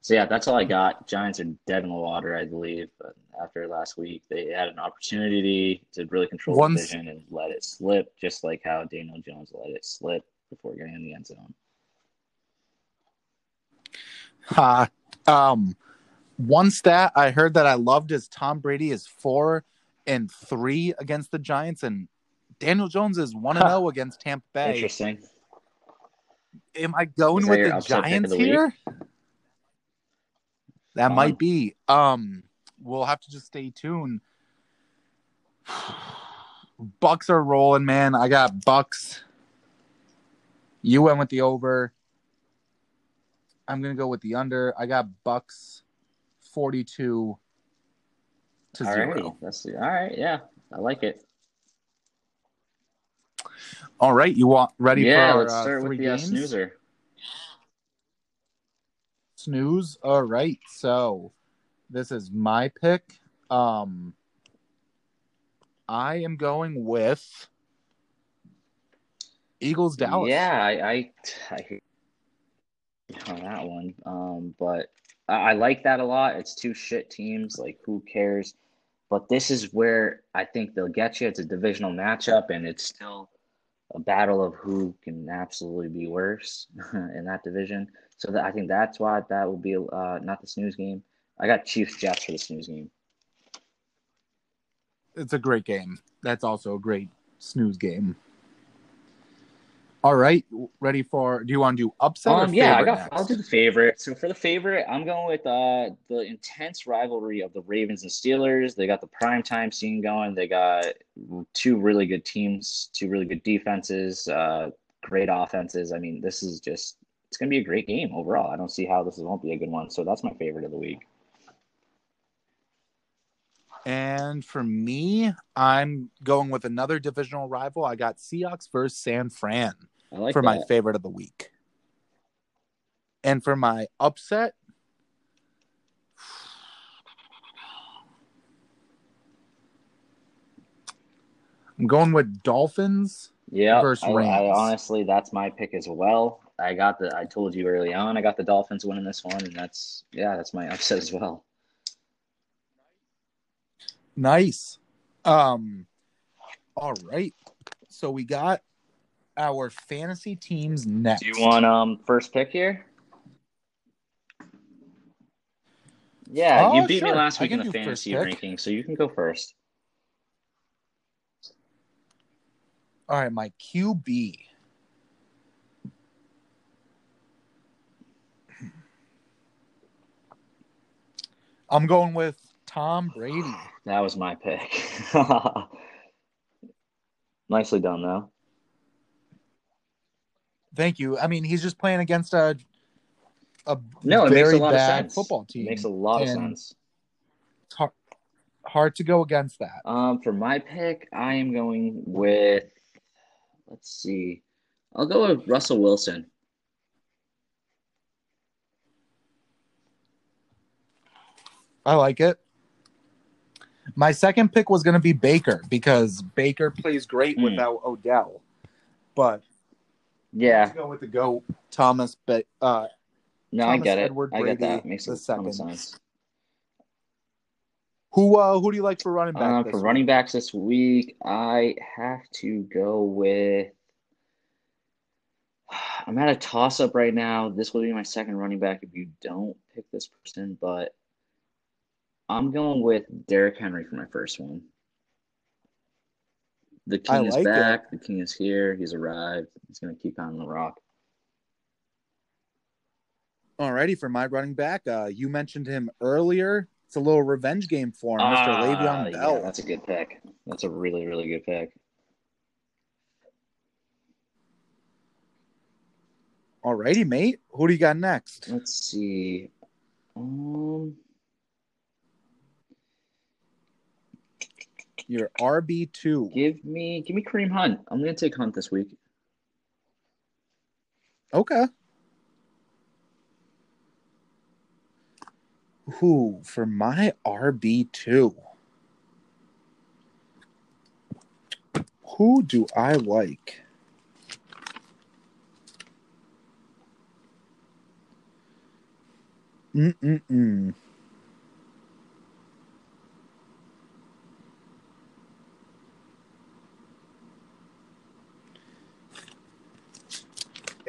so 0.00 0.14
yeah, 0.14 0.24
that's 0.24 0.48
all 0.48 0.56
I 0.56 0.64
got. 0.64 1.06
Giants 1.06 1.40
are 1.40 1.52
dead 1.66 1.82
in 1.82 1.90
the 1.90 1.94
water, 1.94 2.34
I 2.36 2.46
believe. 2.46 2.88
But 2.98 3.14
after 3.42 3.66
last 3.66 3.98
week, 3.98 4.22
they 4.30 4.46
had 4.46 4.68
an 4.68 4.78
opportunity 4.78 5.86
to 5.92 6.06
really 6.06 6.26
control 6.26 6.56
Once- 6.56 6.80
the 6.80 6.96
division 6.96 7.08
and 7.08 7.24
let 7.30 7.50
it 7.50 7.64
slip, 7.64 8.14
just 8.18 8.44
like 8.44 8.62
how 8.64 8.84
Daniel 8.84 9.20
Jones 9.20 9.52
let 9.54 9.70
it 9.70 9.84
slip 9.84 10.22
before 10.50 10.74
getting 10.74 10.94
in 10.94 11.04
the 11.04 11.14
end 11.14 11.26
zone. 11.26 11.54
Ha. 14.46 14.88
um, 15.26 15.76
one 16.36 16.70
stat 16.70 17.12
I 17.14 17.30
heard 17.30 17.54
that 17.54 17.66
I 17.66 17.74
loved 17.74 18.12
is 18.12 18.28
Tom 18.28 18.58
Brady 18.58 18.90
is 18.90 19.06
four 19.06 19.64
and 20.06 20.30
three 20.30 20.94
against 20.98 21.30
the 21.30 21.38
Giants, 21.38 21.82
and 21.82 22.08
Daniel 22.58 22.88
Jones 22.88 23.18
is 23.18 23.34
one 23.34 23.56
and 23.56 23.68
zero 23.68 23.88
against 23.88 24.20
Tampa 24.20 24.46
Bay. 24.52 24.74
Interesting. 24.74 25.18
Am 26.74 26.94
I 26.94 27.04
going 27.04 27.46
with 27.46 27.64
the 27.64 27.76
upset 27.76 28.04
pick 28.04 28.04
of 28.04 28.10
Giants 28.10 28.30
the 28.30 28.36
here? 28.36 28.74
That 30.94 31.08
Fun. 31.08 31.16
might 31.16 31.38
be. 31.38 31.76
Um, 31.88 32.42
we'll 32.82 33.04
have 33.04 33.20
to 33.20 33.30
just 33.30 33.46
stay 33.46 33.70
tuned. 33.70 34.20
Bucks 37.00 37.28
are 37.28 37.42
rolling, 37.42 37.84
man. 37.84 38.14
I 38.14 38.28
got 38.28 38.64
Bucks. 38.64 39.22
You 40.82 41.02
went 41.02 41.18
with 41.18 41.28
the 41.28 41.42
over. 41.42 41.92
I'm 43.68 43.82
gonna 43.82 43.94
go 43.94 44.08
with 44.08 44.20
the 44.20 44.34
under. 44.34 44.74
I 44.78 44.86
got 44.86 45.06
Bucks, 45.24 45.82
forty-two 46.40 47.38
to 48.74 48.84
All 48.84 48.92
zero. 48.92 49.14
right, 49.14 49.32
that's 49.40 49.66
all 49.66 49.72
right. 49.72 50.16
Yeah, 50.16 50.40
I 50.72 50.78
like 50.78 51.02
it. 51.02 51.24
All 54.00 54.12
right, 54.12 54.34
you 54.34 54.46
want 54.46 54.72
ready 54.78 55.04
yeah, 55.04 55.32
for 55.32 55.38
let's 55.40 55.52
uh, 55.52 55.62
start 55.62 55.80
three 55.82 55.88
with 55.90 55.98
the 55.98 56.08
uh, 56.08 56.16
snoozer. 56.16 56.72
Snooze. 59.36 59.98
All 60.02 60.22
right. 60.22 60.58
So 60.68 61.32
this 61.88 62.10
is 62.12 62.30
my 62.30 62.68
pick. 62.80 63.20
Um 63.50 64.14
I 65.88 66.16
am 66.16 66.36
going 66.36 66.84
with 66.84 67.48
Eagles 69.60 69.96
Dallas. 69.96 70.30
Yeah, 70.30 70.62
I, 70.62 70.90
I, 70.90 71.10
I 71.50 71.66
hear 71.68 71.80
on 73.28 73.40
that 73.40 73.64
one. 73.64 73.94
Um, 74.06 74.54
but 74.58 74.86
I, 75.28 75.50
I 75.50 75.52
like 75.52 75.84
that 75.84 76.00
a 76.00 76.04
lot. 76.04 76.36
It's 76.36 76.54
two 76.54 76.74
shit 76.74 77.10
teams. 77.10 77.58
Like, 77.58 77.78
who 77.84 78.02
cares? 78.10 78.54
But 79.08 79.28
this 79.28 79.50
is 79.50 79.72
where 79.72 80.22
I 80.34 80.44
think 80.44 80.74
they'll 80.74 80.88
get 80.88 81.20
you. 81.20 81.28
It's 81.28 81.40
a 81.40 81.44
divisional 81.44 81.92
matchup, 81.92 82.50
and 82.50 82.66
it's 82.66 82.84
still 82.84 83.30
a 83.94 83.98
battle 83.98 84.44
of 84.44 84.54
who 84.54 84.94
can 85.02 85.28
absolutely 85.28 85.88
be 85.88 86.08
worse 86.08 86.68
in 86.92 87.24
that 87.26 87.42
division. 87.42 87.88
So 88.18 88.30
that, 88.32 88.44
I 88.44 88.52
think 88.52 88.68
that's 88.68 89.00
why 89.00 89.20
that 89.28 89.46
will 89.46 89.56
be 89.56 89.76
uh, 89.76 90.18
not 90.22 90.40
the 90.40 90.46
snooze 90.46 90.76
game. 90.76 91.02
I 91.40 91.46
got 91.46 91.64
Chiefs 91.64 91.96
Jets 91.96 92.24
for 92.24 92.32
the 92.32 92.38
snooze 92.38 92.68
game. 92.68 92.90
It's 95.16 95.32
a 95.32 95.38
great 95.38 95.64
game. 95.64 95.98
That's 96.22 96.44
also 96.44 96.76
a 96.76 96.78
great 96.78 97.08
snooze 97.38 97.76
game. 97.76 98.14
All 100.02 100.16
right, 100.16 100.46
ready 100.80 101.02
for? 101.02 101.44
Do 101.44 101.52
you 101.52 101.60
want 101.60 101.76
to 101.76 101.82
do 101.82 101.94
upset? 102.00 102.32
Um, 102.32 102.54
yeah, 102.54 102.78
I 102.78 102.84
got. 102.84 102.98
Next? 102.98 103.08
I'll 103.12 103.24
do 103.26 103.36
the 103.36 103.42
favorite. 103.42 104.00
So 104.00 104.14
for 104.14 104.28
the 104.28 104.34
favorite, 104.34 104.86
I'm 104.88 105.04
going 105.04 105.26
with 105.26 105.46
uh 105.46 105.90
the 106.08 106.20
intense 106.20 106.86
rivalry 106.86 107.42
of 107.42 107.52
the 107.52 107.60
Ravens 107.62 108.02
and 108.02 108.10
Steelers. 108.10 108.74
They 108.74 108.86
got 108.86 109.02
the 109.02 109.08
prime 109.08 109.42
time 109.42 109.70
scene 109.70 110.00
going. 110.00 110.34
They 110.34 110.48
got 110.48 110.86
two 111.52 111.76
really 111.78 112.06
good 112.06 112.24
teams, 112.24 112.88
two 112.94 113.10
really 113.10 113.26
good 113.26 113.42
defenses, 113.42 114.26
uh, 114.26 114.70
great 115.02 115.28
offenses. 115.30 115.92
I 115.92 115.98
mean, 115.98 116.22
this 116.22 116.42
is 116.42 116.60
just 116.60 116.96
it's 117.28 117.36
gonna 117.36 117.50
be 117.50 117.58
a 117.58 117.64
great 117.64 117.86
game 117.86 118.14
overall. 118.14 118.50
I 118.50 118.56
don't 118.56 118.70
see 118.70 118.86
how 118.86 119.04
this 119.04 119.18
won't 119.18 119.42
be 119.42 119.52
a 119.52 119.58
good 119.58 119.70
one. 119.70 119.90
So 119.90 120.02
that's 120.02 120.24
my 120.24 120.32
favorite 120.38 120.64
of 120.64 120.70
the 120.70 120.78
week. 120.78 121.00
And 123.84 124.44
for 124.44 124.62
me, 124.62 125.32
I'm 125.56 126.10
going 126.22 126.48
with 126.48 126.64
another 126.64 126.98
divisional 126.98 127.48
rival. 127.48 127.84
I 127.84 127.96
got 127.96 128.16
Seahawks 128.16 128.70
versus 128.70 128.98
San 128.98 129.28
Fran 129.28 129.74
like 130.10 130.32
for 130.32 130.42
my 130.42 130.60
favorite 130.68 130.96
of 130.96 131.02
the 131.02 131.08
week. 131.08 131.50
And 133.22 133.44
for 133.44 133.54
my 133.54 133.86
upset, 133.98 134.54
I'm 141.78 141.86
going 141.86 142.12
with 142.12 142.42
Dolphins. 142.42 143.30
Yeah, 143.50 143.80
versus 143.80 144.04
I, 144.04 144.12
I 144.12 144.14
Rams. 144.14 144.52
honestly 144.54 145.02
that's 145.02 145.32
my 145.32 145.50
pick 145.50 145.74
as 145.74 145.88
well. 145.88 146.40
I 146.58 146.74
got 146.74 146.98
the 146.98 147.16
I 147.16 147.24
told 147.24 147.54
you 147.54 147.66
early 147.66 147.92
on 147.94 148.16
I 148.16 148.20
got 148.20 148.36
the 148.36 148.44
Dolphins 148.44 148.84
winning 148.84 149.04
this 149.04 149.24
one, 149.24 149.42
and 149.42 149.54
that's 149.54 150.04
yeah, 150.12 150.36
that's 150.36 150.54
my 150.54 150.68
upset 150.72 150.98
as 150.98 151.12
well. 151.12 151.44
Nice. 154.14 154.78
Um 155.24 155.86
all 156.76 156.94
right. 157.02 157.34
So 157.88 158.10
we 158.10 158.24
got 158.24 158.60
our 159.36 159.70
fantasy 159.70 160.36
teams 160.36 160.86
next. 160.86 161.20
Do 161.20 161.26
you 161.26 161.40
want 161.40 161.64
um 161.64 161.98
first 162.06 162.32
pick 162.32 162.50
here? 162.50 162.86
Yeah, 166.32 166.66
Oh, 166.68 166.74
you 166.76 166.86
beat 166.86 167.00
sure. 167.00 167.08
me 167.08 167.14
last 167.14 167.40
week 167.40 167.50
in 167.50 167.58
the 167.58 167.72
fantasy 167.72 168.14
ranking, 168.14 168.56
so 168.56 168.70
you 168.70 168.84
can 168.84 168.94
go 168.94 169.08
first. 169.08 169.54
All 173.08 173.18
right, 173.18 173.32
my 173.32 173.50
QB. 173.60 174.38
I'm 181.68 181.86
going 181.86 182.14
with 182.14 182.38
Tom 182.66 183.12
Brady. 183.14 183.42
That 183.86 184.00
was 184.00 184.14
my 184.14 184.34
pick. 184.34 184.84
Nicely 187.48 187.80
done, 187.80 188.02
though. 188.02 188.30
Thank 190.74 190.98
you. 190.98 191.18
I 191.18 191.26
mean, 191.26 191.44
he's 191.44 191.62
just 191.62 191.78
playing 191.78 192.00
against 192.00 192.34
a 192.34 192.56
a 193.66 193.78
No, 194.02 194.24
it 194.26 194.30
very 194.30 194.42
makes 194.42 194.52
a 194.54 194.58
lot 194.58 194.74
of 194.74 194.80
sense. 194.80 195.14
football 195.14 195.42
It 195.42 195.52
team. 195.52 195.64
makes 195.66 195.84
a 195.84 195.88
lot 195.88 196.22
of 196.22 196.28
sense. 196.28 196.74
It's 197.66 197.74
hard, 197.76 197.90
hard 198.64 198.96
to 198.96 199.04
go 199.04 199.22
against 199.22 199.58
that. 199.58 199.82
Um, 199.84 200.20
for 200.22 200.32
my 200.32 200.58
pick, 200.58 201.08
I 201.12 201.34
am 201.34 201.52
going 201.52 202.02
with. 202.06 202.64
Let's 203.68 203.90
see. 204.02 204.42
I'll 204.96 205.06
go 205.06 205.28
with 205.28 205.46
Russell 205.46 205.80
Wilson. 205.80 206.26
I 211.86 211.94
like 211.94 212.20
it. 212.20 212.38
My 213.96 214.12
second 214.12 214.52
pick 214.52 214.70
was 214.70 214.82
going 214.82 214.94
to 214.94 215.00
be 215.00 215.12
Baker 215.12 215.62
because 215.68 216.22
Baker 216.22 216.70
plays 216.70 217.06
great 217.06 217.36
Hmm. 217.36 217.44
without 217.44 217.80
Odell. 217.84 218.40
But 219.14 219.42
Yeah, 220.32 220.60
let's 220.60 220.72
go 220.72 220.86
with 220.86 221.00
the 221.00 221.06
GOAT, 221.06 221.42
Thomas. 221.70 222.16
But 222.26 222.46
uh, 222.60 222.86
no, 223.52 223.64
I 223.64 223.76
Thomas 223.76 223.84
get 223.84 223.98
it. 223.98 224.02
Edward 224.02 224.30
I 224.34 224.42
get 224.42 224.60
that. 224.60 224.84
Makes 224.84 225.06
the 225.06 225.12
a 225.12 225.16
ton 225.16 225.46
of 225.46 225.54
second. 225.54 225.76
sense. 225.76 225.98
who 228.12 228.36
uh, 228.36 228.58
who 228.60 228.70
do 228.70 228.76
you 228.76 228.82
like 228.82 229.02
for 229.02 229.12
running 229.12 229.34
back? 229.34 229.66
Uh, 229.66 229.70
for 229.70 229.78
week? 229.78 229.84
running 229.84 230.06
backs 230.06 230.32
this 230.32 230.54
week, 230.54 231.16
I 231.24 231.74
have 231.96 232.22
to 232.34 232.62
go 232.72 233.02
with. 233.02 233.68
I'm 236.06 236.18
at 236.18 236.28
a 236.28 236.36
toss 236.36 236.80
up 236.80 236.94
right 236.94 237.14
now. 237.14 237.48
This 237.48 237.74
will 237.74 237.82
be 237.82 237.92
my 237.92 238.02
second 238.02 238.36
running 238.36 238.58
back 238.58 238.80
if 238.82 238.90
you 238.94 239.08
don't 239.20 239.56
pick 239.74 239.90
this 239.90 240.08
person, 240.08 240.56
but 240.60 240.94
I'm 242.28 242.52
going 242.52 242.82
with 242.82 243.04
Derrick 243.26 243.58
Henry 243.58 243.84
for 243.84 243.96
my 243.96 244.06
first 244.06 244.38
one. 244.38 244.62
The 246.90 247.00
I 247.08 247.18
king 247.18 247.26
is 247.26 247.34
like 247.34 247.42
it. 247.42 247.44
back. 247.44 247.90
The 247.92 247.98
king 247.98 248.18
is 248.20 248.32
here. 248.34 248.74
He's 248.74 248.94
arrived. 248.94 249.46
He's 249.68 249.78
going 249.78 249.94
to 249.94 250.02
keep 250.02 250.18
on 250.18 250.36
the 250.36 250.46
rock. 250.46 250.74
Alrighty, 253.60 253.96
for 253.96 254.08
my 254.08 254.26
running 254.26 254.54
back, 254.54 254.82
uh, 254.88 255.08
you 255.12 255.28
mentioned 255.28 255.66
him 255.68 255.88
earlier. 256.00 256.66
It's 256.88 256.96
a 256.96 257.00
little 257.00 257.22
revenge 257.22 257.68
game 257.68 257.92
for 257.92 258.18
him, 258.18 258.26
Mr. 258.26 258.48
Ah, 258.48 258.62
Le'Veon 258.64 259.12
yeah, 259.12 259.18
Bell. 259.18 259.42
that's 259.42 259.60
a 259.60 259.62
good 259.62 259.86
pick. 259.86 260.20
That's 260.46 260.64
a 260.64 260.70
really, 260.70 261.06
really 261.06 261.28
good 261.28 261.44
pick. 261.44 261.70
Alrighty, 266.64 267.06
mate. 267.06 267.38
Who 267.50 267.68
do 267.68 267.72
you 267.72 267.78
got 267.78 267.96
next? 267.96 268.48
Let's 268.48 268.74
see. 268.90 269.50
Um, 270.16 270.96
Your 275.10 275.28
RB 275.40 275.90
two. 275.92 276.30
give 276.32 276.64
me, 276.64 277.02
give 277.04 277.16
me 277.16 277.24
Kareem 277.24 277.50
Hunt. 277.50 277.80
I'm 277.88 277.98
going 278.00 278.14
to 278.14 278.20
take 278.20 278.36
Hunt 278.36 278.54
this 278.54 278.70
week. 278.70 278.96
Okay. 281.34 281.64
Who 285.94 286.40
for 286.44 286.64
my 286.64 287.12
RB 287.26 287.90
two? 287.90 288.36
Who 292.16 292.44
do 292.44 292.68
I 292.76 292.92
like? 292.92 293.62
Mm-mm-mm. 299.74 300.74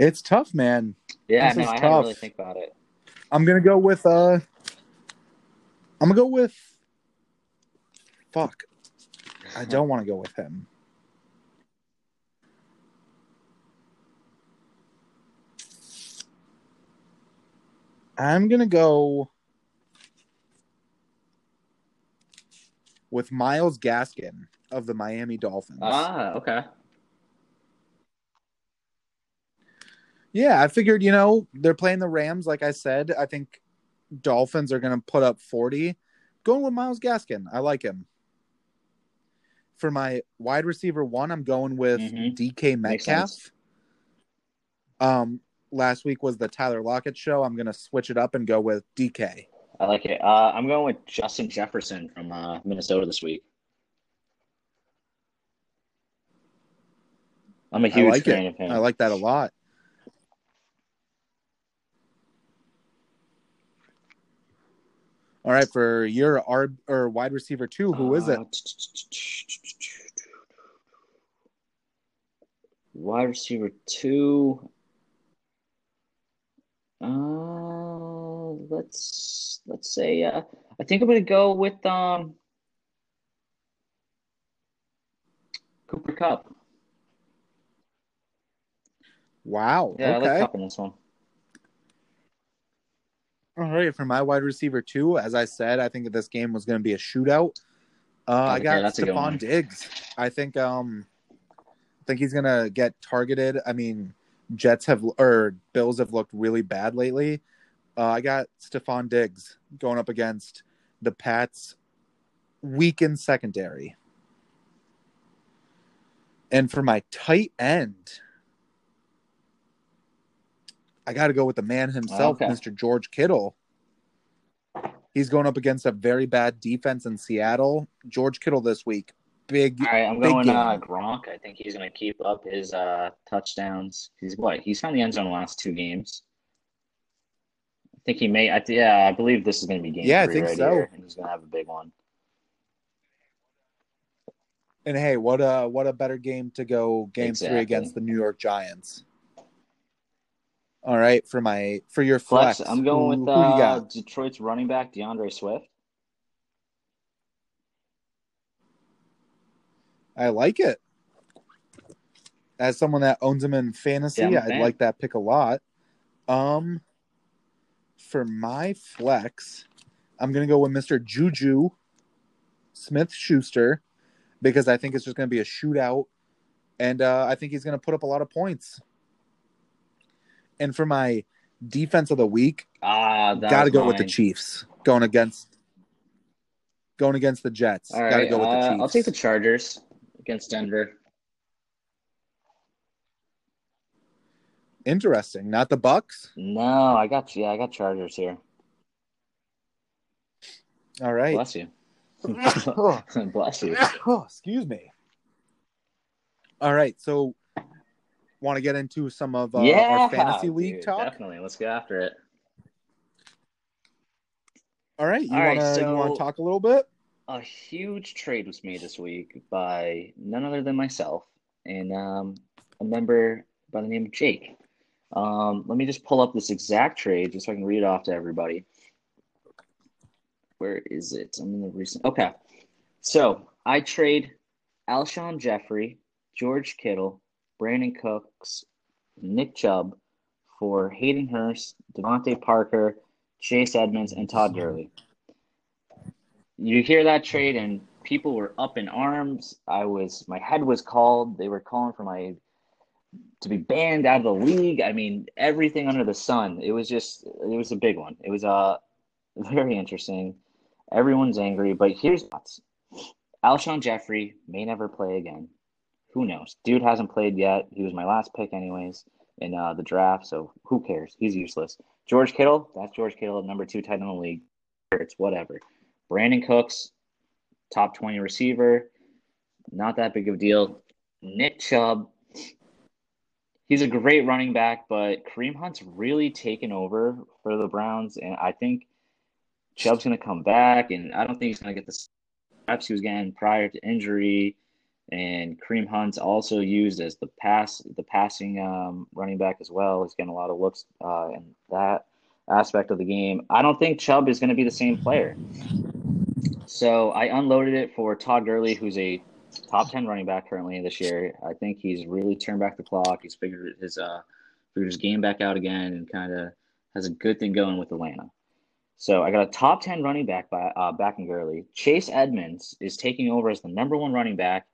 It's 0.01 0.19
tough, 0.23 0.51
man. 0.55 0.95
Yeah, 1.27 1.53
This 1.53 1.57
no, 1.57 1.69
I 1.69 1.77
had 1.77 1.89
to 1.89 1.99
really 1.99 2.13
think 2.15 2.33
about 2.33 2.57
it. 2.57 2.73
I'm 3.31 3.45
gonna 3.45 3.61
go 3.61 3.77
with 3.77 4.03
uh 4.03 4.39
I'm 4.39 6.09
gonna 6.09 6.15
go 6.15 6.25
with 6.25 6.55
fuck. 8.33 8.63
I 9.55 9.63
don't 9.65 9.87
want 9.87 10.01
to 10.01 10.07
go 10.07 10.15
with 10.15 10.35
him. 10.35 10.65
I'm 18.17 18.47
gonna 18.47 18.65
go 18.65 19.29
with 23.11 23.31
Myles 23.31 23.77
Gaskin 23.77 24.47
of 24.71 24.87
the 24.87 24.95
Miami 24.95 25.37
Dolphins. 25.37 25.77
Ah, 25.83 26.31
okay. 26.33 26.63
Yeah, 30.33 30.61
I 30.61 30.67
figured, 30.67 31.03
you 31.03 31.11
know, 31.11 31.47
they're 31.53 31.73
playing 31.73 31.99
the 31.99 32.07
Rams, 32.07 32.47
like 32.47 32.63
I 32.63 32.71
said. 32.71 33.11
I 33.17 33.25
think 33.25 33.61
Dolphins 34.21 34.71
are 34.71 34.79
going 34.79 34.97
to 34.97 35.03
put 35.05 35.23
up 35.23 35.39
40. 35.39 35.95
Going 36.43 36.61
with 36.63 36.73
Myles 36.73 36.99
Gaskin. 36.99 37.45
I 37.51 37.59
like 37.59 37.83
him. 37.83 38.05
For 39.77 39.91
my 39.91 40.21
wide 40.39 40.65
receiver 40.65 41.03
one, 41.03 41.31
I'm 41.31 41.43
going 41.43 41.75
with 41.75 41.99
Mhm. 41.99 42.35
DK 42.35 42.75
Metcalf. 42.75 43.51
Um, 44.99 45.41
last 45.71 46.05
week 46.05 46.21
was 46.23 46.37
the 46.37 46.47
Tyler 46.47 46.81
Lockett 46.81 47.17
show. 47.17 47.43
I'm 47.43 47.55
going 47.55 47.65
to 47.65 47.73
switch 47.73 48.09
it 48.09 48.17
up 48.17 48.35
and 48.35 48.45
go 48.47 48.61
with 48.61 48.83
DK. 48.95 49.47
I 49.79 49.85
like 49.85 50.05
it. 50.05 50.21
Uh, 50.23 50.51
I'm 50.53 50.67
going 50.67 50.85
with 50.95 51.05
Justin 51.07 51.49
Jefferson 51.49 52.09
from 52.09 52.31
uh, 52.31 52.59
Minnesota 52.63 53.05
this 53.05 53.23
week. 53.23 53.43
I'm 57.71 57.83
a 57.85 57.89
huge 57.89 58.11
like 58.11 58.23
fan 58.25 58.45
it. 58.45 58.49
of 58.49 58.57
him. 58.57 58.71
I 58.71 58.77
like 58.77 58.97
that 58.99 59.11
a 59.11 59.15
lot. 59.15 59.51
All 65.43 65.51
right, 65.51 65.67
for 65.67 66.05
your 66.05 66.47
R 66.47 66.71
or 66.87 67.09
wide 67.09 67.31
receiver 67.31 67.65
two, 67.65 67.91
who 67.93 68.13
is 68.13 68.27
it? 68.27 68.39
Uh, 68.39 68.45
Wide 72.93 73.23
receiver 73.23 73.71
two. 73.87 74.69
Uh, 77.03 78.51
let's 78.69 79.61
let's 79.65 79.95
say 79.95 80.23
uh, 80.23 80.41
I 80.79 80.83
think 80.83 81.01
I'm 81.01 81.07
gonna 81.07 81.21
go 81.21 81.53
with 81.53 81.83
um 81.87 82.35
Cooper 85.87 86.11
Kupp. 86.11 86.53
Wow. 89.43 89.95
Yeah, 89.97 90.11
I 90.11 90.17
okay. 90.17 90.29
like 90.29 90.39
Kupp 90.41 90.55
in 90.55 90.61
this 90.61 90.77
one. 90.77 90.93
All 93.57 93.69
right, 93.69 93.93
for 93.93 94.05
my 94.05 94.21
wide 94.21 94.43
receiver 94.43 94.81
too, 94.81 95.17
as 95.17 95.35
I 95.35 95.45
said, 95.45 95.79
I 95.79 95.89
think 95.89 96.11
this 96.11 96.27
game 96.27 96.53
was 96.53 96.65
going 96.65 96.79
to 96.79 96.83
be 96.83 96.93
a 96.93 96.97
shootout. 96.97 97.59
Uh, 98.27 98.45
I 98.45 98.59
got 98.59 98.81
that's 98.81 98.99
a 98.99 99.05
good 99.05 99.15
one. 99.15 99.37
Stefon 99.37 99.39
Diggs. 99.39 99.89
I 100.17 100.29
think 100.29 100.55
um, 100.55 101.05
I 101.59 102.03
think 102.07 102.19
he's 102.19 102.33
going 102.33 102.45
to 102.45 102.69
get 102.73 102.93
targeted. 103.01 103.57
I 103.65 103.73
mean, 103.73 104.13
Jets 104.55 104.85
have 104.85 105.03
or 105.17 105.55
Bills 105.73 105.99
have 105.99 106.13
looked 106.13 106.31
really 106.33 106.61
bad 106.61 106.95
lately. 106.95 107.41
Uh, 107.97 108.07
I 108.07 108.21
got 108.21 108.47
Stefon 108.61 109.09
Diggs 109.09 109.57
going 109.79 109.97
up 109.97 110.07
against 110.07 110.63
the 111.01 111.11
Pats' 111.11 111.75
weakened 112.61 113.19
secondary. 113.19 113.95
And 116.51 116.69
for 116.69 116.81
my 116.81 117.03
tight 117.11 117.51
end, 117.59 118.19
I 121.11 121.13
got 121.13 121.27
to 121.27 121.33
go 121.33 121.43
with 121.43 121.57
the 121.57 121.61
man 121.61 121.89
himself, 121.91 122.41
Okay. 122.41 122.45
Mr. 122.45 122.73
George 122.73 123.11
Kittle. 123.11 123.57
He's 125.13 125.27
going 125.27 125.45
up 125.45 125.57
against 125.57 125.85
a 125.85 125.91
very 125.91 126.25
bad 126.25 126.61
defense 126.61 127.05
in 127.05 127.17
Seattle. 127.17 127.89
George 128.07 128.39
Kittle 128.39 128.61
this 128.61 128.85
week, 128.85 129.11
big. 129.47 129.77
All 129.81 129.87
right, 129.91 130.05
I'm 130.05 130.21
going 130.21 130.47
uh, 130.47 130.77
Gronk. 130.77 131.27
I 131.27 131.37
think 131.37 131.57
he's 131.57 131.75
going 131.75 131.89
to 131.89 131.93
keep 131.93 132.15
up 132.23 132.45
his 132.49 132.73
uh, 132.73 133.09
touchdowns. 133.29 134.11
He's 134.21 134.37
what? 134.37 134.61
He's 134.61 134.79
found 134.79 134.95
the 134.95 135.01
end 135.01 135.13
zone 135.13 135.25
the 135.25 135.31
last 135.31 135.59
two 135.59 135.73
games. 135.73 136.23
I 137.93 137.99
think 138.05 138.19
he 138.19 138.29
may. 138.29 138.49
I, 138.49 138.63
yeah, 138.69 139.09
I 139.09 139.11
believe 139.11 139.43
this 139.43 139.61
is 139.61 139.65
going 139.67 139.81
to 139.81 139.83
be 139.83 139.91
game 139.91 140.05
Yeah, 140.05 140.21
I 140.21 140.25
three 140.27 140.35
think 140.35 140.45
right 140.45 140.57
so. 140.57 140.71
here, 140.71 140.89
and 140.93 141.03
he's 141.03 141.15
going 141.15 141.25
to 141.27 141.31
have 141.31 141.43
a 141.43 141.47
big 141.47 141.67
one. 141.67 141.91
And 144.85 144.95
hey, 144.95 145.17
what 145.17 145.41
a 145.41 145.67
what 145.67 145.87
a 145.87 145.93
better 145.93 146.17
game 146.17 146.51
to 146.55 146.63
go 146.63 147.09
game 147.13 147.35
three 147.35 147.59
against 147.59 147.95
the 147.95 148.01
New 148.01 148.15
York 148.15 148.39
Giants. 148.39 149.03
All 150.83 150.97
right, 150.97 151.27
for 151.27 151.41
my 151.41 151.81
for 151.89 152.01
your 152.01 152.17
flex, 152.17 152.57
Flex, 152.57 152.69
I'm 152.69 152.83
going 152.83 153.19
who, 153.19 153.25
with 153.25 153.35
uh, 153.35 153.57
got? 153.57 153.89
Detroit's 153.89 154.39
running 154.39 154.67
back 154.67 154.93
D'Andre 154.93 155.29
Swift. 155.29 155.67
I 160.17 160.29
like 160.29 160.59
it. 160.59 160.79
As 162.59 162.77
someone 162.77 163.01
that 163.01 163.17
owns 163.21 163.43
him 163.43 163.53
in 163.53 163.73
fantasy, 163.73 164.21
Yeah, 164.21 164.27
I'm 164.27 164.33
a 164.35 164.39
I'd 164.39 164.47
fan. 164.47 164.61
like 164.61 164.77
that 164.79 164.99
pick 164.99 165.13
a 165.13 165.19
lot. 165.19 165.61
Um, 166.27 166.81
for 167.97 168.25
my 168.25 168.73
flex, 168.73 169.65
I'm 170.19 170.31
gonna 170.31 170.47
go 170.47 170.59
with 170.59 170.71
Mr. 170.71 171.03
Juju 171.03 171.69
Smith 172.73 173.13
Schuster 173.13 173.81
because 174.41 174.67
I 174.67 174.77
think 174.77 174.95
it's 174.95 175.05
just 175.05 175.15
gonna 175.15 175.27
be 175.27 175.39
a 175.39 175.43
shootout, 175.43 176.05
and 176.79 177.03
uh, 177.03 177.27
I 177.29 177.35
think 177.35 177.51
he's 177.51 177.63
gonna 177.63 177.77
put 177.77 177.93
up 177.93 178.01
a 178.01 178.07
lot 178.07 178.23
of 178.23 178.31
points. 178.31 178.79
And 180.61 180.75
for 180.75 180.85
my 180.85 181.25
defense 181.67 182.11
of 182.11 182.17
the 182.17 182.27
week, 182.27 182.67
Ah, 182.83 183.33
got 183.33 183.49
to 183.49 183.63
was 183.63 183.71
go 183.71 183.87
with 183.87 183.97
the. 183.97 184.05
Chiefs 184.05 184.65
going 184.83 185.01
against 185.01 185.57
going 186.97 187.15
against 187.15 187.41
the 187.41 187.49
Jets. 187.49 187.91
All 187.91 187.99
got 187.99 188.09
to 188.11 188.15
right, 188.17 188.29
go 188.29 188.37
with 188.37 188.49
the 188.49 188.57
uh, 188.57 188.69
Chiefs. 188.69 188.81
I'll 188.81 188.89
take 188.89 189.05
the 189.05 189.11
Chargers 189.11 189.81
against 190.19 190.51
Denver. 190.51 190.93
Interesting, 194.85 195.49
not 195.49 195.69
the 195.69 195.77
Bucks. 195.77 196.29
No, 196.37 196.61
I 196.61 197.07
got 197.07 197.35
yeah, 197.35 197.49
I 197.49 197.57
got 197.57 197.71
Chargers 197.71 198.15
here. 198.15 198.37
All 201.01 201.13
right. 201.13 201.33
Bless 201.33 201.55
you. 201.55 201.69
oh, 202.23 203.03
Bless 203.33 203.63
you. 203.63 203.75
excuse 204.25 204.67
me. 204.67 204.91
All 206.59 206.73
right, 206.75 206.93
so 207.01 207.33
want 208.41 208.57
to 208.57 208.61
get 208.61 208.75
into 208.75 209.09
some 209.09 209.35
of 209.35 209.55
uh, 209.55 209.61
yeah, 209.61 209.99
our 209.99 210.09
fantasy 210.09 210.49
league 210.49 210.75
dude, 210.75 210.83
talk? 210.83 210.99
Definitely. 210.99 211.39
Let's 211.39 211.55
get 211.55 211.69
after 211.69 211.99
it. 212.01 212.13
All 214.99 215.07
right, 215.07 215.23
you 215.23 215.33
All 215.33 215.39
right, 215.39 215.57
want 215.57 215.75
to 215.75 215.81
so- 215.81 215.95
want 215.95 216.17
talk 216.17 216.37
a 216.37 216.41
little 216.41 216.59
bit? 216.59 216.87
A 217.27 217.39
huge 217.39 218.13
trade 218.13 218.45
was 218.45 218.63
made 218.63 218.81
this 218.81 218.99
week 218.99 219.41
by 219.49 220.11
none 220.17 220.43
other 220.43 220.61
than 220.61 220.75
myself 220.75 221.23
and 221.65 221.93
um, 221.93 222.35
a 222.81 222.83
member 222.83 223.45
by 223.71 223.81
the 223.81 223.87
name 223.87 224.07
of 224.07 224.11
Jake. 224.11 224.57
Um, 225.13 225.63
let 225.67 225.77
me 225.77 225.85
just 225.85 226.03
pull 226.03 226.19
up 226.19 226.33
this 226.33 226.49
exact 226.49 226.99
trade 226.99 227.31
just 227.31 227.45
so 227.45 227.53
I 227.53 227.55
can 227.55 227.63
read 227.63 227.79
it 227.79 227.83
off 227.83 228.03
to 228.03 228.11
everybody. 228.11 228.65
Where 230.57 230.81
is 230.87 231.13
it? 231.13 231.37
I'm 231.39 231.53
in 231.53 231.61
the 231.61 231.69
recent. 231.69 232.03
Okay. 232.03 232.31
So 233.01 233.47
I 233.65 233.79
trade 233.79 234.31
Alshon 234.89 235.37
Jeffery, 235.39 235.99
George 236.35 236.75
Kittle, 236.77 237.20
Brandin 237.61 237.97
Cooks, 237.99 238.65
Nick 239.21 239.55
Chubb 239.55 239.95
for 240.57 240.89
Hayden 240.89 241.27
Hurst, 241.27 241.75
DeVante 241.95 242.41
Parker, 242.41 242.97
Chase 243.39 243.75
Edmonds, 243.75 244.13
and 244.13 244.27
Todd 244.27 244.55
Gurley. 244.55 244.89
You 246.57 246.81
hear 246.81 247.03
that 247.03 247.23
trade, 247.23 247.55
and 247.55 247.81
people 248.03 248.33
were 248.33 248.53
up 248.57 248.79
in 248.79 248.89
arms. 248.89 249.55
I 249.67 249.85
was, 249.85 250.27
my 250.27 250.39
head 250.39 250.63
was 250.63 250.81
called. 250.81 251.37
They 251.37 251.49
were 251.49 251.59
calling 251.59 251.93
for 251.93 252.03
my 252.03 252.35
to 253.41 253.49
be 253.49 253.57
banned 253.57 254.05
out 254.05 254.17
of 254.17 254.23
the 254.23 254.33
league. 254.33 254.81
I 254.81 254.91
mean, 254.91 255.27
everything 255.37 255.87
under 255.87 256.03
the 256.03 256.13
sun. 256.13 256.59
It 256.61 256.71
was 256.71 256.87
just, 256.87 257.25
it 257.25 257.57
was 257.57 257.71
a 257.71 257.75
big 257.75 257.97
one. 257.97 258.15
It 258.21 258.31
was 258.31 258.43
uh 258.43 258.77
very 259.35 259.77
interesting. 259.77 260.35
Everyone's 260.91 261.37
angry, 261.37 261.73
but 261.73 261.91
here's 261.91 262.23
what's 262.23 262.59
Alshon 263.43 263.81
Jeffery 263.81 264.35
may 264.47 264.65
never 264.65 264.87
play 264.87 265.17
again. 265.17 265.47
Who 266.13 266.25
knows? 266.25 266.57
Dude 266.63 266.81
hasn't 266.81 267.11
played 267.11 267.37
yet. 267.37 267.67
He 267.71 267.83
was 267.83 267.93
my 267.93 268.05
last 268.05 268.33
pick, 268.33 268.53
anyways, 268.53 269.05
in 269.39 269.53
uh, 269.53 269.73
the 269.73 269.83
draft. 269.83 270.27
So 270.27 270.51
who 270.65 270.81
cares? 270.81 271.15
He's 271.19 271.35
useless. 271.35 271.77
George 272.07 272.33
Kittle, 272.33 272.69
that's 272.75 272.95
George 272.95 273.15
Kittle, 273.15 273.43
number 273.43 273.65
two 273.65 273.81
tight 273.81 273.93
end 273.93 274.01
in 274.03 274.07
the 274.07 274.13
league. 274.13 274.41
It's 274.91 275.15
whatever. 275.17 275.59
Brandin 276.09 276.45
Cooks, 276.45 276.91
top 277.73 277.95
20 277.95 278.19
receiver, 278.19 278.89
not 279.71 279.95
that 279.95 280.13
big 280.13 280.27
of 280.27 280.35
a 280.35 280.37
deal. 280.37 280.81
Nick 281.21 281.59
Chubb, 281.59 282.09
he's 283.69 283.81
a 283.81 283.87
great 283.87 284.25
running 284.25 284.51
back, 284.51 284.85
but 284.89 285.25
Kareem 285.25 285.55
Hunt's 285.55 285.81
really 285.81 286.29
taken 286.29 286.73
over 286.73 287.17
for 287.43 287.57
the 287.57 287.67
Browns, 287.67 288.17
and 288.17 288.35
I 288.35 288.51
think 288.51 288.87
Chubb's 289.75 290.03
going 290.03 290.17
to 290.17 290.23
come 290.23 290.43
back, 290.43 290.91
and 290.91 291.13
I 291.13 291.25
don't 291.25 291.39
think 291.39 291.49
he's 291.49 291.59
going 291.59 291.73
to 291.73 291.81
get 291.81 291.87
the 291.87 291.97
reps 292.67 292.87
he 292.87 292.93
was 292.93 293.01
getting 293.01 293.31
prior 293.31 293.69
to 293.69 293.87
injury. 293.87 294.57
And 295.11 295.59
Kareem 295.61 295.87
Hunt's 295.87 296.17
also 296.17 296.59
used 296.59 297.01
as 297.01 297.17
the 297.17 297.27
pass, 297.39 297.81
the 297.97 298.03
passing 298.03 298.59
um, 298.59 299.07
running 299.13 299.37
back 299.37 299.57
as 299.59 299.69
well. 299.69 300.03
He's 300.03 300.15
getting 300.15 300.31
a 300.31 300.33
lot 300.33 300.49
of 300.49 300.59
looks 300.59 300.85
uh, 301.03 301.29
in 301.35 301.43
that 301.69 302.05
aspect 302.49 302.91
of 302.91 302.97
the 302.97 303.05
game. 303.05 303.45
I 303.49 303.61
don't 303.61 303.77
think 303.77 303.99
Chubb 303.99 304.29
is 304.29 304.39
going 304.39 304.49
to 304.49 304.55
be 304.55 304.63
the 304.63 304.71
same 304.71 304.97
player. 304.97 305.35
So 306.65 307.11
I 307.11 307.25
unloaded 307.25 307.73
it 307.73 307.93
for 307.93 308.15
Todd 308.15 308.45
Gurley, 308.45 308.73
who's 308.73 308.97
a 308.97 309.21
top 309.69 309.91
ten 309.91 310.07
running 310.07 310.25
back 310.25 310.49
currently 310.49 310.81
this 310.81 311.01
year. 311.01 311.33
I 311.45 311.53
think 311.53 311.79
he's 311.81 312.07
really 312.07 312.35
turned 312.35 312.61
back 312.61 312.77
the 312.77 312.83
clock. 312.83 313.19
He's 313.21 313.35
figured 313.35 313.75
his 313.81 313.97
uh 313.97 314.21
figured 314.73 314.93
his 314.93 314.97
game 314.97 315.19
back 315.19 315.41
out 315.41 315.57
again 315.57 315.87
and 315.93 316.09
kind 316.09 316.33
of 316.33 316.53
has 316.95 317.05
a 317.05 317.09
good 317.09 317.39
thing 317.39 317.51
going 317.51 317.77
with 317.77 317.91
Atlanta. 317.91 318.29
So 318.97 319.23
I 319.23 319.31
got 319.31 319.47
a 319.49 319.51
top 319.51 319.81
ten 319.81 320.03
running 320.03 320.25
back 320.25 320.49
by 320.49 320.71
uh, 320.75 320.93
back 320.93 321.19
in 321.19 321.27
Gurley. 321.27 321.65
Chase 321.73 322.09
Edmonds 322.09 322.75
is 322.79 322.95
taking 322.95 323.29
over 323.29 323.49
as 323.49 323.59
the 323.59 323.67
number 323.67 323.97
one 323.97 324.13
running 324.13 324.37
back 324.37 324.65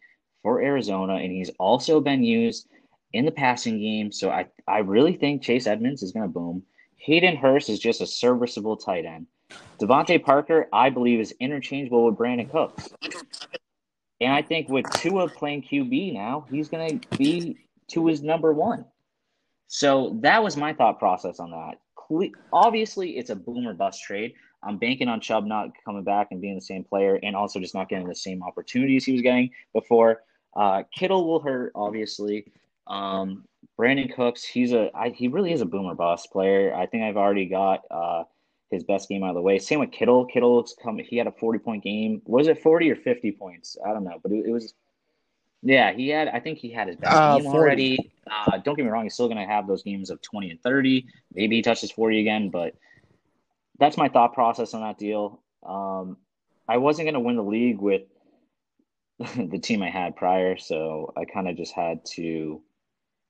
for 0.47 0.61
Arizona, 0.61 1.15
and 1.15 1.29
he's 1.29 1.51
also 1.59 1.99
been 1.99 2.23
used 2.23 2.69
in 3.11 3.25
the 3.25 3.31
passing 3.31 3.79
game. 3.81 4.13
So 4.13 4.29
I 4.29 4.45
I 4.65 4.77
really 4.77 5.11
think 5.11 5.41
Chase 5.41 5.67
Edmonds 5.67 6.01
is 6.01 6.13
going 6.13 6.23
to 6.23 6.31
boom. 6.31 6.63
Hayden 6.95 7.35
Hurst 7.35 7.67
is 7.67 7.79
just 7.79 7.99
a 7.99 8.07
serviceable 8.07 8.77
tight 8.77 9.03
end. 9.03 9.27
DeVante 9.77 10.23
Parker, 10.23 10.69
I 10.71 10.89
believe, 10.89 11.19
is 11.19 11.33
interchangeable 11.41 12.05
with 12.05 12.15
Brandin 12.15 12.49
Cooks. 12.49 12.87
And 14.21 14.31
I 14.31 14.41
think 14.41 14.69
with 14.69 14.89
Tua 14.91 15.27
playing 15.27 15.63
QB 15.63 16.13
now, 16.13 16.45
he's 16.49 16.69
going 16.69 17.01
to 17.01 17.17
be 17.17 17.57
Tua's 17.89 18.23
number 18.23 18.53
one. 18.53 18.85
So 19.67 20.17
that 20.21 20.41
was 20.41 20.55
my 20.55 20.71
thought 20.71 20.97
process 20.97 21.41
on 21.41 21.51
that. 21.51 21.75
Obviously, 22.53 23.17
it's 23.17 23.31
a 23.31 23.35
boomer 23.35 23.73
bust 23.73 24.01
trade. 24.01 24.33
I'm 24.63 24.77
banking 24.77 25.09
on 25.09 25.19
Chubb 25.19 25.45
not 25.45 25.71
coming 25.83 26.05
back 26.05 26.29
and 26.31 26.39
being 26.39 26.55
the 26.55 26.61
same 26.61 26.85
player 26.85 27.19
and 27.21 27.35
also 27.35 27.59
just 27.59 27.75
not 27.75 27.89
getting 27.89 28.07
the 28.07 28.15
same 28.15 28.41
opportunities 28.43 29.03
he 29.03 29.11
was 29.11 29.21
getting 29.21 29.49
before. 29.73 30.23
Uh, 30.57 30.83
Kittle 30.93 31.27
will 31.27 31.39
hurt, 31.39 31.71
obviously. 31.75 32.51
Um, 32.87 33.45
Brandin 33.79 34.13
Cooks, 34.15 34.43
he's 34.43 34.73
a 34.73 34.89
I, 34.95 35.09
he 35.09 35.27
really 35.27 35.53
is 35.53 35.61
a 35.61 35.65
boomer 35.65 35.93
bust 35.93 36.31
player. 36.31 36.73
I 36.75 36.87
think 36.87 37.03
I've 37.03 37.15
already 37.17 37.45
got 37.45 37.83
uh, 37.91 38.23
his 38.71 38.83
best 38.83 39.07
game 39.07 39.23
out 39.23 39.29
of 39.29 39.35
the 39.35 39.41
way. 39.41 39.59
Same 39.59 39.79
with 39.79 39.91
Kittle. 39.91 40.25
Kittle's 40.25 40.75
come. 40.81 40.97
He 40.97 41.15
had 41.17 41.27
a 41.27 41.31
forty 41.31 41.59
point 41.59 41.83
game. 41.83 42.21
Was 42.25 42.47
it 42.47 42.61
forty 42.63 42.89
or 42.89 42.95
fifty 42.95 43.31
points? 43.31 43.77
I 43.85 43.93
don't 43.93 44.03
know, 44.03 44.19
but 44.23 44.31
it, 44.31 44.47
it 44.47 44.51
was. 44.51 44.73
Yeah, 45.63 45.91
he 45.91 46.09
had. 46.09 46.27
I 46.29 46.39
think 46.39 46.57
he 46.59 46.71
had 46.71 46.87
his 46.87 46.97
best 46.97 47.15
Uh, 47.15 47.35
game 47.37 47.45
40. 47.45 47.57
already. 47.57 48.11
Uh, 48.29 48.57
don't 48.57 48.75
get 48.75 48.83
me 48.85 48.89
wrong. 48.91 49.03
He's 49.03 49.13
still 49.15 49.27
going 49.27 49.39
to 49.39 49.51
have 49.51 49.67
those 49.67 49.83
games 49.83 50.09
of 50.09 50.21
twenty 50.21 50.49
and 50.49 50.61
thirty. 50.61 51.05
Maybe 51.35 51.57
he 51.57 51.61
touches 51.61 51.91
forty 51.91 52.19
again, 52.19 52.49
but 52.49 52.73
that's 53.79 53.97
my 53.97 54.09
thought 54.09 54.33
process 54.33 54.73
on 54.73 54.81
that 54.81 54.97
deal. 54.97 55.41
Um, 55.63 56.17
I 56.67 56.77
wasn't 56.77 57.05
going 57.05 57.13
to 57.13 57.19
win 57.19 57.35
the 57.35 57.43
league 57.43 57.79
with 57.79 58.01
the 59.35 59.59
team 59.59 59.81
I 59.81 59.89
had 59.89 60.15
prior, 60.15 60.57
so 60.57 61.13
I 61.17 61.25
kind 61.25 61.47
of 61.47 61.57
just 61.57 61.73
had 61.73 62.05
to 62.13 62.61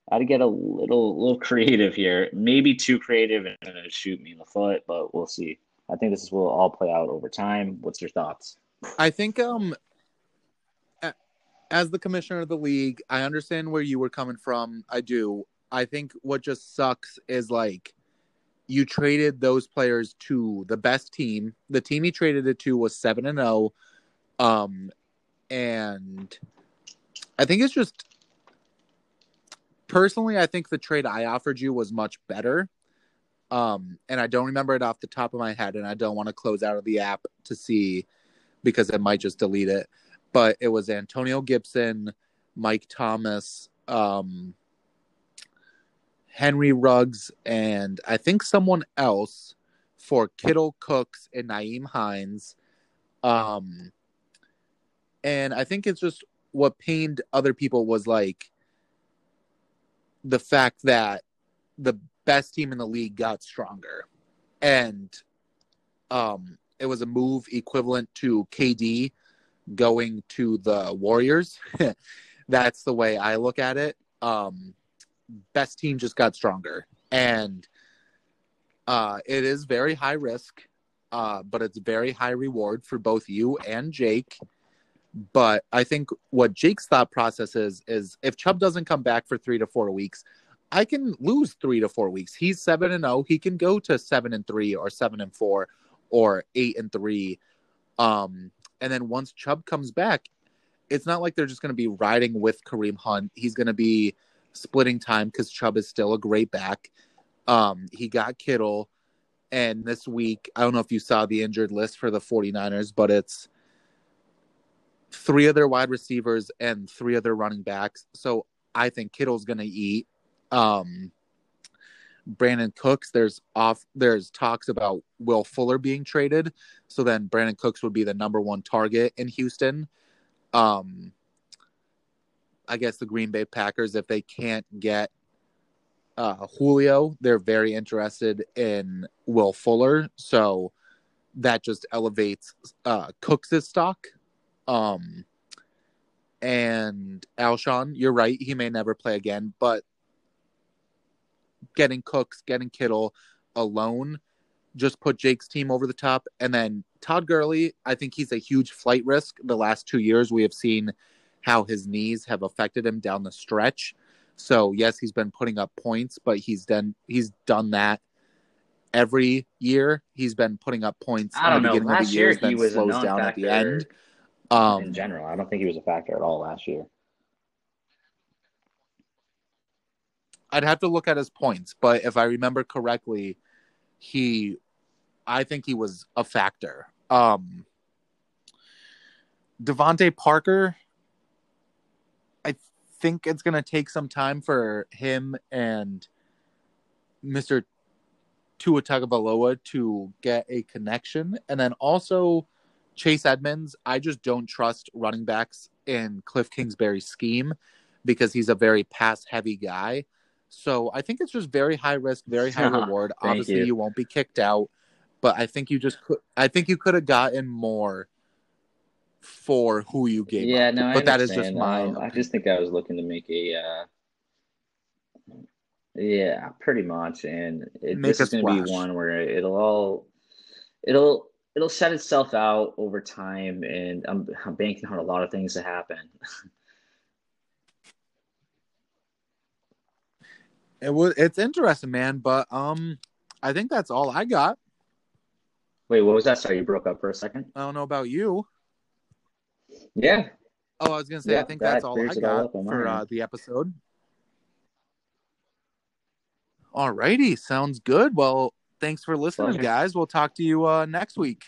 I 0.10 0.16
had 0.16 0.20
to 0.20 0.26
get 0.26 0.42
a 0.42 0.46
little 0.46 1.20
little 1.20 1.40
creative 1.42 1.96
here. 1.96 2.30
Maybe 2.34 2.76
too 2.76 3.00
creative 3.00 3.46
and 3.46 3.58
gonna 3.64 3.90
shoot 3.90 4.22
me 4.22 4.32
in 4.32 4.38
the 4.38 4.46
foot, 4.46 4.84
but 4.88 5.14
we'll 5.14 5.28
see. 5.28 5.60
I 5.90 5.96
think 5.96 6.12
this 6.12 6.32
will 6.32 6.48
all 6.48 6.70
play 6.70 6.92
out 6.92 7.10
over 7.10 7.30
time. 7.30 7.78
What's 7.82 8.02
your 8.02 8.10
thoughts? 8.10 8.58
I 9.00 9.10
think 9.10 9.40
um 9.40 9.76
as 11.72 11.90
the 11.90 12.00
commissioner 12.00 12.42
of 12.42 12.50
the 12.50 12.58
league, 12.58 13.02
I 13.10 13.24
understand 13.24 13.72
where 13.72 13.82
you 13.82 14.00
were 14.00 14.10
coming 14.10 14.38
from. 14.38 14.84
I 14.90 15.02
do. 15.02 15.44
I 15.72 15.86
think 15.86 16.14
what 16.22 16.42
just 16.42 16.76
sucks 16.76 17.20
is 17.28 17.52
like 17.52 17.94
you 18.68 18.86
traded 18.86 19.40
those 19.42 19.68
players 19.68 20.16
to 20.20 20.66
the 20.70 20.78
best 20.78 21.14
team. 21.14 21.54
The 21.70 21.82
team 21.82 22.04
he 22.04 22.12
traded 22.12 22.48
it 22.48 22.60
to 22.60 22.78
was 22.78 22.96
7 22.96 23.26
and 23.26 23.38
0. 23.38 23.74
Um 24.40 24.92
and 25.50 26.38
I 27.39 27.45
think 27.45 27.62
it's 27.62 27.74
just 27.74 28.06
personally, 29.88 30.38
I 30.38 30.45
think 30.45 30.70
the 30.70 30.78
trade 30.78 31.06
I 31.06 31.26
offered 31.26 31.60
you 31.60 31.74
was 31.74 31.91
much 31.91 32.20
better. 32.28 32.70
Um, 33.50 33.98
and 34.10 34.20
I 34.20 34.28
don't 34.28 34.48
remember 34.48 34.76
it 34.76 34.82
off 34.82 35.00
the 35.00 35.08
top 35.08 35.34
of 35.34 35.39
my 35.39 35.54
head, 35.54 35.76
and 35.76 35.88
I 35.88 35.93
don't 35.93 36.16
want 36.16 36.28
to 36.28 36.34
close 36.34 36.64
out 36.64 36.78
of 36.78 36.84
the 36.84 37.00
app 37.00 37.22
to 37.45 37.56
see 37.56 38.06
because 38.64 38.89
it 38.89 39.00
might 39.00 39.22
just 39.22 39.39
delete 39.39 39.70
it. 39.70 39.88
But 40.34 40.58
it 40.60 40.68
was 40.68 40.89
Antonio 40.89 41.41
Gibson, 41.41 42.12
Mike 42.56 42.88
Thomas, 42.89 43.70
um, 43.88 44.54
Henry 46.28 46.74
Ruggs, 46.74 47.32
and 47.45 48.00
I 48.06 48.18
think 48.18 48.43
someone 48.43 48.84
else 48.98 49.56
for 49.98 50.28
Kittle 50.28 50.76
Cooks 50.80 51.30
and 51.34 51.50
Nyheim 51.50 51.86
Hines. 51.86 52.56
Um, 53.24 53.91
and 55.28 55.54
I 55.54 55.66
think 55.66 55.86
it's 55.86 56.00
just 56.00 56.24
what 56.54 56.80
pained 56.80 57.20
other 57.34 57.54
people 57.54 57.86
was 57.86 58.08
like 58.08 58.50
the 60.24 60.40
fact 60.40 60.84
that 60.84 61.24
the 61.78 62.00
best 62.24 62.54
team 62.54 62.72
in 62.72 62.78
the 62.78 62.88
league 62.88 63.18
got 63.18 63.44
stronger 63.44 64.06
and 64.62 65.14
um 66.12 66.58
it 66.80 66.86
was 66.86 67.02
a 67.02 67.06
move 67.06 67.46
equivalent 67.52 68.08
to 68.16 68.48
KD 68.52 69.12
going 69.76 70.24
to 70.30 70.60
the 70.60 70.94
Warriors. 70.94 71.60
That's 72.48 72.84
the 72.84 72.94
way 72.94 73.18
I 73.18 73.36
look 73.36 73.60
at 73.60 73.76
it. 73.76 73.98
Um 74.22 74.74
best 75.54 75.78
team 75.78 75.98
just 75.98 76.16
got 76.16 76.36
stronger 76.36 76.88
and 77.12 77.68
uh 78.88 79.20
it 79.26 79.44
is 79.44 79.66
very 79.66 79.94
high 79.94 80.14
risk 80.14 80.64
uh 81.12 81.44
but 81.44 81.62
it's 81.62 81.80
very 81.80 82.12
high 82.12 82.30
reward 82.46 82.86
for 82.86 82.98
both 82.98 83.28
you 83.28 83.58
and 83.68 83.92
Jake 83.92 84.38
but 85.34 85.63
I 85.72 85.84
think 85.84 86.09
what 86.30 86.53
Jake's 86.53 86.88
thought 86.88 87.11
process 87.11 87.55
is 87.55 87.82
is 87.88 88.18
if 88.22 88.36
Chubb 88.36 88.59
doesn't 88.59 88.86
come 88.86 89.01
back 89.01 89.28
for 89.28 89.38
three 89.38 89.57
to 89.57 89.68
four 89.68 89.91
weeks, 89.91 90.24
I 90.72 90.86
can 90.86 91.15
lose 91.20 91.53
three 91.53 91.80
to 91.80 91.89
four 91.89 92.09
weeks. 92.09 92.34
He's 92.36 92.61
seven 92.61 92.91
and 92.91 93.03
zero. 93.03 93.18
Oh. 93.18 93.26
He 93.28 93.39
can 93.39 93.57
go 93.57 93.80
to 93.80 93.97
seven 93.97 94.34
and 94.34 94.45
three 94.45 94.76
or 94.76 94.89
seven 94.89 95.22
and 95.22 95.34
four 95.34 95.68
or 96.09 96.43
eight 96.55 96.78
and 96.78 96.91
three. 96.91 97.39
Um, 97.97 98.51
and 98.82 98.91
then 98.91 99.07
once 99.09 99.32
Chubb 99.32 99.65
comes 99.65 99.91
back, 99.91 100.28
it's 100.89 101.05
not 101.05 101.22
like 101.22 101.36
they're 101.36 101.45
just 101.45 101.61
going 101.61 101.72
to 101.72 101.76
be 101.76 101.88
riding 101.88 102.39
with 102.39 102.63
Kareem 102.63 102.97
Hunt. 102.97 103.32
He's 103.36 103.55
going 103.55 103.68
to 103.68 103.74
be 103.74 104.15
splitting 104.53 104.99
time 104.99 105.30
because 105.30 105.49
Chubb 105.49 105.78
is 105.78 105.88
still 105.88 106.13
a 106.13 106.20
great 106.20 106.51
back. 106.51 106.91
Um, 107.47 107.88
he 107.91 108.07
got 108.07 108.38
Kittle. 108.38 108.89
And 109.51 109.86
this 109.86 110.07
week, 110.07 110.49
I 110.55 110.61
don't 110.61 110.74
know 110.74 110.82
if 110.82 110.91
you 110.91 110.99
saw 110.99 111.26
the 111.26 111.41
injured 111.41 111.72
list 111.72 111.97
for 111.97 112.11
the 112.11 112.20
49ers, 112.20 112.91
but 112.93 113.09
it's 113.09 113.47
three 115.12 115.47
of 115.47 115.55
their 115.55 115.68
wide 115.68 115.89
receivers 115.89 116.51
and 116.60 116.89
three 116.89 117.16
of 117.16 117.24
their 117.24 117.36
running 117.36 117.62
backs. 117.62 118.05
So 118.14 118.45
I 118.76 118.89
think 118.89 119.12
Kittle's 119.12 119.45
going 119.45 119.58
to 119.58 119.66
eat. 119.66 120.08
Um, 120.51 121.12
Brandin 122.36 122.76
Cooks, 122.76 123.12
there's 123.12 123.41
off 123.55 123.86
there's 123.95 124.30
talks 124.30 124.68
about 124.68 125.01
Will 125.20 125.43
Fuller 125.43 125.78
being 125.78 126.03
traded. 126.03 126.51
So 126.88 127.03
then 127.03 127.30
Brandin 127.30 127.58
Cooks 127.58 127.82
would 127.84 127.93
be 127.93 128.03
the 128.03 128.14
number 128.14 128.41
one 128.41 128.62
target 128.62 129.14
in 129.18 129.28
Houston. 129.30 129.88
Um, 130.53 131.14
I 132.68 132.78
guess 132.78 132.97
the 132.97 133.05
Green 133.05 133.32
Bay 133.32 133.45
Packers, 133.45 133.95
if 133.95 134.08
they 134.08 134.22
can't 134.22 134.66
get 134.80 135.10
uh, 136.18 136.47
Julio, 136.58 137.16
they're 137.22 137.39
very 137.39 137.74
interested 137.74 138.43
in 138.55 139.08
Will 139.26 139.53
Fuller. 139.53 140.10
So 140.16 140.74
that 141.36 141.64
just 141.64 141.86
elevates 141.93 142.53
uh, 142.84 143.12
Cooks' 143.22 143.68
stock. 143.68 144.08
Um, 144.68 145.26
and 146.41 147.26
Alshon, 147.38 147.93
you're 147.95 148.13
right. 148.13 148.38
He 148.39 148.53
may 148.53 148.70
never 148.70 148.93
play 148.93 149.15
again, 149.15 149.53
but 149.59 149.84
getting 151.76 152.01
Cooks, 152.03 152.43
getting 152.45 152.70
Kittle 152.70 153.13
alone 153.55 154.20
just 154.78 154.99
put 155.01 155.18
Jake's 155.18 155.47
team 155.47 155.72
over 155.72 155.86
the 155.86 155.93
top. 155.93 156.28
And 156.39 156.53
then 156.53 156.84
Todd 157.01 157.28
Gurley, 157.28 157.74
I 157.86 157.95
think 157.95 158.13
he's 158.15 158.32
a 158.32 158.38
huge 158.38 158.72
flight 158.72 159.03
risk. 159.05 159.38
The 159.43 159.57
last 159.57 159.88
two 159.88 159.99
years, 159.99 160.32
we 160.32 160.43
have 160.43 160.53
seen 160.53 160.93
how 161.41 161.63
his 161.63 161.88
knees 161.88 162.26
have 162.26 162.43
affected 162.43 162.86
him 162.86 162.99
down 162.99 163.24
the 163.24 163.32
stretch. 163.32 163.95
So 164.38 164.72
yes, 164.72 164.97
he's 164.99 165.11
been 165.11 165.32
putting 165.32 165.57
up 165.57 165.72
points, 165.82 166.20
but 166.24 166.38
he's 166.38 166.65
done 166.65 166.93
he's 167.07 167.32
done 167.45 167.72
that 167.72 168.01
every 168.93 169.47
year. 169.59 170.03
He's 170.13 170.36
been 170.36 170.57
putting 170.57 170.84
up 170.84 170.95
points. 171.03 171.36
I 171.36 171.49
don't 171.49 171.63
know. 171.63 171.74
Last 171.74 172.13
year, 172.13 172.32
year 172.32 172.49
he 172.49 172.55
was 172.55 172.74
slows 172.74 173.03
down 173.03 173.20
factor. 173.20 173.22
at 173.22 173.36
the 173.36 173.49
end. 173.49 173.88
Um, 174.50 174.84
in 174.84 174.93
general, 174.93 175.26
I 175.26 175.36
don't 175.36 175.50
think 175.50 175.62
he 175.62 175.68
was 175.68 175.78
a 175.78 175.82
factor 175.82 176.16
at 176.16 176.22
all 176.22 176.39
last 176.39 176.68
year. 176.68 176.86
I'd 180.52 180.64
have 180.64 180.80
to 180.80 180.88
look 180.88 181.08
at 181.08 181.18
his 181.18 181.30
points, 181.30 181.76
but 181.80 182.06
if 182.06 182.16
I 182.16 182.24
remember 182.24 182.64
correctly, 182.64 183.38
he, 184.00 184.58
I 185.26 185.43
think 185.43 185.66
he 185.66 185.74
was 185.74 186.06
a 186.16 186.24
factor. 186.24 186.88
Um, 187.10 187.66
DeVante 189.62 190.16
Parker, 190.16 190.78
I 192.45 192.56
think 193.02 193.28
it's 193.28 193.41
going 193.41 193.56
to 193.56 193.62
take 193.62 193.89
some 193.89 194.08
time 194.08 194.41
for 194.41 194.88
him 194.91 195.36
and 195.52 196.08
Mr. 197.26 197.64
Tua 198.58 198.82
Tagovailoa 198.82 199.62
to 199.66 200.14
get 200.22 200.45
a 200.50 200.64
connection, 200.64 201.38
and 201.50 201.60
then 201.60 201.74
also 201.74 202.48
Chase 202.98 203.26
Edmonds, 203.26 203.76
I 203.86 204.00
just 204.00 204.22
don't 204.22 204.48
trust 204.48 204.89
running 204.93 205.24
backs 205.24 205.70
in 205.86 206.22
Cliff 206.26 206.50
Kingsbury's 206.50 207.08
scheme 207.08 207.54
because 208.04 208.34
he's 208.34 208.50
a 208.50 208.56
very 208.56 208.84
pass 208.84 209.24
heavy 209.30 209.56
guy. 209.56 210.06
So 210.50 210.91
I 210.93 211.02
think 211.02 211.22
it's 211.22 211.32
just 211.32 211.50
very 211.50 211.76
high 211.76 211.93
risk, 211.93 212.26
very 212.28 212.52
high 212.52 212.68
reward. 212.68 213.14
Obviously, 213.22 213.56
you. 213.56 213.66
you. 213.66 213.76
won't 213.76 213.95
be 213.95 214.06
kicked 214.06 214.39
out, 214.39 214.70
but 215.22 215.38
I 215.38 215.45
think 215.45 215.70
you 215.70 215.80
just 215.80 216.02
could. 216.02 216.18
I 216.36 216.48
think 216.48 216.68
you 216.68 216.78
could 216.78 216.95
have 216.95 217.06
gotten 217.06 217.48
more 217.48 218.08
for 219.22 219.84
who 219.91 220.08
you 220.08 220.26
gave. 220.26 220.48
Yeah, 220.48 220.70
up. 220.70 220.76
no, 220.76 220.88
I 220.88 220.93
but 220.93 221.06
that 221.06 221.22
is 221.22 221.30
just 221.30 221.54
my. 221.54 221.84
Um, 221.84 221.98
I 221.98 222.10
just 222.10 222.32
think 222.32 222.48
I 222.48 222.60
was 222.60 222.72
looking 222.72 222.98
to 222.98 223.04
make 223.04 223.30
a. 223.30 223.56
Uh... 223.56 223.86
Yeah, 225.95 226.50
pretty 226.60 226.84
much, 226.84 227.26
and 227.26 227.64
it, 227.82 228.02
this 228.02 228.20
is 228.20 228.30
going 228.30 228.45
to 228.45 228.64
be 228.64 228.72
one 228.72 228.93
where 228.93 229.20
it'll 229.20 229.56
all, 229.56 230.06
it'll 230.88 231.28
it'll 231.58 231.68
set 231.68 231.91
itself 231.91 232.34
out 232.36 232.76
over 232.78 233.01
time, 233.01 233.64
and 233.64 234.05
I'm, 234.08 234.28
I'm 234.45 234.53
banking 234.53 234.88
on 234.89 234.99
a 234.99 235.01
lot 235.01 235.24
of 235.24 235.32
things 235.32 235.55
to 235.55 235.64
happen. 235.64 235.97
it 240.82 240.93
was 240.93 241.16
it's 241.18 241.39
interesting, 241.39 241.89
man, 241.89 242.20
but 242.20 242.45
um, 242.53 242.99
I 243.41 243.53
think 243.53 243.72
that's 243.72 243.89
all 243.89 244.12
I 244.12 244.26
got. 244.26 244.60
Wait, 245.89 246.03
what 246.03 246.14
was 246.14 246.26
that? 246.26 246.38
Sorry, 246.38 246.58
you 246.58 246.64
broke 246.64 246.86
up 246.86 246.99
for 246.99 247.10
a 247.10 247.16
second. 247.16 247.45
I 247.55 247.62
don't 247.62 247.74
know 247.74 247.82
about 247.82 248.08
you. 248.08 248.45
Yeah. 249.95 250.28
Oh, 250.80 250.93
I 250.93 250.97
was 250.97 251.10
gonna 251.10 251.24
say 251.24 251.34
yeah, 251.34 251.41
I 251.41 251.45
think 251.45 251.62
that 251.62 251.74
that's 251.74 251.84
all 251.84 251.99
I 251.99 252.14
got 252.14 252.51
all 252.53 252.66
for 252.66 252.88
uh, 252.88 253.05
the 253.10 253.24
episode. 253.24 253.74
All 256.72 256.91
righty, 256.91 257.36
sounds 257.36 257.80
good. 257.80 258.16
Well, 258.16 258.53
thanks 258.80 259.04
for 259.04 259.18
listening, 259.18 259.58
guys. 259.58 259.96
We'll 259.96 260.08
talk 260.08 260.36
to 260.36 260.44
you 260.44 260.66
uh, 260.66 260.86
next 260.86 261.18
week. 261.18 261.46